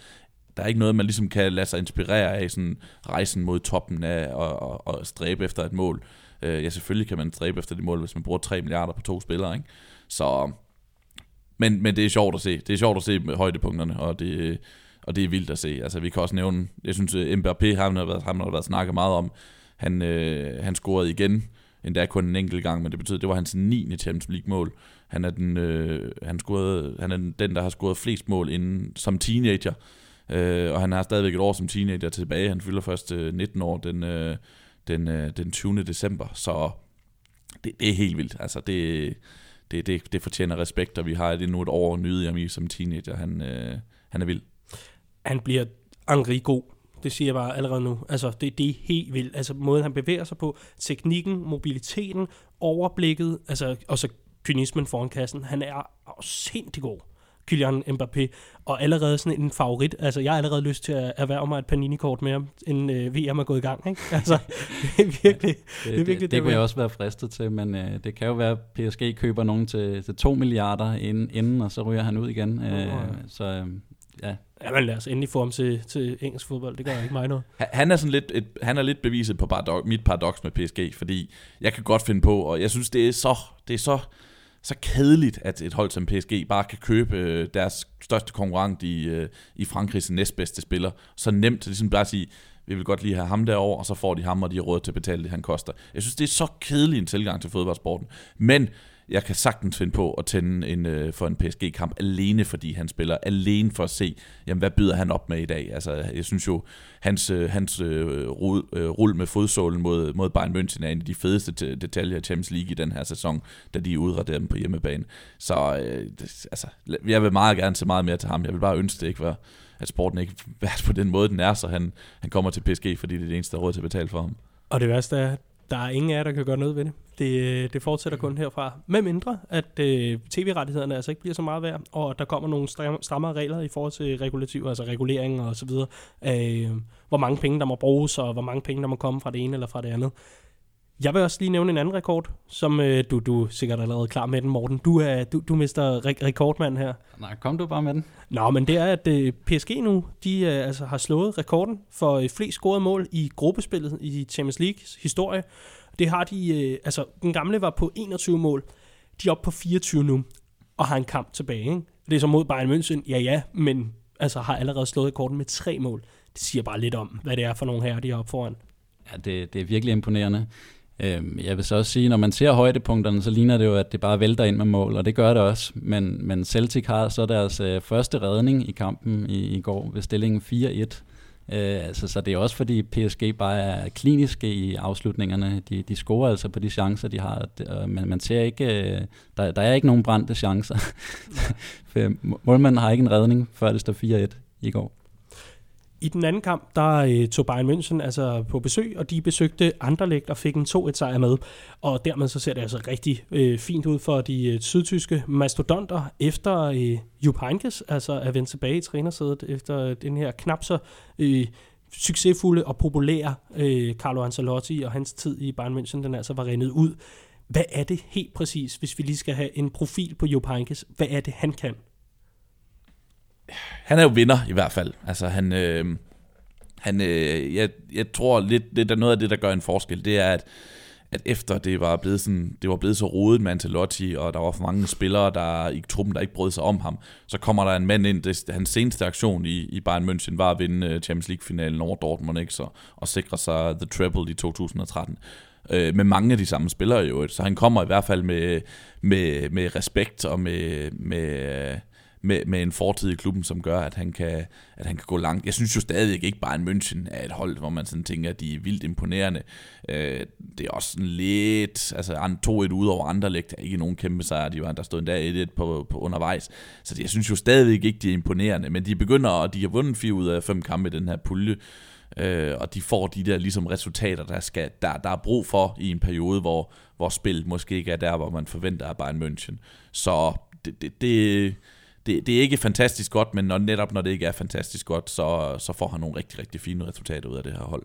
der 0.56 0.62
er 0.62 0.66
ikke 0.66 0.80
noget, 0.80 0.94
man 0.94 1.06
ligesom 1.06 1.28
kan 1.28 1.52
lade 1.52 1.66
sig 1.66 1.78
inspirere 1.78 2.38
af, 2.38 2.50
sådan 2.50 2.76
rejsen 3.08 3.42
mod 3.42 3.60
toppen 3.60 4.04
af 4.04 4.34
og, 4.34 4.62
og, 4.62 4.88
og 4.88 5.06
stræbe 5.06 5.44
efter 5.44 5.64
et 5.64 5.72
mål. 5.72 6.02
Øh, 6.42 6.64
ja, 6.64 6.68
selvfølgelig 6.68 7.08
kan 7.08 7.18
man 7.18 7.32
stræbe 7.32 7.58
efter 7.58 7.74
det 7.74 7.84
mål, 7.84 7.98
hvis 7.98 8.14
man 8.14 8.22
bruger 8.22 8.38
3 8.38 8.62
milliarder 8.62 8.92
på 8.92 9.02
to 9.02 9.20
spillere, 9.20 9.54
ikke? 9.54 9.68
Så, 10.08 10.52
men, 11.58 11.82
men 11.82 11.96
det 11.96 12.04
er 12.04 12.08
sjovt 12.08 12.34
at 12.34 12.40
se. 12.40 12.58
Det 12.58 12.70
er 12.70 12.76
sjovt 12.76 12.96
at 12.96 13.02
se 13.02 13.18
med 13.18 13.36
højdepunkterne, 13.36 14.00
og 14.00 14.18
det, 14.18 14.58
og 15.02 15.16
det 15.16 15.24
er 15.24 15.28
vildt 15.28 15.50
at 15.50 15.58
se. 15.58 15.80
Altså, 15.82 16.00
vi 16.00 16.10
kan 16.10 16.22
også 16.22 16.34
nævne, 16.34 16.68
jeg 16.84 16.94
synes, 16.94 17.14
øh, 17.14 17.38
Mbappé, 17.38 17.76
ham 17.76 17.96
har 17.96 18.04
været, 18.04 18.22
ham 18.22 18.40
har 18.40 18.50
været 18.50 18.64
snakket 18.64 18.94
meget 18.94 19.12
om, 19.12 19.32
han, 19.80 20.02
øh, 20.02 20.64
han 20.64 20.74
scorede 20.74 21.10
igen, 21.10 21.44
endda 21.84 22.06
kun 22.06 22.28
en 22.28 22.36
enkelt 22.36 22.62
gang, 22.62 22.82
men 22.82 22.92
det 22.92 22.98
betyder, 22.98 23.18
det 23.18 23.28
var 23.28 23.34
hans 23.34 23.54
9. 23.54 23.96
Champions 23.98 24.28
League-mål. 24.28 24.72
Han 25.08 25.24
er, 25.24 25.30
den, 25.30 25.56
øh, 25.56 26.12
han, 26.22 26.38
scorede, 26.38 26.96
han 26.98 27.12
er 27.12 27.16
den, 27.16 27.54
der 27.54 27.62
har 27.62 27.68
scoret 27.68 27.96
flest 27.96 28.28
mål 28.28 28.48
inden, 28.48 28.96
som 28.96 29.18
teenager, 29.18 29.72
øh, 30.28 30.72
og 30.72 30.80
han 30.80 30.92
har 30.92 31.02
stadigvæk 31.02 31.34
et 31.34 31.40
år 31.40 31.52
som 31.52 31.68
teenager 31.68 32.08
tilbage. 32.08 32.48
Han 32.48 32.60
fylder 32.60 32.80
først 32.80 33.12
øh, 33.12 33.34
19 33.34 33.62
år 33.62 33.76
den, 33.76 34.02
øh, 34.02 34.36
den, 34.88 35.08
øh, 35.08 35.30
den 35.36 35.50
20. 35.50 35.82
december, 35.82 36.28
så 36.34 36.70
det, 37.64 37.80
det 37.80 37.88
er 37.88 37.94
helt 37.94 38.16
vildt. 38.16 38.36
Altså, 38.40 38.60
det, 38.60 39.14
det, 39.70 39.86
det, 39.86 40.12
det 40.12 40.22
fortjener 40.22 40.58
respekt, 40.58 40.98
og 40.98 41.06
vi 41.06 41.14
har 41.14 41.36
det 41.36 41.48
nu 41.48 41.62
et 41.62 41.68
år 41.68 41.94
at 41.94 42.00
nyde 42.00 42.26
ham 42.26 42.36
i 42.36 42.48
som 42.48 42.66
teenager. 42.66 43.16
Han, 43.16 43.42
øh, 43.42 43.78
han 44.08 44.22
er 44.22 44.26
vild. 44.26 44.42
Han 45.26 45.40
bliver 45.40 45.64
Henri 46.08 46.40
god. 46.44 46.62
Det 47.02 47.12
siger 47.12 47.26
jeg 47.26 47.34
bare 47.34 47.56
allerede 47.56 47.80
nu. 47.80 47.98
Altså, 48.08 48.30
det, 48.40 48.58
det 48.58 48.68
er 48.68 48.74
helt 48.82 49.14
vildt. 49.14 49.36
Altså, 49.36 49.54
måden 49.54 49.82
han 49.82 49.92
bevæger 49.92 50.24
sig 50.24 50.38
på, 50.38 50.56
teknikken, 50.78 51.42
mobiliteten, 51.48 52.26
overblikket, 52.60 53.38
altså, 53.48 53.76
og 53.88 53.98
så 53.98 54.08
kynismen 54.42 54.86
foran 54.86 55.08
kassen. 55.08 55.44
Han 55.44 55.62
er 55.62 55.90
sindssygt 56.22 56.82
god. 56.82 56.98
Kylian 57.46 57.82
Mbappé, 57.86 58.26
og 58.64 58.82
allerede 58.82 59.18
sådan 59.18 59.40
en 59.40 59.50
favorit. 59.50 59.94
Altså, 59.98 60.20
jeg 60.20 60.32
har 60.32 60.36
allerede 60.36 60.62
lyst 60.62 60.84
til 60.84 60.92
at 60.92 61.12
erhverve 61.16 61.46
mig 61.46 61.58
et 61.58 61.66
Panini-kort 61.66 62.22
med 62.22 62.32
ham, 62.32 62.48
inden 62.66 62.90
øh, 62.90 63.14
VM 63.14 63.38
er 63.38 63.44
gået 63.44 63.58
i 63.58 63.60
gang. 63.60 63.86
Ikke? 63.86 64.00
Altså, 64.12 64.38
det 64.96 65.06
er 65.06 65.20
virkelig 65.22 65.40
det, 65.42 65.56
det, 65.84 65.92
er 65.92 65.96
virkelig 65.96 66.06
det, 66.06 66.20
det, 66.20 66.30
det 66.30 66.42
kunne 66.42 66.52
jeg 66.52 66.60
også 66.60 66.76
være 66.76 66.90
fristet 66.90 67.30
til, 67.30 67.52
men 67.52 67.74
øh, 67.74 67.90
det 68.04 68.14
kan 68.14 68.26
jo 68.26 68.34
være, 68.34 68.50
at 68.50 68.58
PSG 68.58 69.16
køber 69.16 69.42
nogen 69.42 69.66
til, 69.66 70.02
til 70.02 70.14
2 70.14 70.34
milliarder 70.34 70.94
inden, 70.94 71.30
inden, 71.32 71.60
og 71.60 71.72
så 71.72 71.82
ryger 71.82 72.02
han 72.02 72.16
ud 72.16 72.28
igen. 72.28 72.62
Øh, 72.62 72.72
oh, 72.72 72.78
ja. 72.78 72.98
Så 73.28 73.44
øh, 73.44 73.66
ja, 74.22 74.36
men 74.72 74.84
lad 74.84 74.96
os 74.96 75.06
endelig 75.06 75.28
få 75.28 75.38
ham 75.38 75.50
til, 75.50 75.82
til 75.88 76.18
engelsk 76.20 76.46
fodbold. 76.46 76.76
Det 76.76 76.86
gør 76.86 77.02
ikke 77.02 77.14
mig 77.14 77.28
noget. 77.28 77.42
Han 77.58 77.90
er, 77.90 77.96
sådan 77.96 78.10
lidt, 78.10 78.32
et, 78.34 78.46
han 78.62 78.78
er 78.78 78.82
lidt 78.82 79.02
beviset 79.02 79.38
på 79.38 79.46
paradox, 79.46 79.84
mit 79.84 80.04
paradoks 80.04 80.44
med 80.44 80.50
PSG, 80.50 80.94
fordi 80.94 81.34
jeg 81.60 81.72
kan 81.72 81.84
godt 81.84 82.02
finde 82.02 82.20
på, 82.20 82.40
og 82.40 82.60
jeg 82.60 82.70
synes, 82.70 82.90
det 82.90 83.08
er 83.08 83.12
så, 83.12 83.36
det 83.68 83.74
er 83.74 83.78
så, 83.78 83.98
så 84.62 84.74
kedeligt, 84.82 85.38
at 85.42 85.62
et 85.62 85.74
hold 85.74 85.90
som 85.90 86.06
PSG 86.06 86.46
bare 86.48 86.64
kan 86.64 86.78
købe 86.78 87.16
øh, 87.16 87.48
deres 87.54 87.88
største 88.02 88.32
konkurrent 88.32 88.82
i, 88.82 89.08
øh, 89.08 89.28
i 89.56 89.64
Frankrigs 89.64 90.10
næstbedste 90.10 90.60
spiller. 90.60 90.90
Så 91.16 91.30
nemt, 91.30 91.66
ligesom 91.66 91.90
bare 91.90 92.00
at 92.00 92.06
sige, 92.06 92.26
vi 92.66 92.74
vil 92.74 92.84
godt 92.84 93.02
lige 93.02 93.14
have 93.14 93.26
ham 93.26 93.46
derover, 93.46 93.78
og 93.78 93.86
så 93.86 93.94
får 93.94 94.14
de 94.14 94.22
ham, 94.22 94.42
og 94.42 94.50
de 94.50 94.56
har 94.56 94.62
råd 94.62 94.80
til 94.80 94.90
at 94.90 94.94
betale 94.94 95.22
det, 95.22 95.30
han 95.30 95.42
koster. 95.42 95.72
Jeg 95.94 96.02
synes, 96.02 96.16
det 96.16 96.24
er 96.24 96.28
så 96.28 96.46
kedelig 96.60 96.98
en 96.98 97.06
tilgang 97.06 97.40
til 97.40 97.50
fodboldsporten. 97.50 98.06
Men 98.38 98.68
jeg 99.10 99.24
kan 99.24 99.34
sagtens 99.34 99.78
finde 99.78 99.92
på 99.92 100.12
at 100.12 100.26
tænde 100.26 100.68
en, 100.68 100.86
øh, 100.86 101.12
for 101.12 101.26
en 101.26 101.36
PSG-kamp 101.36 101.94
alene, 102.00 102.44
fordi 102.44 102.72
han 102.72 102.88
spiller, 102.88 103.16
alene 103.22 103.70
for 103.70 103.84
at 103.84 103.90
se, 103.90 104.16
jamen, 104.46 104.58
hvad 104.58 104.70
byder 104.70 104.96
han 104.96 105.10
op 105.10 105.28
med 105.28 105.38
i 105.38 105.46
dag. 105.46 105.70
Altså, 105.72 105.92
jeg 106.14 106.24
synes 106.24 106.46
jo, 106.46 106.62
hans, 107.00 107.30
øh, 107.30 107.50
hans 107.50 107.80
øh, 107.80 108.28
rull, 108.28 108.62
øh, 108.72 108.88
rull 108.88 109.16
med 109.16 109.26
fodsålen 109.26 109.82
mod, 109.82 110.12
mod 110.12 110.30
Bayern 110.30 110.56
München 110.56 110.84
er 110.84 110.88
en 110.88 111.00
af 111.00 111.04
de 111.04 111.14
fedeste 111.14 111.74
detaljer 111.74 112.18
i 112.18 112.20
Champions 112.20 112.50
League 112.50 112.70
i 112.70 112.74
den 112.74 112.92
her 112.92 113.04
sæson, 113.04 113.42
da 113.74 113.78
de 113.78 113.98
udraderer 113.98 114.38
dem 114.38 114.48
på 114.48 114.56
hjemmebane. 114.56 115.04
Så 115.38 115.78
øh, 115.82 116.06
det, 116.18 116.46
altså, 116.52 116.66
jeg 117.06 117.22
vil 117.22 117.32
meget 117.32 117.56
gerne 117.56 117.76
se 117.76 117.86
meget 117.86 118.04
mere 118.04 118.16
til 118.16 118.28
ham. 118.28 118.44
Jeg 118.44 118.52
vil 118.52 118.60
bare 118.60 118.76
ønske 118.76 119.00
det 119.00 119.06
ikke 119.06 119.20
var, 119.20 119.36
at 119.78 119.88
sporten 119.88 120.18
ikke 120.18 120.34
var 120.60 120.80
på 120.86 120.92
den 120.92 121.10
måde, 121.10 121.28
den 121.28 121.40
er, 121.40 121.54
så 121.54 121.68
han, 121.68 121.92
han 122.20 122.30
kommer 122.30 122.50
til 122.50 122.60
PSG, 122.60 122.98
fordi 122.98 123.14
det 123.14 123.22
er 123.22 123.26
det 123.26 123.34
eneste, 123.34 123.56
der 123.56 123.62
er 123.62 123.66
råd 123.66 123.72
til 123.72 123.80
at 123.80 123.82
betale 123.82 124.08
for 124.08 124.20
ham. 124.20 124.36
Og 124.68 124.80
det 124.80 124.88
værste 124.88 125.16
er, 125.16 125.32
at 125.32 125.40
der 125.70 125.76
er 125.76 125.88
ingen 125.88 126.10
af 126.10 126.14
jer, 126.16 126.22
der 126.22 126.32
kan 126.32 126.44
gøre 126.44 126.56
noget 126.56 126.76
ved 126.76 126.84
det. 126.84 126.92
Det, 127.18 127.72
det 127.72 127.82
fortsætter 127.82 128.18
kun 128.18 128.38
herfra. 128.38 128.72
Med 128.86 129.02
mindre, 129.02 129.38
at 129.48 129.78
øh, 129.80 130.18
tv-rettighederne 130.30 130.96
altså 130.96 131.10
ikke 131.10 131.20
bliver 131.20 131.34
så 131.34 131.42
meget 131.42 131.62
værd, 131.62 131.80
og 131.92 132.18
der 132.18 132.24
kommer 132.24 132.48
nogle 132.48 132.68
strammere 133.02 133.32
regler 133.32 133.60
i 133.60 133.68
forhold 133.68 133.92
til 133.92 134.18
regulativ, 134.18 134.66
altså 134.68 134.84
regulering 134.84 135.40
og 135.40 135.56
så 135.56 135.66
videre, 135.66 135.86
øh, 136.22 136.70
hvor 137.08 137.18
mange 137.18 137.36
penge 137.36 137.58
der 137.58 137.64
må 137.64 137.76
bruges, 137.76 138.18
og 138.18 138.32
hvor 138.32 138.42
mange 138.42 138.62
penge 138.62 138.82
der 138.82 138.88
må 138.88 138.96
komme 138.96 139.20
fra 139.20 139.30
det 139.30 139.44
ene 139.44 139.56
eller 139.56 139.66
fra 139.66 139.80
det 139.80 139.88
andet. 139.88 140.10
Jeg 141.04 141.14
vil 141.14 141.22
også 141.22 141.36
lige 141.40 141.50
nævne 141.50 141.70
en 141.70 141.78
anden 141.78 141.94
rekord, 141.94 142.30
som 142.48 142.80
øh, 142.80 143.04
du, 143.10 143.18
du 143.18 143.44
er 143.44 143.48
sikkert 143.48 143.80
allerede 143.80 144.08
klar 144.08 144.26
med 144.26 144.42
den, 144.42 144.50
Morten. 144.50 144.78
Du 144.78 144.98
er 145.00 145.24
du, 145.24 145.42
du 145.48 145.54
mister 145.54 146.00
re- 146.00 146.24
rekordmand 146.26 146.78
her. 146.78 146.94
Nej, 147.18 147.36
kom 147.36 147.58
du 147.58 147.66
bare 147.66 147.82
med 147.82 147.94
den. 147.94 148.04
Nå, 148.30 148.50
men 148.50 148.66
det 148.66 148.76
er, 148.76 148.84
at 148.84 149.06
øh, 149.08 149.32
PSG 149.32 149.70
nu, 149.82 150.04
de 150.24 150.40
øh, 150.40 150.66
altså, 150.66 150.84
har 150.84 150.98
slået 150.98 151.38
rekorden 151.38 151.80
for 151.90 152.12
øh, 152.12 152.28
flest 152.28 152.54
scorede 152.54 152.80
mål 152.80 153.06
i 153.12 153.30
gruppespillet 153.36 153.98
i 154.00 154.24
Champions 154.30 154.58
Leagues 154.58 154.94
historie. 154.94 155.42
Det 155.98 156.08
har 156.08 156.24
de, 156.24 156.64
øh, 156.64 156.78
altså 156.84 157.04
den 157.22 157.32
gamle 157.32 157.60
var 157.60 157.70
på 157.70 157.92
21 157.94 158.38
mål, 158.38 158.64
de 159.22 159.28
er 159.28 159.32
oppe 159.32 159.44
på 159.44 159.50
24 159.50 160.04
nu, 160.04 160.24
og 160.76 160.86
har 160.86 160.96
en 160.96 161.04
kamp 161.04 161.32
tilbage. 161.32 161.60
Ikke? 161.60 161.82
Det 162.10 162.16
er 162.16 162.20
så 162.20 162.26
mod 162.26 162.44
Bayern 162.44 162.72
München, 162.72 163.02
ja 163.08 163.18
ja, 163.18 163.42
men 163.54 163.94
altså 164.20 164.40
har 164.40 164.56
allerede 164.56 164.86
slået 164.86 165.06
rekorden 165.06 165.38
med 165.38 165.44
tre 165.44 165.78
mål. 165.78 166.00
Det 166.32 166.42
siger 166.42 166.62
bare 166.62 166.80
lidt 166.80 166.94
om, 166.94 167.20
hvad 167.22 167.36
det 167.36 167.44
er 167.44 167.54
for 167.54 167.66
nogle 167.66 167.82
her, 167.82 168.00
de 168.00 168.10
er 168.10 168.16
oppe 168.16 168.30
foran. 168.30 168.56
Ja, 169.12 169.16
det, 169.16 169.52
det 169.52 169.60
er 169.60 169.64
virkelig 169.64 169.92
imponerende. 169.92 170.46
Øhm, 171.02 171.38
jeg 171.44 171.56
vil 171.56 171.64
så 171.64 171.76
også 171.76 171.92
sige, 171.92 172.08
når 172.08 172.16
man 172.16 172.32
ser 172.32 172.52
højdepunkterne, 172.52 173.22
så 173.22 173.30
ligner 173.30 173.58
det 173.58 173.64
jo, 173.64 173.76
at 173.76 173.92
det 173.92 174.00
bare 174.00 174.20
vælter 174.20 174.44
ind 174.44 174.56
med 174.56 174.64
mål, 174.64 174.96
og 174.96 175.04
det 175.04 175.14
gør 175.14 175.34
det 175.34 175.42
også. 175.42 175.72
Men, 175.74 176.26
men 176.26 176.44
Celtic 176.44 176.86
har 176.86 177.08
så 177.08 177.26
deres 177.26 177.60
øh, 177.60 177.80
første 177.80 178.18
redning 178.22 178.68
i 178.68 178.72
kampen 178.72 179.30
i, 179.30 179.38
i 179.38 179.60
går 179.60 179.90
ved 179.94 180.02
stillingen 180.02 180.42
4-1. 180.52 181.02
Øh, 181.52 181.86
altså, 181.86 182.08
så 182.08 182.20
det 182.20 182.32
er 182.32 182.38
også 182.38 182.56
fordi 182.56 182.82
PSG 182.82 183.34
bare 183.38 183.60
er 183.60 183.88
kliniske 183.88 184.54
i 184.54 184.74
afslutningerne. 184.74 185.62
De, 185.68 185.82
de 185.82 185.96
scorer 185.96 186.30
altså 186.30 186.48
på 186.48 186.58
de 186.58 186.70
chancer, 186.70 187.08
de 187.08 187.20
har, 187.20 187.48
men 187.86 188.08
man 188.08 188.20
ser 188.20 188.40
ikke, 188.40 188.64
øh, 188.64 189.00
der, 189.36 189.50
der 189.50 189.62
er 189.62 189.74
ikke 189.74 189.86
nogen 189.86 190.02
brændte 190.02 190.34
chancer. 190.34 190.78
Målmanden 192.44 192.78
har 192.78 192.90
ikke 192.90 193.02
en 193.02 193.10
redning, 193.10 193.48
før 193.54 193.72
det 193.72 193.80
står 193.80 194.26
4-1 194.26 194.36
i 194.60 194.70
går. 194.70 194.99
I 196.02 196.08
den 196.08 196.24
anden 196.24 196.42
kamp, 196.42 196.76
der 196.76 196.96
øh, 196.96 197.28
tog 197.28 197.46
Bayern 197.46 197.70
München 197.70 198.02
altså 198.02 198.44
på 198.48 198.60
besøg, 198.60 198.94
og 198.96 199.10
de 199.10 199.22
besøgte 199.22 199.72
Anderlecht 199.80 200.30
og 200.30 200.36
fik 200.36 200.56
en 200.56 200.66
2-1 200.68 200.92
sejr 200.92 201.18
med. 201.18 201.36
Og 201.80 202.04
dermed 202.04 202.28
så 202.28 202.38
ser 202.38 202.54
det 202.54 202.60
altså 202.60 202.82
rigtig 202.88 203.24
øh, 203.30 203.58
fint 203.58 203.86
ud 203.86 203.98
for 203.98 204.20
de 204.20 204.46
øh, 204.46 204.60
sydtyske 204.60 205.24
mastodonter, 205.26 206.02
efter 206.20 206.60
øh, 206.62 206.98
Jupp 207.22 207.38
Heynckes 207.40 207.82
altså 207.88 208.12
er 208.12 208.30
vendt 208.30 208.48
tilbage 208.48 208.76
i 208.76 208.80
trænersædet, 208.80 209.44
efter 209.48 209.94
den 209.94 210.16
her 210.16 210.30
knap 210.30 210.64
så 210.64 210.78
øh, 211.18 211.46
succesfulde 211.92 212.64
og 212.64 212.76
populære 212.76 213.34
øh, 213.56 213.94
Carlo 213.94 214.22
Ancelotti 214.22 214.82
og 214.82 214.92
hans 214.92 215.12
tid 215.12 215.40
i 215.40 215.52
Bayern 215.52 215.78
München, 215.78 216.02
den 216.02 216.14
altså 216.14 216.34
var 216.34 216.44
rendet 216.44 216.70
ud. 216.70 216.94
Hvad 217.48 217.64
er 217.72 217.84
det 217.84 218.04
helt 218.06 218.34
præcis, 218.34 218.76
hvis 218.76 218.98
vi 218.98 219.02
lige 219.02 219.16
skal 219.16 219.34
have 219.34 219.58
en 219.58 219.70
profil 219.70 220.14
på 220.14 220.26
Jupp 220.26 220.46
Heynckes? 220.46 220.84
Hvad 220.96 221.06
er 221.10 221.20
det, 221.20 221.34
han 221.34 221.52
kan? 221.52 221.74
Han 223.84 223.98
er 223.98 224.02
jo 224.02 224.08
vinder 224.08 224.38
i 224.48 224.52
hvert 224.52 224.72
fald. 224.72 224.92
Altså 225.06 225.28
han, 225.28 225.52
øh, 225.52 225.96
han 226.80 227.00
øh, 227.00 227.54
jeg, 227.54 227.68
jeg 227.92 228.12
tror 228.12 228.40
lidt, 228.40 228.76
det 228.76 228.90
er 228.90 228.96
noget 228.96 229.12
af 229.12 229.18
det, 229.18 229.30
der 229.30 229.36
gør 229.36 229.52
en 229.52 229.60
forskel, 229.60 230.04
det 230.04 230.18
er, 230.18 230.32
at, 230.32 230.44
at 231.12 231.22
efter 231.24 231.58
det 231.58 231.80
var 231.80 231.96
blevet 231.96 232.20
sådan, 232.20 232.56
det 232.62 232.70
var 232.70 232.76
blevet 232.76 232.96
så 232.96 233.06
rodet 233.06 233.40
med 233.40 233.50
Ancelotti, 233.50 234.14
og 234.18 234.34
der 234.34 234.40
var 234.40 234.50
for 234.50 234.62
mange 234.62 234.86
spillere 234.86 235.30
der 235.34 235.68
i 235.68 235.82
truppen, 235.88 236.14
der 236.14 236.20
ikke 236.20 236.34
brød 236.34 236.50
sig 236.50 236.62
om 236.62 236.80
ham, 236.80 236.98
så 237.26 237.38
kommer 237.38 237.64
der 237.64 237.76
en 237.76 237.86
mand 237.86 238.06
ind, 238.06 238.22
det, 238.22 238.44
hans 238.48 238.68
seneste 238.68 239.06
aktion 239.06 239.46
i, 239.46 239.58
i 239.58 239.80
Bayern 239.80 240.08
München 240.08 240.36
var 240.36 240.50
at 240.50 240.58
vinde 240.58 240.86
øh, 240.86 241.00
Champions 241.00 241.28
League-finalen 241.28 241.80
over 241.80 241.96
Dortmund, 241.96 242.38
ikke? 242.38 242.54
Så, 242.54 242.66
og 242.96 243.08
sikre 243.08 243.38
sig 243.38 243.76
The 243.80 243.86
Treble 243.86 244.30
i 244.30 244.34
2013 244.34 245.18
øh, 245.70 245.96
med 245.96 246.04
mange 246.04 246.32
af 246.32 246.38
de 246.38 246.46
samme 246.46 246.70
spillere 246.70 247.00
jo, 247.00 247.28
så 247.28 247.42
han 247.42 247.54
kommer 247.54 247.82
i 247.82 247.86
hvert 247.86 248.04
fald 248.04 248.22
med, 248.22 248.60
med, 249.00 249.50
med 249.50 249.76
respekt 249.76 250.24
og 250.24 250.40
med, 250.40 250.90
med, 250.90 251.76
med, 252.22 252.44
med 252.46 252.62
en 252.62 252.72
fortid 252.72 253.10
i 253.10 253.14
klubben, 253.14 253.44
som 253.44 253.62
gør, 253.62 253.80
at 253.80 253.94
han, 253.94 254.12
kan, 254.12 254.46
at 254.76 254.86
han 254.86 254.96
kan 254.96 255.04
gå 255.06 255.16
langt. 255.16 255.46
Jeg 255.46 255.54
synes 255.54 255.76
jo 255.76 255.80
stadig 255.80 256.24
ikke 256.24 256.38
bare 256.38 256.54
en 256.54 256.68
München 256.68 257.06
er 257.10 257.24
et 257.24 257.30
hold, 257.30 257.58
hvor 257.58 257.68
man 257.68 257.86
sådan 257.86 258.04
tænker, 258.04 258.30
at 258.30 258.40
de 258.40 258.54
er 258.54 258.58
vildt 258.58 258.84
imponerende. 258.84 259.42
Øh, 259.88 260.26
det 260.58 260.66
er 260.66 260.70
også 260.70 260.92
sådan 260.92 261.06
lidt, 261.06 261.92
altså 261.96 262.12
2-1 262.46 262.50
ud 262.50 262.86
over 262.86 263.06
Anderlecht 263.06 263.54
er 263.58 263.62
ikke 263.62 263.76
nogen 263.76 263.96
kæmpe 263.96 264.24
sejr, 264.24 264.48
de 264.48 264.62
var, 264.62 264.72
der 264.72 264.82
stod 264.82 264.98
endda 264.98 265.44
1-1 265.44 265.46
på, 265.56 265.86
på 265.90 265.98
undervejs. 265.98 266.48
Så 266.84 266.96
jeg 267.00 267.10
synes 267.10 267.30
jo 267.30 267.36
stadig 267.36 267.72
ikke, 267.72 267.98
de 268.02 268.08
er 268.08 268.14
imponerende, 268.14 268.70
men 268.70 268.84
de 268.84 268.96
begynder, 268.96 269.30
og 269.30 269.54
de 269.54 269.60
har 269.60 269.68
vundet 269.68 269.96
fire 269.96 270.14
ud 270.14 270.28
af 270.28 270.42
fem 270.42 270.62
kampe 270.62 270.88
i 270.88 270.92
den 270.92 271.08
her 271.08 271.16
pulje, 271.16 271.56
øh, 272.16 272.54
og 272.60 272.74
de 272.74 272.80
får 272.80 273.06
de 273.06 273.22
der 273.22 273.38
ligesom 273.38 273.66
resultater, 273.66 274.24
der, 274.24 274.40
skal, 274.40 274.70
der, 274.82 274.96
der 274.96 275.10
er 275.10 275.16
brug 275.16 275.46
for 275.46 275.76
i 275.80 275.90
en 275.90 276.00
periode, 276.00 276.40
hvor, 276.40 276.72
hvor 276.96 277.08
spillet 277.08 277.46
måske 277.46 277.76
ikke 277.76 277.92
er 277.92 277.96
der, 277.96 278.16
hvor 278.16 278.30
man 278.30 278.46
forventer 278.46 278.86
af 278.86 278.96
Bayern 278.96 279.22
München. 279.22 279.56
Så 279.92 280.32
det, 280.64 280.82
det, 280.82 281.00
det 281.00 281.54
det, 282.06 282.26
det 282.26 282.38
er 282.38 282.40
ikke 282.40 282.56
fantastisk 282.56 283.12
godt, 283.12 283.34
men 283.34 283.44
når, 283.44 283.58
netop 283.58 283.92
når 283.92 284.02
det 284.02 284.10
ikke 284.10 284.26
er 284.26 284.32
fantastisk 284.32 284.86
godt, 284.86 285.10
så, 285.10 285.56
så 285.58 285.72
får 285.72 285.88
han 285.88 286.00
nogle 286.00 286.16
rigtig, 286.16 286.38
rigtig 286.38 286.60
fine 286.60 286.86
resultater 286.86 287.28
ud 287.28 287.36
af 287.36 287.42
det 287.42 287.52
her 287.52 287.64
hold. 287.64 287.82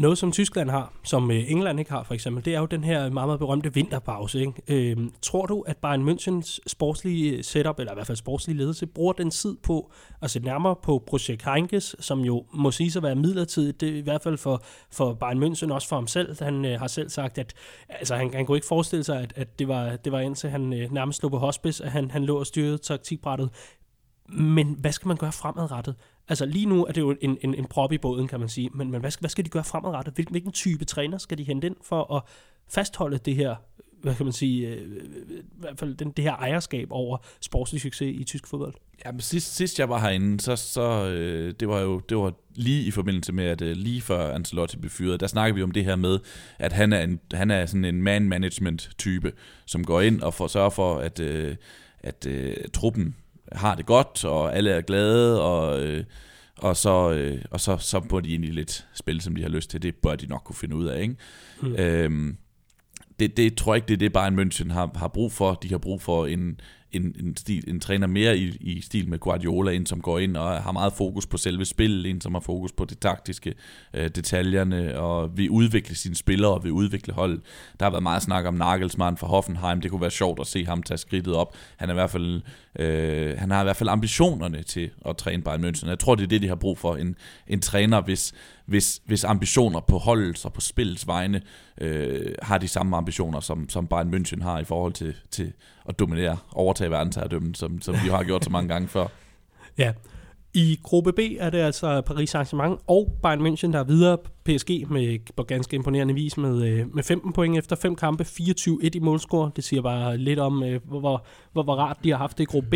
Noget, 0.00 0.18
som 0.18 0.32
Tyskland 0.32 0.70
har, 0.70 0.92
som 1.04 1.30
øh, 1.30 1.50
England 1.50 1.78
ikke 1.78 1.90
har 1.90 2.02
for 2.02 2.14
eksempel, 2.14 2.44
det 2.44 2.54
er 2.54 2.60
jo 2.60 2.66
den 2.66 2.84
her 2.84 3.10
meget, 3.10 3.28
meget 3.28 3.38
berømte 3.38 3.74
vinterpause. 3.74 4.40
Ikke? 4.40 4.52
Øhm, 4.68 5.12
tror 5.22 5.46
du, 5.46 5.60
at 5.60 5.76
Bayern 5.76 6.08
Münchens 6.08 6.58
sportslige 6.66 7.36
øh, 7.36 7.44
setup, 7.44 7.78
eller 7.78 7.92
i 7.92 7.94
hvert 7.94 8.06
fald 8.06 8.16
sportslige 8.16 8.56
ledelse, 8.58 8.86
bruger 8.86 9.12
den 9.12 9.30
tid 9.30 9.56
på 9.62 9.92
at 10.22 10.30
se 10.30 10.40
nærmere 10.40 10.76
på 10.82 11.04
projekt 11.06 11.44
Heinkes, 11.44 11.96
som 11.98 12.20
jo 12.20 12.44
må 12.54 12.70
sige 12.70 12.92
at 12.96 13.02
være 13.02 13.14
midlertidigt, 13.14 13.80
det 13.80 13.88
er 13.88 13.96
i 13.96 14.00
hvert 14.00 14.22
fald 14.22 14.38
for, 14.38 14.62
for 14.92 15.14
Bayern 15.14 15.42
München, 15.42 15.72
også 15.72 15.88
for 15.88 15.96
ham 15.96 16.06
selv. 16.06 16.42
Han 16.42 16.64
øh, 16.64 16.80
har 16.80 16.86
selv 16.86 17.08
sagt, 17.08 17.38
at 17.38 17.54
altså, 17.88 18.16
han, 18.16 18.34
han 18.34 18.46
kunne 18.46 18.56
ikke 18.56 18.66
forestille 18.66 19.04
sig, 19.04 19.20
at, 19.20 19.32
at 19.36 19.58
det, 19.58 19.68
var, 19.68 19.96
det 19.96 20.12
var 20.12 20.20
indtil 20.20 20.50
han 20.50 20.72
øh, 20.72 20.92
nærmest 20.92 21.22
lå 21.22 21.28
på 21.28 21.38
hospice, 21.38 21.84
at 21.84 21.90
han, 21.90 22.10
han 22.10 22.24
lå 22.24 22.38
og 22.38 22.46
styrede 22.46 22.78
taktikbrættet. 22.78 23.50
Men 24.28 24.76
hvad 24.78 24.92
skal 24.92 25.08
man 25.08 25.16
gøre 25.16 25.32
fremadrettet? 25.32 25.94
Altså 26.30 26.46
lige 26.46 26.66
nu 26.66 26.84
er 26.84 26.92
det 26.92 27.00
jo 27.00 27.16
en, 27.20 27.38
en, 27.40 27.54
en 27.54 27.64
prop 27.64 27.92
i 27.92 27.98
båden, 27.98 28.28
kan 28.28 28.40
man 28.40 28.48
sige. 28.48 28.70
Men, 28.74 28.90
men 28.90 29.00
hvad, 29.00 29.10
skal, 29.10 29.20
hvad 29.20 29.30
skal 29.30 29.44
de 29.44 29.50
gøre 29.50 29.64
fremadrettet? 29.64 30.14
Hvilken, 30.14 30.32
hvilken 30.32 30.52
type 30.52 30.84
træner 30.84 31.18
skal 31.18 31.38
de 31.38 31.44
hente 31.44 31.66
ind 31.66 31.76
for 31.82 32.14
at 32.16 32.22
fastholde 32.68 33.18
det 33.18 33.36
her, 33.36 33.56
hvad 34.02 34.14
kan 34.14 34.26
man 34.26 34.32
sige, 34.32 34.68
øh, 34.68 34.82
øh 34.82 35.38
i 35.38 35.60
hvert 35.60 35.78
fald 35.78 35.94
den, 35.94 36.10
det 36.10 36.24
her 36.24 36.32
ejerskab 36.32 36.88
over 36.90 37.18
sportslig 37.40 37.80
succes 37.80 38.20
i 38.20 38.24
tysk 38.24 38.46
fodbold? 38.46 38.74
Jamen, 39.06 39.20
sidst, 39.20 39.56
sidst 39.56 39.78
jeg 39.78 39.88
var 39.88 39.98
herinde, 39.98 40.40
så, 40.40 40.56
så 40.56 41.06
øh, 41.06 41.54
det 41.60 41.68
var 41.68 41.80
jo 41.80 41.98
det 41.98 42.16
var 42.16 42.32
lige 42.54 42.84
i 42.84 42.90
forbindelse 42.90 43.32
med, 43.32 43.44
at 43.44 43.62
øh, 43.62 43.76
lige 43.76 44.00
før 44.00 44.34
Ancelotti 44.34 44.76
blev 44.76 44.90
fyret, 44.90 45.20
der 45.20 45.26
snakkede 45.26 45.56
vi 45.56 45.62
om 45.62 45.70
det 45.70 45.84
her 45.84 45.96
med, 45.96 46.18
at 46.58 46.72
han 46.72 46.92
er, 46.92 47.02
en, 47.02 47.20
han 47.32 47.50
er 47.50 47.66
sådan 47.66 47.84
en 47.84 48.02
man-management-type, 48.02 49.32
som 49.66 49.84
går 49.84 50.00
ind 50.00 50.20
og 50.20 50.34
får 50.34 50.46
sørger 50.46 50.70
for, 50.70 50.98
at, 50.98 51.20
øh, 51.20 51.56
at 52.00 52.26
øh, 52.26 52.56
truppen 52.72 53.16
har 53.52 53.74
det 53.74 53.86
godt, 53.86 54.24
og 54.24 54.56
alle 54.56 54.70
er 54.70 54.80
glade, 54.80 55.42
og, 55.42 55.82
øh, 55.82 56.04
og, 56.56 56.76
så, 56.76 57.10
øh, 57.10 57.42
og 57.50 57.60
så, 57.60 57.76
så 57.76 58.02
må 58.10 58.20
de 58.20 58.30
egentlig 58.30 58.54
lidt 58.54 58.86
spille, 58.94 59.20
som 59.20 59.34
de 59.34 59.42
har 59.42 59.48
lyst 59.48 59.70
til. 59.70 59.82
Det 59.82 59.94
bør 59.94 60.16
de 60.16 60.26
nok 60.26 60.42
kunne 60.44 60.56
finde 60.56 60.76
ud 60.76 60.86
af, 60.86 61.02
ikke? 61.02 61.16
Mm. 61.62 61.74
Øhm, 61.74 62.36
det, 63.20 63.36
det 63.36 63.56
tror 63.56 63.74
jeg 63.74 63.76
ikke, 63.76 63.88
det 63.88 63.94
er 63.94 63.98
det, 63.98 64.12
Bayern 64.12 64.38
München 64.38 64.72
har, 64.72 64.90
har 64.94 65.08
brug 65.08 65.32
for. 65.32 65.54
De 65.54 65.68
har 65.68 65.78
brug 65.78 66.02
for 66.02 66.26
en, 66.26 66.60
en, 66.92 67.14
en, 67.20 67.36
stil, 67.36 67.64
en 67.68 67.80
træner 67.80 68.06
mere 68.06 68.38
i, 68.38 68.56
i 68.60 68.80
stil 68.80 69.08
med 69.08 69.18
Guardiola, 69.18 69.72
en 69.72 69.86
som 69.86 70.00
går 70.00 70.18
ind 70.18 70.36
og 70.36 70.62
har 70.62 70.72
meget 70.72 70.92
fokus 70.92 71.26
på 71.26 71.36
selve 71.36 71.64
spillet, 71.64 72.10
en 72.10 72.20
som 72.20 72.34
har 72.34 72.40
fokus 72.40 72.72
på 72.72 72.84
det 72.84 72.98
taktiske, 72.98 73.54
øh, 73.94 74.08
detaljerne, 74.08 74.98
og 74.98 75.36
vil 75.36 75.50
udvikle 75.50 75.94
sine 75.94 76.14
spillere 76.14 76.50
og 76.50 76.64
vil 76.64 76.72
udvikle 76.72 77.14
holdet. 77.14 77.40
Der 77.80 77.86
har 77.86 77.90
været 77.90 78.02
meget 78.02 78.22
snak 78.22 78.44
om 78.44 78.54
Nagelsmann 78.54 79.16
fra 79.16 79.26
Hoffenheim, 79.26 79.80
det 79.80 79.90
kunne 79.90 80.00
være 80.00 80.10
sjovt 80.10 80.40
at 80.40 80.46
se 80.46 80.66
ham 80.66 80.82
tage 80.82 80.98
skridtet 80.98 81.34
op. 81.34 81.56
Han, 81.76 81.88
er 81.88 81.92
i 81.92 81.94
hvert 81.94 82.10
fald, 82.10 82.42
øh, 82.78 83.38
han 83.38 83.50
har 83.50 83.60
i 83.60 83.64
hvert 83.64 83.76
fald 83.76 83.88
ambitionerne 83.88 84.62
til 84.62 84.90
at 85.06 85.16
træne 85.16 85.42
Bayern 85.42 85.64
München. 85.64 85.88
Jeg 85.88 85.98
tror, 85.98 86.14
det 86.14 86.22
er 86.22 86.28
det, 86.28 86.42
de 86.42 86.48
har 86.48 86.54
brug 86.54 86.78
for, 86.78 86.96
en, 86.96 87.16
en 87.48 87.60
træner, 87.60 88.00
hvis, 88.00 88.32
hvis, 88.66 89.00
hvis 89.04 89.24
ambitioner 89.24 89.80
på 89.80 89.98
holdet 89.98 90.44
og 90.44 90.52
på 90.52 90.60
spillets 90.60 91.06
vegne 91.06 91.42
øh, 91.80 92.34
har 92.42 92.58
de 92.58 92.68
samme 92.68 92.96
ambitioner, 92.96 93.40
som, 93.40 93.68
som 93.68 93.86
Bayern 93.86 94.14
München 94.14 94.42
har 94.42 94.58
i 94.58 94.64
forhold 94.64 94.92
til, 94.92 95.14
til 95.30 95.52
at 95.90 95.98
dominere, 95.98 96.36
overtage 96.52 96.90
verdensherredømmen, 96.90 97.54
som, 97.54 97.80
som 97.80 97.94
vi 98.04 98.08
har 98.08 98.22
gjort 98.24 98.44
så 98.44 98.50
mange 98.50 98.68
gange 98.68 98.88
før. 98.88 99.06
Ja, 99.78 99.92
i 100.54 100.80
gruppe 100.82 101.12
B 101.12 101.18
er 101.38 101.50
det 101.50 101.58
altså 101.58 102.00
Paris 102.00 102.34
Saint-Germain 102.34 102.84
og 102.86 103.18
Bayern 103.22 103.46
München, 103.46 103.72
der 103.72 103.78
er 103.78 103.84
videre. 103.84 104.18
PSG 104.44 104.90
med 104.90 105.18
på 105.36 105.42
ganske 105.42 105.76
imponerende 105.76 106.14
vis 106.14 106.36
med, 106.36 106.62
øh, 106.62 106.94
med 106.94 107.02
15 107.02 107.32
point 107.32 107.58
efter 107.58 107.76
fem 107.76 107.96
kampe, 107.96 108.24
24-1 108.24 108.88
i 108.94 108.98
målscore. 108.98 109.50
Det 109.56 109.64
siger 109.64 109.82
bare 109.82 110.16
lidt 110.16 110.38
om, 110.38 110.62
øh, 110.62 110.80
hvor, 110.84 111.00
hvor, 111.00 111.24
hvor, 111.52 111.62
hvor 111.62 111.74
rart 111.74 111.96
de 112.04 112.10
har 112.10 112.16
haft 112.16 112.38
det 112.38 112.44
i 112.44 112.46
gruppe 112.46 112.70
B. 112.70 112.74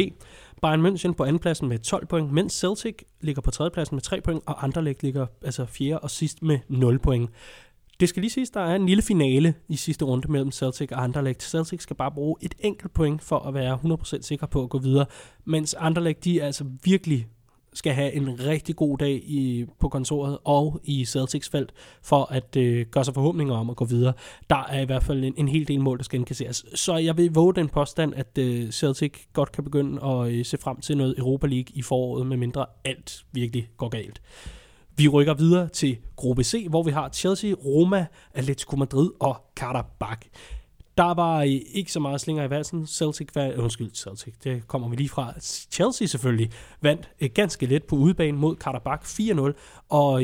Bayern 0.62 0.86
München 0.86 1.12
på 1.12 1.24
andenpladsen 1.24 1.68
med 1.68 1.78
12 1.78 2.06
point, 2.06 2.32
mens 2.32 2.52
Celtic 2.52 2.94
ligger 3.20 3.42
på 3.42 3.50
tredjepladsen 3.50 3.94
med 3.94 4.02
3 4.02 4.20
point, 4.20 4.42
og 4.46 4.64
Anderlecht 4.64 5.02
ligger 5.02 5.26
altså 5.42 5.66
fjerde 5.66 5.98
og 5.98 6.10
sidst 6.10 6.42
med 6.42 6.58
0 6.68 6.98
point. 6.98 7.30
Det 8.04 8.08
skal 8.08 8.20
lige 8.20 8.30
siges, 8.30 8.50
der 8.50 8.60
er 8.60 8.76
en 8.76 8.86
lille 8.86 9.02
finale 9.02 9.54
i 9.68 9.76
sidste 9.76 10.04
runde 10.04 10.32
mellem 10.32 10.50
Celtic 10.50 10.92
og 10.92 11.02
Anderlecht. 11.02 11.42
Celtic 11.42 11.82
skal 11.82 11.96
bare 11.96 12.10
bruge 12.10 12.36
et 12.40 12.54
enkelt 12.58 12.92
point 12.92 13.22
for 13.22 13.38
at 13.38 13.54
være 13.54 13.78
100% 13.84 14.22
sikker 14.22 14.46
på 14.46 14.62
at 14.62 14.70
gå 14.70 14.78
videre, 14.78 15.06
mens 15.44 15.74
Anderlecht 15.74 16.24
de 16.24 16.42
altså 16.42 16.64
virkelig 16.84 17.26
skal 17.72 17.92
have 17.92 18.12
en 18.12 18.46
rigtig 18.46 18.76
god 18.76 18.98
dag 18.98 19.22
i, 19.24 19.66
på 19.80 19.88
kontoret 19.88 20.38
og 20.44 20.80
i 20.84 21.04
Celtics 21.04 21.48
felt, 21.48 21.72
for 22.02 22.32
at 22.32 22.56
øh, 22.56 22.86
gøre 22.86 23.04
sig 23.04 23.14
forhåbninger 23.14 23.54
om 23.54 23.70
at 23.70 23.76
gå 23.76 23.84
videre. 23.84 24.12
Der 24.50 24.64
er 24.68 24.80
i 24.80 24.84
hvert 24.84 25.02
fald 25.02 25.24
en, 25.24 25.34
en 25.36 25.48
hel 25.48 25.68
del 25.68 25.80
mål, 25.80 25.98
der 25.98 26.04
skal 26.04 26.18
indkasseres. 26.18 26.64
Så 26.74 26.96
jeg 26.96 27.16
vil 27.16 27.30
våge 27.34 27.54
den 27.54 27.68
påstand, 27.68 28.14
at 28.14 28.38
øh, 28.38 28.70
Celtic 28.70 29.12
godt 29.32 29.52
kan 29.52 29.64
begynde 29.64 30.04
at 30.04 30.32
øh, 30.32 30.44
se 30.44 30.58
frem 30.58 30.80
til 30.80 30.96
noget 30.96 31.18
Europa 31.18 31.46
League 31.46 31.74
i 31.74 31.82
foråret, 31.82 32.26
medmindre 32.26 32.66
alt 32.84 33.24
virkelig 33.32 33.68
går 33.76 33.88
galt. 33.88 34.20
Vi 34.96 35.08
rykker 35.08 35.34
videre 35.34 35.68
til 35.68 35.98
gruppe 36.16 36.44
C, 36.44 36.66
hvor 36.68 36.82
vi 36.82 36.90
har 36.90 37.08
Chelsea, 37.08 37.52
Roma, 37.52 38.06
Atletico 38.34 38.76
Madrid 38.76 39.10
og 39.20 39.36
Karabakh. 39.56 40.28
Der 40.98 41.14
var 41.14 41.42
øh, 41.42 41.60
ikke 41.72 41.92
så 41.92 42.00
meget 42.00 42.20
slinger 42.20 42.44
i 42.44 42.50
valsen. 42.50 42.86
Celtic 42.86 43.28
var, 43.34 43.46
øh, 43.46 43.58
undskyld, 43.58 43.90
Celtic, 43.94 44.34
det 44.44 44.68
kommer 44.68 44.88
vi 44.88 44.96
lige 44.96 45.08
fra. 45.08 45.34
Chelsea 45.70 46.06
selvfølgelig 46.06 46.50
vandt 46.80 47.10
øh, 47.20 47.30
ganske 47.34 47.66
let 47.66 47.84
på 47.84 47.96
udebane 47.96 48.38
mod 48.38 48.56
Karabakh 48.56 49.02
4-0, 49.02 49.52
og 49.88 50.22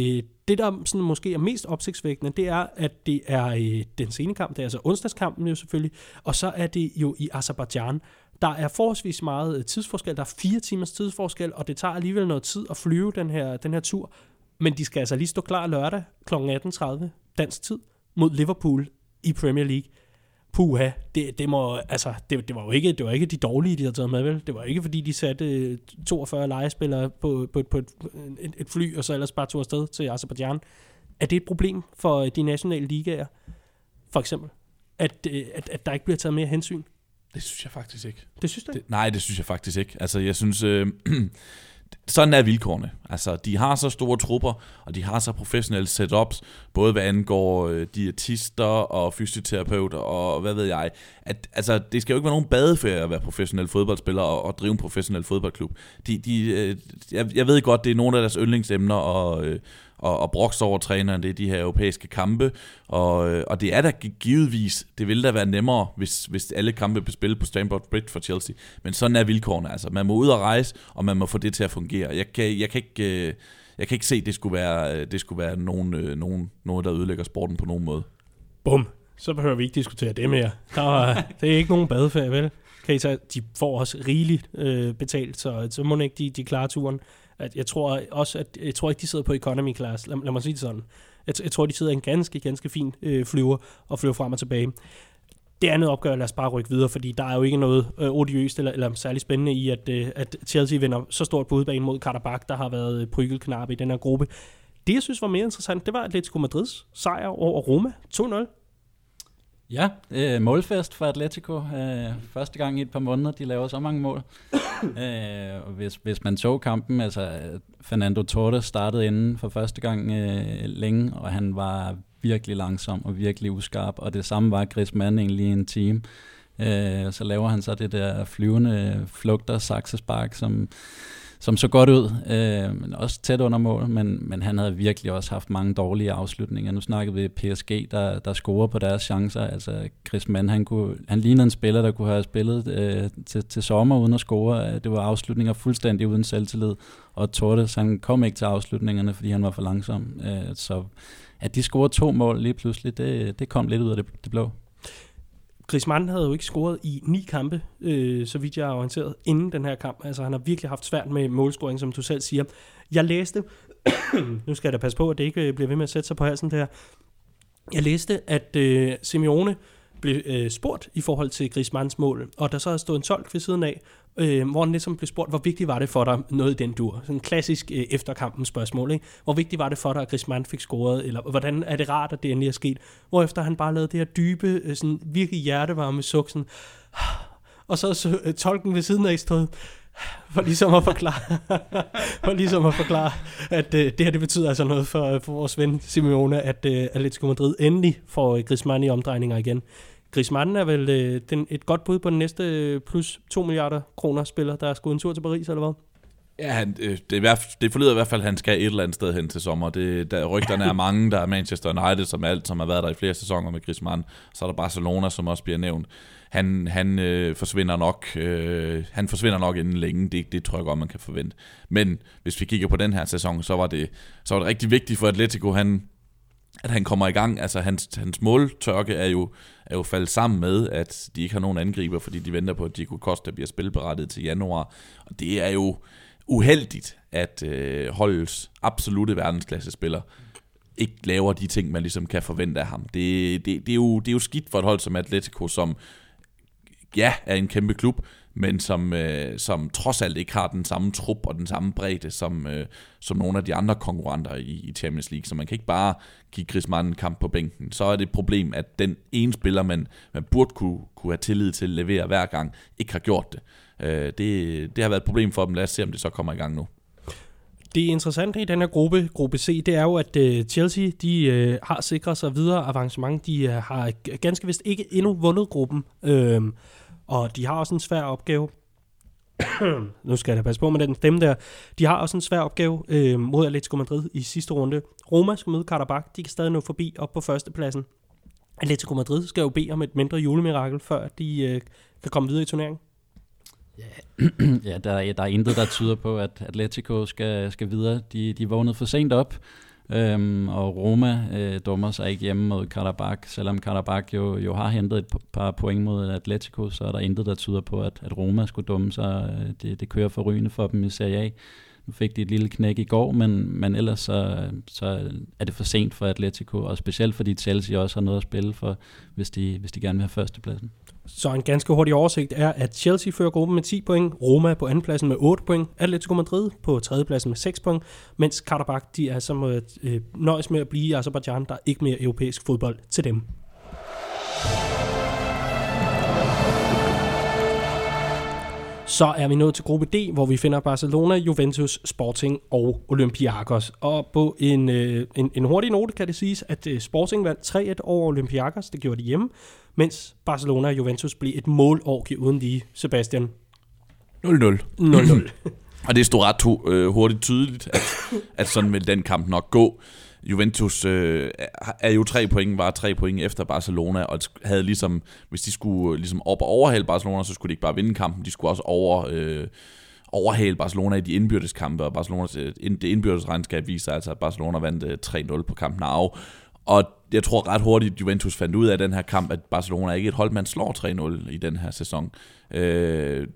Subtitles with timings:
[0.48, 4.50] det, der sådan måske er mest opsigtsvækkende, det er, at det er den sene kamp,
[4.50, 5.92] det er altså onsdagskampen jo selvfølgelig,
[6.24, 8.00] og så er det jo i Azerbaijan.
[8.42, 12.42] Der er forholdsvis meget tidsforskel, der er fire timers tidsforskel, og det tager alligevel noget
[12.42, 14.12] tid at flyve den her, den her tur,
[14.60, 16.34] men de skal altså lige stå klar lørdag kl.
[16.34, 17.04] 18.30
[17.38, 17.78] dansk tid
[18.14, 18.88] mod Liverpool
[19.22, 19.90] i Premier League
[20.52, 23.76] puha, det, det, må, altså, det, det, var jo ikke, det var ikke de dårlige,
[23.76, 24.42] de havde taget med, vel?
[24.46, 27.88] Det var ikke, fordi de satte 42 legespillere på, på, på et,
[28.40, 30.60] et, et fly, og så ellers bare tog afsted til Azerbaijan.
[31.20, 33.26] Er det et problem for de nationale ligaer,
[34.10, 34.50] for eksempel?
[34.98, 36.82] At, at, at der ikke bliver taget mere hensyn?
[37.34, 38.26] Det synes jeg faktisk ikke.
[38.42, 39.96] Det synes du det, Nej, det synes jeg faktisk ikke.
[40.00, 40.62] Altså, jeg synes...
[40.62, 40.86] Øh,
[42.08, 42.90] sådan er vilkårene.
[43.10, 46.40] Altså, de har så store trupper, og de har så professionelle setups,
[46.72, 50.90] både hvad angår øh, diætister og fysioterapeuter og hvad ved jeg.
[51.22, 54.58] At, altså, det skal jo ikke være nogen badeferie at være professionel fodboldspiller og, og
[54.58, 55.70] drive en professionel fodboldklub.
[56.06, 56.76] De, de, øh,
[57.12, 59.60] jeg, jeg ved godt, det er nogle af deres yndlingsemner, og, øh,
[60.00, 62.52] og, og brokse over træneren, det er de her europæiske kampe,
[62.88, 66.72] og, øh, og det er da givetvis, det ville da være nemmere, hvis, hvis alle
[66.72, 70.14] kampe blev spillet på Stamford Bridge for Chelsea, men sådan er vilkårene, altså man må
[70.14, 72.16] ud og rejse, og man må få det til at fungere.
[72.16, 73.28] Jeg kan, jeg kan ikke...
[73.28, 73.34] Øh,
[73.78, 76.84] jeg kan ikke se, at det skulle være, øh, det skulle være nogen, nogen, noget,
[76.84, 78.02] der ødelægger sporten på nogen måde.
[78.64, 78.86] Bum.
[79.16, 80.50] Så behøver vi ikke diskutere det mere.
[80.74, 82.50] Der er, det er ikke nogen badeferie, vel?
[82.86, 86.44] Kan I tage, de får også rigeligt øh, betalt, så, så må ikke de, de
[86.44, 87.00] klare turen.
[87.40, 90.06] At jeg tror også, at jeg tror ikke, de sidder på economy class.
[90.06, 90.82] Lad, lad mig sige det sådan.
[91.26, 93.56] Jeg, jeg tror, de sidder i en ganske, ganske fin øh, flyver
[93.88, 94.72] og flyver frem og tilbage.
[95.62, 98.10] Det andet opgør, lad os bare rykke videre, fordi der er jo ikke noget øh,
[98.10, 101.80] odiøst eller, eller særlig spændende i, at, øh, at Chelsea vinder så stort på udebane
[101.80, 104.26] mod Karabakh, der har været øh, prygelknappe i den her gruppe.
[104.86, 108.59] Det, jeg synes var mere interessant, det var Atletico Madrids sejr over Roma 2-0.
[109.72, 111.56] Ja, øh, målfest for Atletico.
[111.56, 114.22] Øh, første gang i et par måneder, de laver så mange mål.
[115.02, 117.30] øh, og hvis, hvis man så kampen, altså
[117.80, 123.18] Fernando Torres startede inden for første gang øh, længe, og han var virkelig langsom og
[123.18, 126.02] virkelig uskarp, og det samme var Griezmann egentlig i en team.
[126.58, 130.68] Øh, så laver han så det der flyvende flugter saksespark, som
[131.40, 135.12] som så godt ud, øh, men også tæt under mål, men, men han havde virkelig
[135.12, 136.72] også haft mange dårlige afslutninger.
[136.72, 139.40] Nu snakkede vi PSG, der, der scorer på deres chancer.
[139.40, 143.44] Altså Chris Mann, han, kunne, han lignede en spiller, der kunne have spillet øh, til,
[143.44, 144.78] til sommer uden at score.
[144.78, 146.74] Det var afslutninger fuldstændig uden selvtillid,
[147.12, 150.20] og Tortes, han kom ikke til afslutningerne, fordi han var for langsom.
[150.24, 150.84] Øh, så
[151.40, 154.30] at de scorede to mål lige pludselig, det, det kom lidt ud af det, det
[154.30, 154.50] blå.
[155.70, 159.52] Griezmann havde jo ikke scoret i ni kampe, øh, så vidt jeg er orienteret, inden
[159.52, 160.04] den her kamp.
[160.04, 162.44] Altså han har virkelig haft svært med målscoring, som du selv siger.
[162.92, 163.42] Jeg læste,
[164.46, 166.16] nu skal jeg da passe på, at det ikke bliver ved med at sætte sig
[166.16, 166.66] på halsen der.
[167.72, 169.56] Jeg læste, at øh, Simeone
[170.00, 173.34] blev øh, spurgt i forhold til Griezmanns mål, og der så havde stået en tolk
[173.34, 173.80] ved siden af,
[174.16, 176.72] øh, hvor han ligesom blev spurgt, hvor vigtigt var det for dig, noget i den
[176.72, 177.00] dur.
[177.02, 179.04] Sådan en klassisk øh, efterkampen spørgsmål, ikke?
[179.24, 182.12] Hvor vigtigt var det for dig, at Griezmann fik scoret, eller hvordan er det rart,
[182.12, 182.78] at det endelig er sket?
[183.08, 186.46] Hvorefter han bare lavede det her dybe, øh, sådan virkelig hjertevarme suk, sådan,
[187.68, 189.46] og så, så øh, tolken ved siden af stod,
[190.30, 191.38] for ligesom at forklare,
[192.24, 193.10] for ligesom at forklare
[193.50, 196.66] at øh, det her det betyder altså noget for, øh, for vores ven Simeone, at
[196.66, 199.62] øh, Atletico Madrid endelig får øh, Griezmann i omdrejninger igen.
[200.10, 203.80] Griezmann er vel øh, den, et godt bud på den næste øh, plus 2 milliarder
[203.96, 205.72] kroner spiller, der er skudt en tur til Paris, eller hvad?
[206.38, 208.66] Ja, han, øh, det, er, hvert, det forlyder i hvert fald, at han skal et
[208.66, 209.70] eller andet sted hen til sommer.
[209.70, 212.90] Det, der, rygterne er mange, der er Manchester United, som alt, som har været der
[212.90, 214.04] i flere sæsoner med Griezmann.
[214.34, 215.86] Så er der Barcelona, som også bliver nævnt.
[216.30, 220.64] Han, han øh, forsvinder nok øh, han forsvinder nok inden længe, det, det tror jeg
[220.64, 221.36] godt, man kan forvente.
[221.68, 223.90] Men hvis vi kigger på den her sæson, så var det,
[224.24, 225.82] så var det rigtig vigtigt for Atletico, han,
[226.64, 227.40] at han kommer i gang.
[227.40, 229.32] Altså hans, hans måltørke er jo,
[229.66, 232.64] er jo faldet sammen med, at de ikke har nogen angriber, fordi de venter på,
[232.64, 234.74] at Diego Costa bliver spilberettet til januar.
[235.06, 235.78] Og det er jo
[236.26, 240.00] uheldigt, at øh, holdets absolute verdensklasse spiller
[240.76, 242.82] ikke laver de ting, man ligesom kan forvente af ham.
[242.82, 245.76] Det, det, det, er, jo, det er jo skidt for et hold som Atletico, som
[246.96, 250.92] ja, er en kæmpe klub, men som, øh, som trods alt ikke har den samme
[250.92, 252.66] trup og den samme bredde som, øh,
[253.00, 255.24] som nogle af de andre konkurrenter i, i Champions League.
[255.24, 255.94] Så man kan ikke bare
[256.32, 257.72] give Griezmann en kamp på bænken.
[257.72, 261.18] Så er det et problem, at den ene spiller, man, man burde kunne, kunne have
[261.18, 263.40] tillid til at levere hver gang, ikke har gjort det.
[263.80, 264.76] Øh, det.
[264.76, 265.54] Det har været et problem for dem.
[265.54, 266.66] Lad os se, om det så kommer i gang nu.
[267.74, 271.24] Det interessante i den her gruppe, gruppe C, det er jo, at øh, Chelsea de,
[271.24, 273.26] øh, har sikret sig videre avancement.
[273.26, 275.84] De øh, har ganske vist ikke endnu vundet gruppen.
[276.02, 276.42] Øh,
[277.10, 278.48] og de har også en svær opgave.
[280.04, 281.34] nu skal jeg passe på med den stemme der.
[281.78, 284.82] De har også en svær opgave øh, mod Atletico Madrid i sidste runde.
[285.12, 286.06] Roma skal møde Karabakh.
[286.16, 287.84] De kan stadig nå forbi op på førstepladsen.
[288.62, 291.60] Atletico Madrid skal jo bede om et mindre julemirakel, før de øh,
[292.02, 292.80] kan komme videre i turneringen.
[293.78, 294.24] Ja,
[294.70, 298.00] ja der, der er intet, der tyder på, at Atletico skal, skal videre.
[298.12, 299.34] De, de vågnede for sent op.
[299.92, 304.68] Øhm, og Roma øh, dummer sig ikke hjemme mod Karabakh, selvom Karabakh jo, jo har
[304.68, 308.18] hentet et par point mod Atletico, så er der intet, der tyder på, at, at
[308.18, 309.38] Roma skulle dumme sig.
[309.40, 311.30] Øh, det, det kører for rygende for dem i Serie A.
[311.86, 315.54] Nu fik de et lille knæk i går, men, men ellers så, så er det
[315.54, 318.78] for sent for Atletico, og specielt fordi Chelsea også har noget at spille for,
[319.14, 320.70] hvis de, hvis de gerne vil have førstepladsen.
[321.06, 324.66] Så en ganske hurtig oversigt er, at Chelsea fører gruppen med 10 point, Roma på
[324.66, 327.82] andenpladsen med 8 point, Atletico Madrid på tredjepladsen med 6 point,
[328.16, 331.58] mens Karabakh de er så må, øh, nøjes med at blive i Azerbaijan, der er
[331.66, 333.22] ikke mere europæisk fodbold til dem.
[338.90, 343.72] Så er vi nået til gruppe D, hvor vi finder Barcelona, Juventus, Sporting og Olympiakos.
[343.80, 347.56] Og på en, øh, en, en hurtig note kan det siges, at øh, Sporting vandt
[347.56, 348.70] 3-1 over Olympiakos.
[348.70, 349.28] Det gjorde de hjemme
[349.76, 353.30] mens Barcelona og Juventus blev et målorgie uden lige Sebastian.
[354.26, 354.58] 0-0.
[354.80, 355.30] 0-0.
[355.88, 357.82] og det stod ret to, øh, hurtigt tydeligt, at,
[358.36, 359.80] at sådan vil den kamp nok gå.
[360.22, 361.30] Juventus øh,
[361.80, 365.94] er jo tre point, var tre point efter Barcelona, og havde ligesom, hvis de skulle
[365.94, 368.50] øh, ligesom op og overhale Barcelona, så skulle de ikke bare vinde kampen, de skulle
[368.50, 369.46] også over, øh,
[370.12, 374.18] overhale Barcelona i de indbyrdes kampe, og Barcelonas, øh, det indbyrdes regnskab viser altså, at
[374.18, 376.08] Barcelona vandt øh, 3-0 på kampen af.
[376.66, 380.08] Og jeg tror ret hurtigt, Juventus fandt ud af den her kamp, at Barcelona ikke
[380.08, 380.72] et hold, man slår
[381.26, 382.10] 3-0 i den her sæson.
[382.50, 383.26] Øh,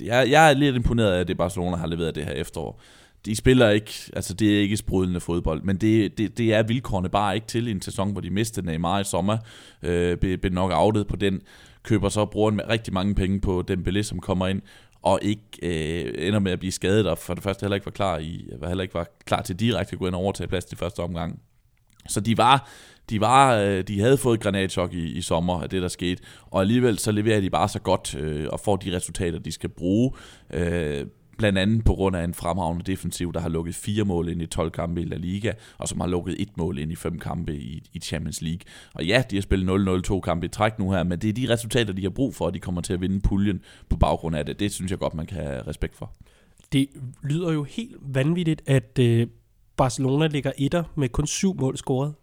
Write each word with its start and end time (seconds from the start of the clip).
jeg, 0.00 0.30
jeg 0.30 0.50
er 0.50 0.54
lidt 0.54 0.76
imponeret 0.76 1.12
af, 1.12 1.20
at 1.20 1.28
det 1.28 1.36
Barcelona 1.36 1.76
har 1.76 1.86
leveret 1.86 2.14
det 2.14 2.24
her 2.24 2.32
efterår. 2.32 2.80
De 3.28 3.36
spiller 3.36 3.70
ikke, 3.70 3.92
altså 4.12 4.34
det 4.34 4.56
er 4.56 4.60
ikke 4.60 4.76
sprudlende 4.76 5.20
fodbold, 5.20 5.62
men 5.62 5.76
det, 5.76 6.18
det, 6.18 6.38
det 6.38 6.54
er 6.54 6.62
vilkårene 6.62 7.08
bare 7.08 7.34
ikke 7.34 7.46
til 7.46 7.68
i 7.68 7.70
en 7.70 7.82
sæson, 7.82 8.12
hvor 8.12 8.20
de 8.20 8.30
mistede 8.30 8.66
Neymar 8.66 9.00
i 9.00 9.04
sommer, 9.04 9.38
øh, 9.82 10.16
blev, 10.16 10.38
blev 10.38 10.52
nok 10.52 10.70
outet 10.74 11.06
på 11.06 11.16
den, 11.16 11.40
køber 11.82 12.08
så 12.08 12.20
og 12.20 12.30
bruger 12.30 12.50
en, 12.50 12.68
rigtig 12.68 12.94
mange 12.94 13.14
penge 13.14 13.40
på 13.40 13.62
den 13.68 13.84
billet, 13.84 14.06
som 14.06 14.20
kommer 14.20 14.46
ind, 14.46 14.62
og 15.02 15.18
ikke 15.22 15.42
øh, 15.62 16.26
ender 16.26 16.38
med 16.38 16.52
at 16.52 16.58
blive 16.58 16.72
skadet, 16.72 17.08
og 17.08 17.18
for 17.18 17.34
det 17.34 17.42
første 17.42 17.64
heller 17.64 17.74
ikke 17.74 17.86
var 17.86 17.92
klar, 17.92 18.18
i, 18.18 18.50
heller 18.66 18.82
ikke 18.82 18.94
var 18.94 19.06
klar 19.24 19.42
til 19.42 19.60
direkte 19.60 19.92
at 19.92 19.98
gå 19.98 20.06
ind 20.06 20.14
og 20.14 20.20
overtage 20.20 20.48
plads 20.48 20.72
i 20.72 20.76
første 20.76 21.00
omgang. 21.00 21.40
Så 22.08 22.20
de 22.20 22.38
var, 22.38 22.70
de, 23.10 23.20
var, 23.20 23.56
øh, 23.56 23.82
de 23.82 24.00
havde 24.00 24.18
fået 24.18 24.40
granatchok 24.40 24.94
i, 24.94 25.12
i 25.12 25.22
sommer 25.22 25.62
af 25.62 25.70
det, 25.70 25.82
der 25.82 25.88
skete, 25.88 26.22
og 26.46 26.60
alligevel 26.60 26.98
så 26.98 27.12
leverer 27.12 27.40
de 27.40 27.50
bare 27.50 27.68
så 27.68 27.78
godt 27.78 28.14
øh, 28.14 28.46
og 28.52 28.60
får 28.60 28.76
de 28.76 28.96
resultater, 28.96 29.38
de 29.38 29.52
skal 29.52 29.68
bruge. 29.68 30.12
Øh, 30.50 31.06
blandt 31.38 31.58
andet 31.58 31.84
på 31.84 31.94
grund 31.94 32.16
af 32.16 32.24
en 32.24 32.34
fremragende 32.34 32.84
defensiv, 32.84 33.32
der 33.32 33.40
har 33.40 33.48
lukket 33.48 33.74
fire 33.74 34.04
mål 34.04 34.28
ind 34.28 34.42
i 34.42 34.46
12 34.46 34.70
kampe 34.70 35.00
i 35.00 35.04
La 35.04 35.16
Liga, 35.16 35.52
og 35.78 35.88
som 35.88 36.00
har 36.00 36.06
lukket 36.06 36.42
et 36.42 36.56
mål 36.56 36.78
ind 36.78 36.92
i 36.92 36.96
fem 36.96 37.18
kampe 37.18 37.56
i, 37.56 37.82
i 37.92 37.98
Champions 38.00 38.42
League. 38.42 38.60
Og 38.94 39.04
ja, 39.04 39.22
de 39.30 39.36
har 39.36 39.42
spillet 39.42 39.98
0-0 39.98 40.00
to 40.02 40.20
kampe 40.20 40.46
i 40.46 40.48
træk 40.48 40.78
nu 40.78 40.90
her, 40.90 41.04
men 41.04 41.18
det 41.18 41.28
er 41.28 41.32
de 41.32 41.52
resultater, 41.52 41.92
de 41.92 42.02
har 42.02 42.10
brug 42.10 42.34
for, 42.34 42.44
og 42.44 42.54
de 42.54 42.58
kommer 42.58 42.80
til 42.80 42.92
at 42.92 43.00
vinde 43.00 43.20
puljen 43.20 43.60
på 43.88 43.96
baggrund 43.96 44.36
af 44.36 44.46
det. 44.46 44.60
Det 44.60 44.72
synes 44.72 44.90
jeg 44.90 44.98
godt, 44.98 45.14
man 45.14 45.26
kan 45.26 45.36
have 45.42 45.66
respekt 45.66 45.96
for. 45.96 46.12
det 46.72 46.88
lyder 47.22 47.52
jo 47.52 47.62
helt 47.62 47.96
vanvittigt, 48.00 48.62
at 48.66 48.98
øh, 49.00 49.26
Barcelona 49.76 50.26
ligger 50.26 50.52
etter 50.58 50.84
med 50.94 51.08
kun 51.08 51.26
syv 51.26 51.60
mål 51.60 51.76
scoret. 51.76 52.14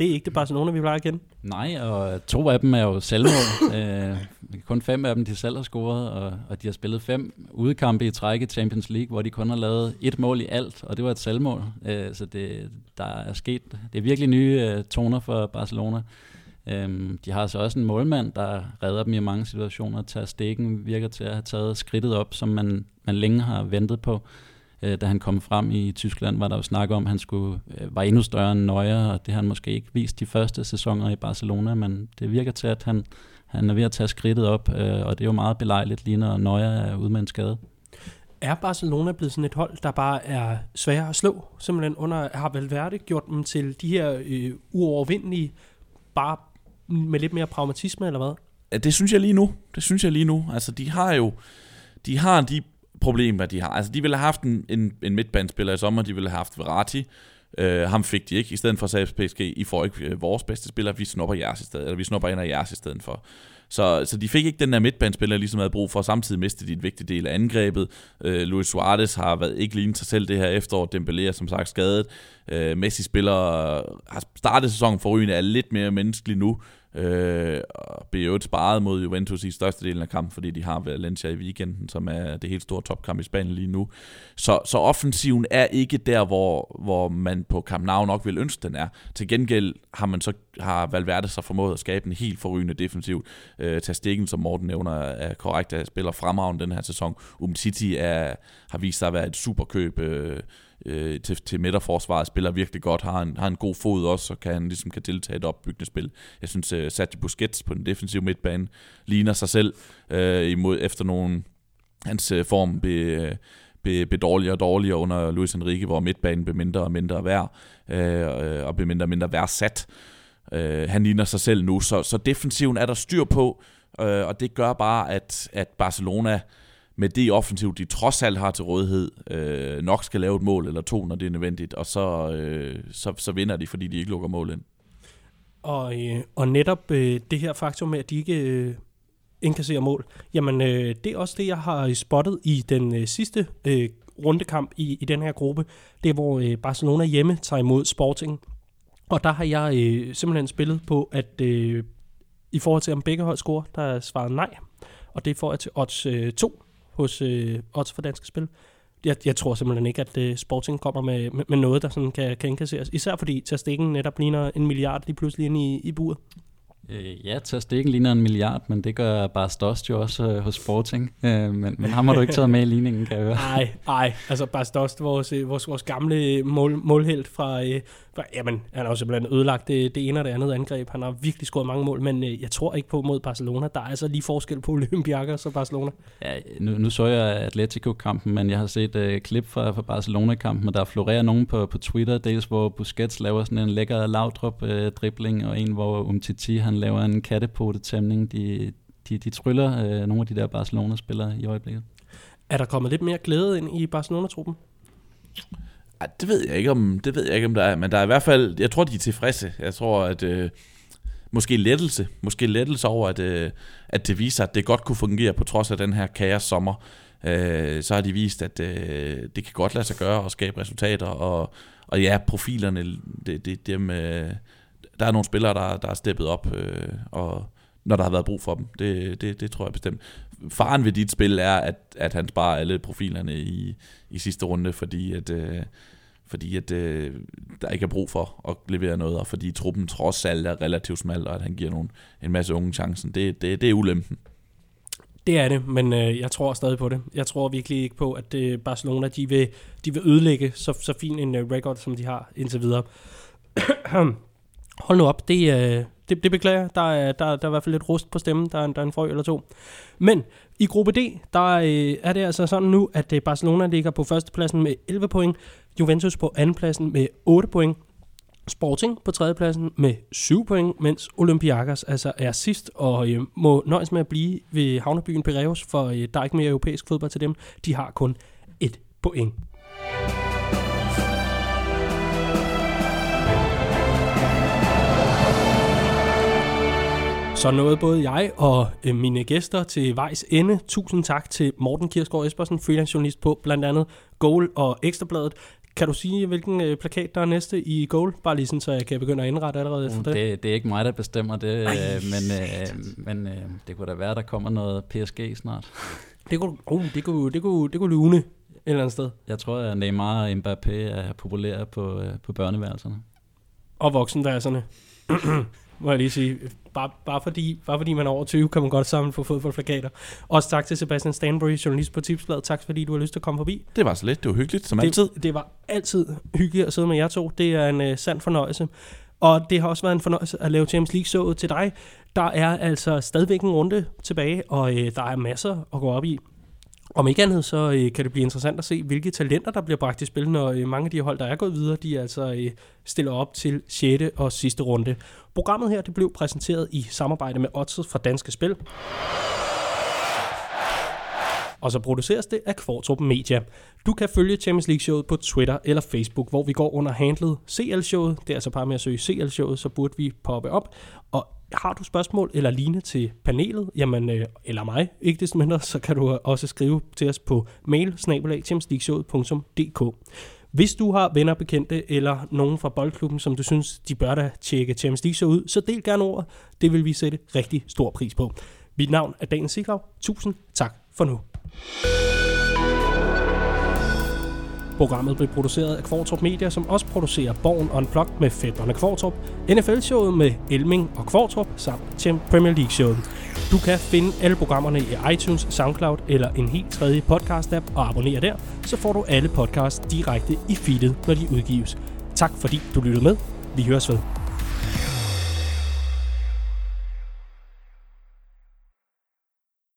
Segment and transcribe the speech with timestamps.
[0.00, 1.18] Det er ikke det Barcelona, vi plejer at kende.
[1.42, 3.32] Nej, og to af dem er jo selvmål.
[3.76, 4.16] øh,
[4.64, 8.06] kun fem af dem, de selv har scoret, og, og de har spillet fem udekampe
[8.06, 10.96] i træk i Champions League, hvor de kun har lavet et mål i alt, og
[10.96, 11.62] det var et selvmål.
[11.86, 13.62] Øh, så det, der er sket,
[13.92, 16.02] det er virkelig nye øh, toner for Barcelona.
[16.66, 20.02] Øhm, de har så også en målmand, der redder dem i mange situationer.
[20.02, 24.00] Ter Stegen virker til at have taget skridtet op, som man, man længe har ventet
[24.00, 24.22] på.
[24.82, 27.60] Øh, da han kom frem i Tyskland, var der jo snak om, at han skulle,
[27.78, 30.64] øh, var endnu større end Neuer, og det har han måske ikke vist de første
[30.64, 33.04] sæsoner i Barcelona, men det virker til, at han,
[33.46, 36.16] han er ved at tage skridtet op, øh, og det er jo meget belejligt lige
[36.16, 37.56] når Neuer er ude med en skade.
[38.40, 41.44] Er Barcelona blevet sådan et hold, der bare er svære at slå?
[41.58, 45.52] Simpelthen under, har Valverde gjort dem til de her øh, uovervindelige,
[46.14, 46.36] bare
[46.88, 48.34] med lidt mere pragmatisme, eller hvad?
[48.72, 49.54] Ja, det synes jeg lige nu.
[49.74, 50.44] Det synes jeg lige nu.
[50.52, 51.32] Altså, de har jo
[52.06, 52.62] de har de
[53.00, 53.68] problemer, de har.
[53.68, 56.58] Altså, de ville have haft en, en, en midtbanespiller i sommer, de ville have haft
[56.58, 57.06] Verratti.
[57.60, 58.52] Uh, ham fik de ikke.
[58.52, 61.60] I stedet for sagde PSG, I får ikke øh, vores bedste spiller, vi snupper jeres
[61.60, 63.24] i stedet, eller vi snupper en af jeres i stedet for.
[63.68, 66.02] Så, så de fik ikke den der midtbanespiller, ligesom havde brug for.
[66.02, 67.88] Samtidig mistede de en vigtig del af angrebet.
[68.24, 70.88] Uh, Luis Suarez har været ikke lignet sig selv det her efterår.
[70.94, 72.06] Dembélé er som sagt skadet.
[72.52, 73.32] Uh, Messi spiller,
[74.12, 76.60] har startet sæsonen for er lidt mere menneskelig nu.
[76.94, 81.30] Øh, og blev jo sparet mod Juventus i størstedelen af kampen, fordi de har Valencia
[81.30, 83.88] i weekenden, som er det helt store topkamp i Spanien lige nu.
[84.36, 88.62] Så, så offensiven er ikke der, hvor, hvor man på Camp Nou nok vil ønske,
[88.62, 88.88] den er.
[89.14, 93.24] Til gengæld har man så har Valverde så formået at skabe en helt forrygende defensiv.
[93.58, 97.14] Øh, Stikken, som Morten nævner, er korrekt, at spiller fremragende den her sæson.
[97.38, 98.34] Umtiti er,
[98.70, 99.98] har vist sig at være et superkøb.
[99.98, 100.40] Øh,
[100.86, 104.34] øh, til, til midterforsvaret, spiller virkelig godt, har en, har en god fod også, så
[104.34, 106.10] kan han ligesom kan deltage i et opbyggende spil.
[106.40, 108.68] Jeg synes, øh, Sergio Busquets på den defensive midtbane
[109.06, 109.74] ligner sig selv
[110.10, 111.42] øh, imod efter nogle
[112.06, 113.32] hans øh, form blev, øh,
[113.82, 117.54] blev, blev dårligere og dårligere under Luis Enrique, hvor midtbanen blev mindre og mindre værd,
[117.88, 119.86] øh, øh og blev mindre og mindre værdsat.
[120.52, 123.62] Øh, han ligner sig selv nu, så, så defensiven er der styr på,
[124.00, 126.40] øh, og det gør bare, at, at Barcelona
[127.00, 130.66] med det offensiv, de trods alt har til rådighed, øh, nok skal lave et mål
[130.66, 133.96] eller to, når det er nødvendigt, og så, øh, så, så vinder de, fordi de
[133.98, 134.60] ikke lukker mål ind.
[135.62, 138.74] Og, øh, og netop øh, det her faktum med, at de ikke øh,
[139.42, 140.04] indkasserer mål,
[140.34, 143.88] jamen øh, det er også det, jeg har spottet i den øh, sidste øh,
[144.24, 145.64] rundekamp i, i den her gruppe.
[146.02, 148.40] Det er, hvor øh, Barcelona hjemme tager imod Sporting.
[149.08, 151.84] Og der har jeg øh, simpelthen spillet på, at øh,
[152.52, 154.54] i forhold til om begge hold scorer, der er svaret nej.
[155.14, 158.48] Og det får jeg til odds øh, 2 hos øh, odds for danske spil.
[159.04, 162.12] Jeg, jeg tror simpelthen ikke, at øh, Sporting kommer med, med, med noget, der sådan
[162.12, 162.90] kan, kan indkasseres.
[162.92, 166.18] Især fordi Terstegen netop ligner en milliard lige pludselig ind i, i buret.
[166.92, 170.38] Øh, ja, Ter Stegen ligner en milliard, men det gør bare Stost jo også øh,
[170.38, 171.12] hos Sporting.
[171.22, 173.34] Øh, men, men ham har du ikke taget med i ligningen, kan jeg høre.
[173.34, 174.12] Nej, nej.
[174.28, 177.80] Altså bare Stost, vores, øh, vores, vores gamle mål, målhelt fra, øh,
[178.14, 178.22] fra...
[178.34, 180.90] Jamen, han har jo simpelthen ødelagt det, det ene og det andet angreb.
[180.90, 183.68] Han har virkelig scoret mange mål, men øh, jeg tror ikke på mod Barcelona.
[183.74, 185.90] Der er altså lige forskel på Olympiakos og Barcelona.
[186.22, 190.68] Ja, nu, nu så jeg Atletico-kampen, men jeg har set øh, klip fra, fra Barcelona-kampen,
[190.68, 195.42] og der florerer nogen på, på Twitter, dels hvor Busquets laver sådan en lækker lavdrop-dribling,
[195.42, 198.32] øh, og en hvor Umtiti han laver en kattepotetæmning.
[198.32, 198.72] De,
[199.08, 201.82] de, de tryller øh, nogle af de der Barcelona-spillere i øjeblikket.
[202.48, 204.54] Er der kommet lidt mere glæde ind i Barcelona-truppen?
[206.00, 207.98] Ej, det ved jeg ikke om, det ved jeg ikke om der er, men der
[207.98, 209.52] er i hvert fald, jeg tror de er tilfredse.
[209.58, 210.50] Jeg tror at øh,
[211.30, 213.50] måske lettelse, måske lettelse over at øh,
[213.88, 216.74] at det viser at det godt kunne fungere på trods af den her kaos sommer.
[217.24, 220.60] Øh, så har de vist at øh, det kan godt lade sig gøre og skabe
[220.60, 221.52] resultater og
[221.86, 222.84] og ja, profilerne
[223.26, 224.30] det, det dem øh,
[225.00, 227.44] der er nogle spillere, der, der er steppet op, øh, og
[227.84, 228.66] når der har været brug for dem.
[228.78, 230.00] Det, det, det tror jeg bestemt.
[230.48, 233.76] Faren ved dit spil er, at, at han sparer alle profilerne i,
[234.10, 235.62] i sidste runde, fordi at, øh,
[236.26, 237.14] fordi at øh,
[237.62, 240.98] der ikke er brug for at levere noget, og fordi truppen trods alt er relativt
[240.98, 241.88] smal, og at han giver nogle,
[242.22, 243.10] en masse unge chancen.
[243.10, 244.18] Det, det, det er ulempen.
[245.26, 247.02] Det er det, men øh, jeg tror stadig på det.
[247.14, 249.48] Jeg tror virkelig ikke på, at øh, Barcelona de vil,
[249.84, 252.82] de vil ødelægge så, så fin en øh, record, som de har indtil videre.
[254.80, 257.64] Hold nu op, det, øh, det, det beklager der er, der, der er i hvert
[257.64, 259.42] fald lidt rust på stemmen, der er, der er en frø eller to.
[259.98, 260.22] Men
[260.58, 260.98] i gruppe D,
[261.32, 265.08] der øh, er det altså sådan nu, at øh, Barcelona ligger på førstepladsen med 11
[265.08, 265.36] point,
[265.80, 267.76] Juventus på andenpladsen med 8 point,
[268.48, 273.92] Sporting på tredjepladsen med 7 point, mens Olympiakos altså er sidst og øh, må nøjes
[273.92, 277.20] med at blive ved havnebyen Piraeus, for øh, der er ikke mere europæisk fodbold til
[277.20, 277.34] dem.
[277.64, 278.16] De har kun
[278.60, 279.34] et point.
[287.40, 290.58] Så nåede både jeg og øh, mine gæster til vejs ende.
[290.68, 293.86] Tusind tak til Morten Kirsgaard Espersen, freelance journalist på blandt andet
[294.18, 295.32] Goal og Ekstrabladet.
[295.76, 298.12] Kan du sige, hvilken øh, plakat, der er næste i Goal?
[298.24, 300.14] Bare lige sådan, så jeg kan begynde at indrette allerede efter det.
[300.14, 303.86] Det, det er ikke mig, der bestemmer det, øh, men, øh, men øh, det kunne
[303.86, 305.72] da være, der kommer noget PSG snart.
[306.30, 308.24] Det kunne, uh, det kunne, det kunne, det kunne lune et
[308.66, 309.10] eller andet sted.
[309.28, 312.96] Jeg tror, at Neymar og Mbappé er populære på, på børneværelserne.
[313.78, 314.64] Og voksenværelserne.
[315.80, 316.38] må jeg lige sige.
[316.74, 319.88] Bare, bare, fordi, bare fordi man er over 20, kan man godt samle på fodboldplakater.
[320.28, 322.44] Også tak til Sebastian Stanbury, journalist på Tipsbladet.
[322.44, 323.66] Tak fordi du har lyst til at komme forbi.
[323.76, 325.08] Det var så let, det var hyggeligt, som altid.
[325.14, 327.30] Det, det var altid hyggeligt at sidde med jer to.
[327.38, 328.68] Det er en uh, sand fornøjelse.
[329.20, 331.72] Og det har også været en fornøjelse at lave Champions League-showet til dig.
[332.16, 336.04] Der er altså stadigvæk en runde tilbage, og øh, der er masser at gå op
[336.04, 336.18] i.
[336.94, 339.76] Om ikke andet, så øh, kan det blive interessant at se, hvilke talenter, der bliver
[339.78, 342.32] bragt i spil, når øh, mange af de hold, der er gået videre, de altså
[342.32, 342.50] øh,
[342.84, 344.04] stiller op til 6.
[344.16, 344.96] og sidste runde.
[345.34, 348.56] Programmet her det blev præsenteret i samarbejde med Odds fra Danske Spil.
[351.60, 353.40] Og så produceres det af Kvartrup Media.
[353.86, 358.18] Du kan følge Champions League-showet på Twitter eller Facebook, hvor vi går under handlet CL-showet.
[358.20, 360.74] Det er altså bare med at søge CL-showet, så burde vi poppe op.
[361.12, 365.60] Og har du spørgsmål eller lignende til panelet, jamen, øh, eller mig, ikke desto mindre,
[365.60, 367.94] så kan du også skrive til os på mail
[370.50, 374.30] Hvis du har venner, bekendte eller nogen fra boldklubben, som du synes, de bør da
[374.40, 376.28] tjekke Champions League ud, så del gerne ordet.
[376.60, 378.32] Det vil vi sætte rigtig stor pris på.
[378.78, 379.82] Mit navn er Daniel Siglaug.
[380.00, 381.20] Tusind tak for nu.
[384.80, 389.14] Programmet blev produceret af Kvartrup Media, som også producerer Born Unplugged med fætterne Kvartrup,
[389.48, 391.46] NFL-showet med Elming og Kvartrup,
[391.96, 392.96] samt Premier League-showet.
[393.50, 398.20] Du kan finde alle programmerne i iTunes, SoundCloud eller en helt tredje podcast-app og abonnere
[398.20, 398.34] der,
[398.66, 401.78] så får du alle podcasts direkte i feedet, når de udgives.
[402.14, 403.16] Tak fordi du lyttede med.
[403.56, 404.19] Vi høres ved.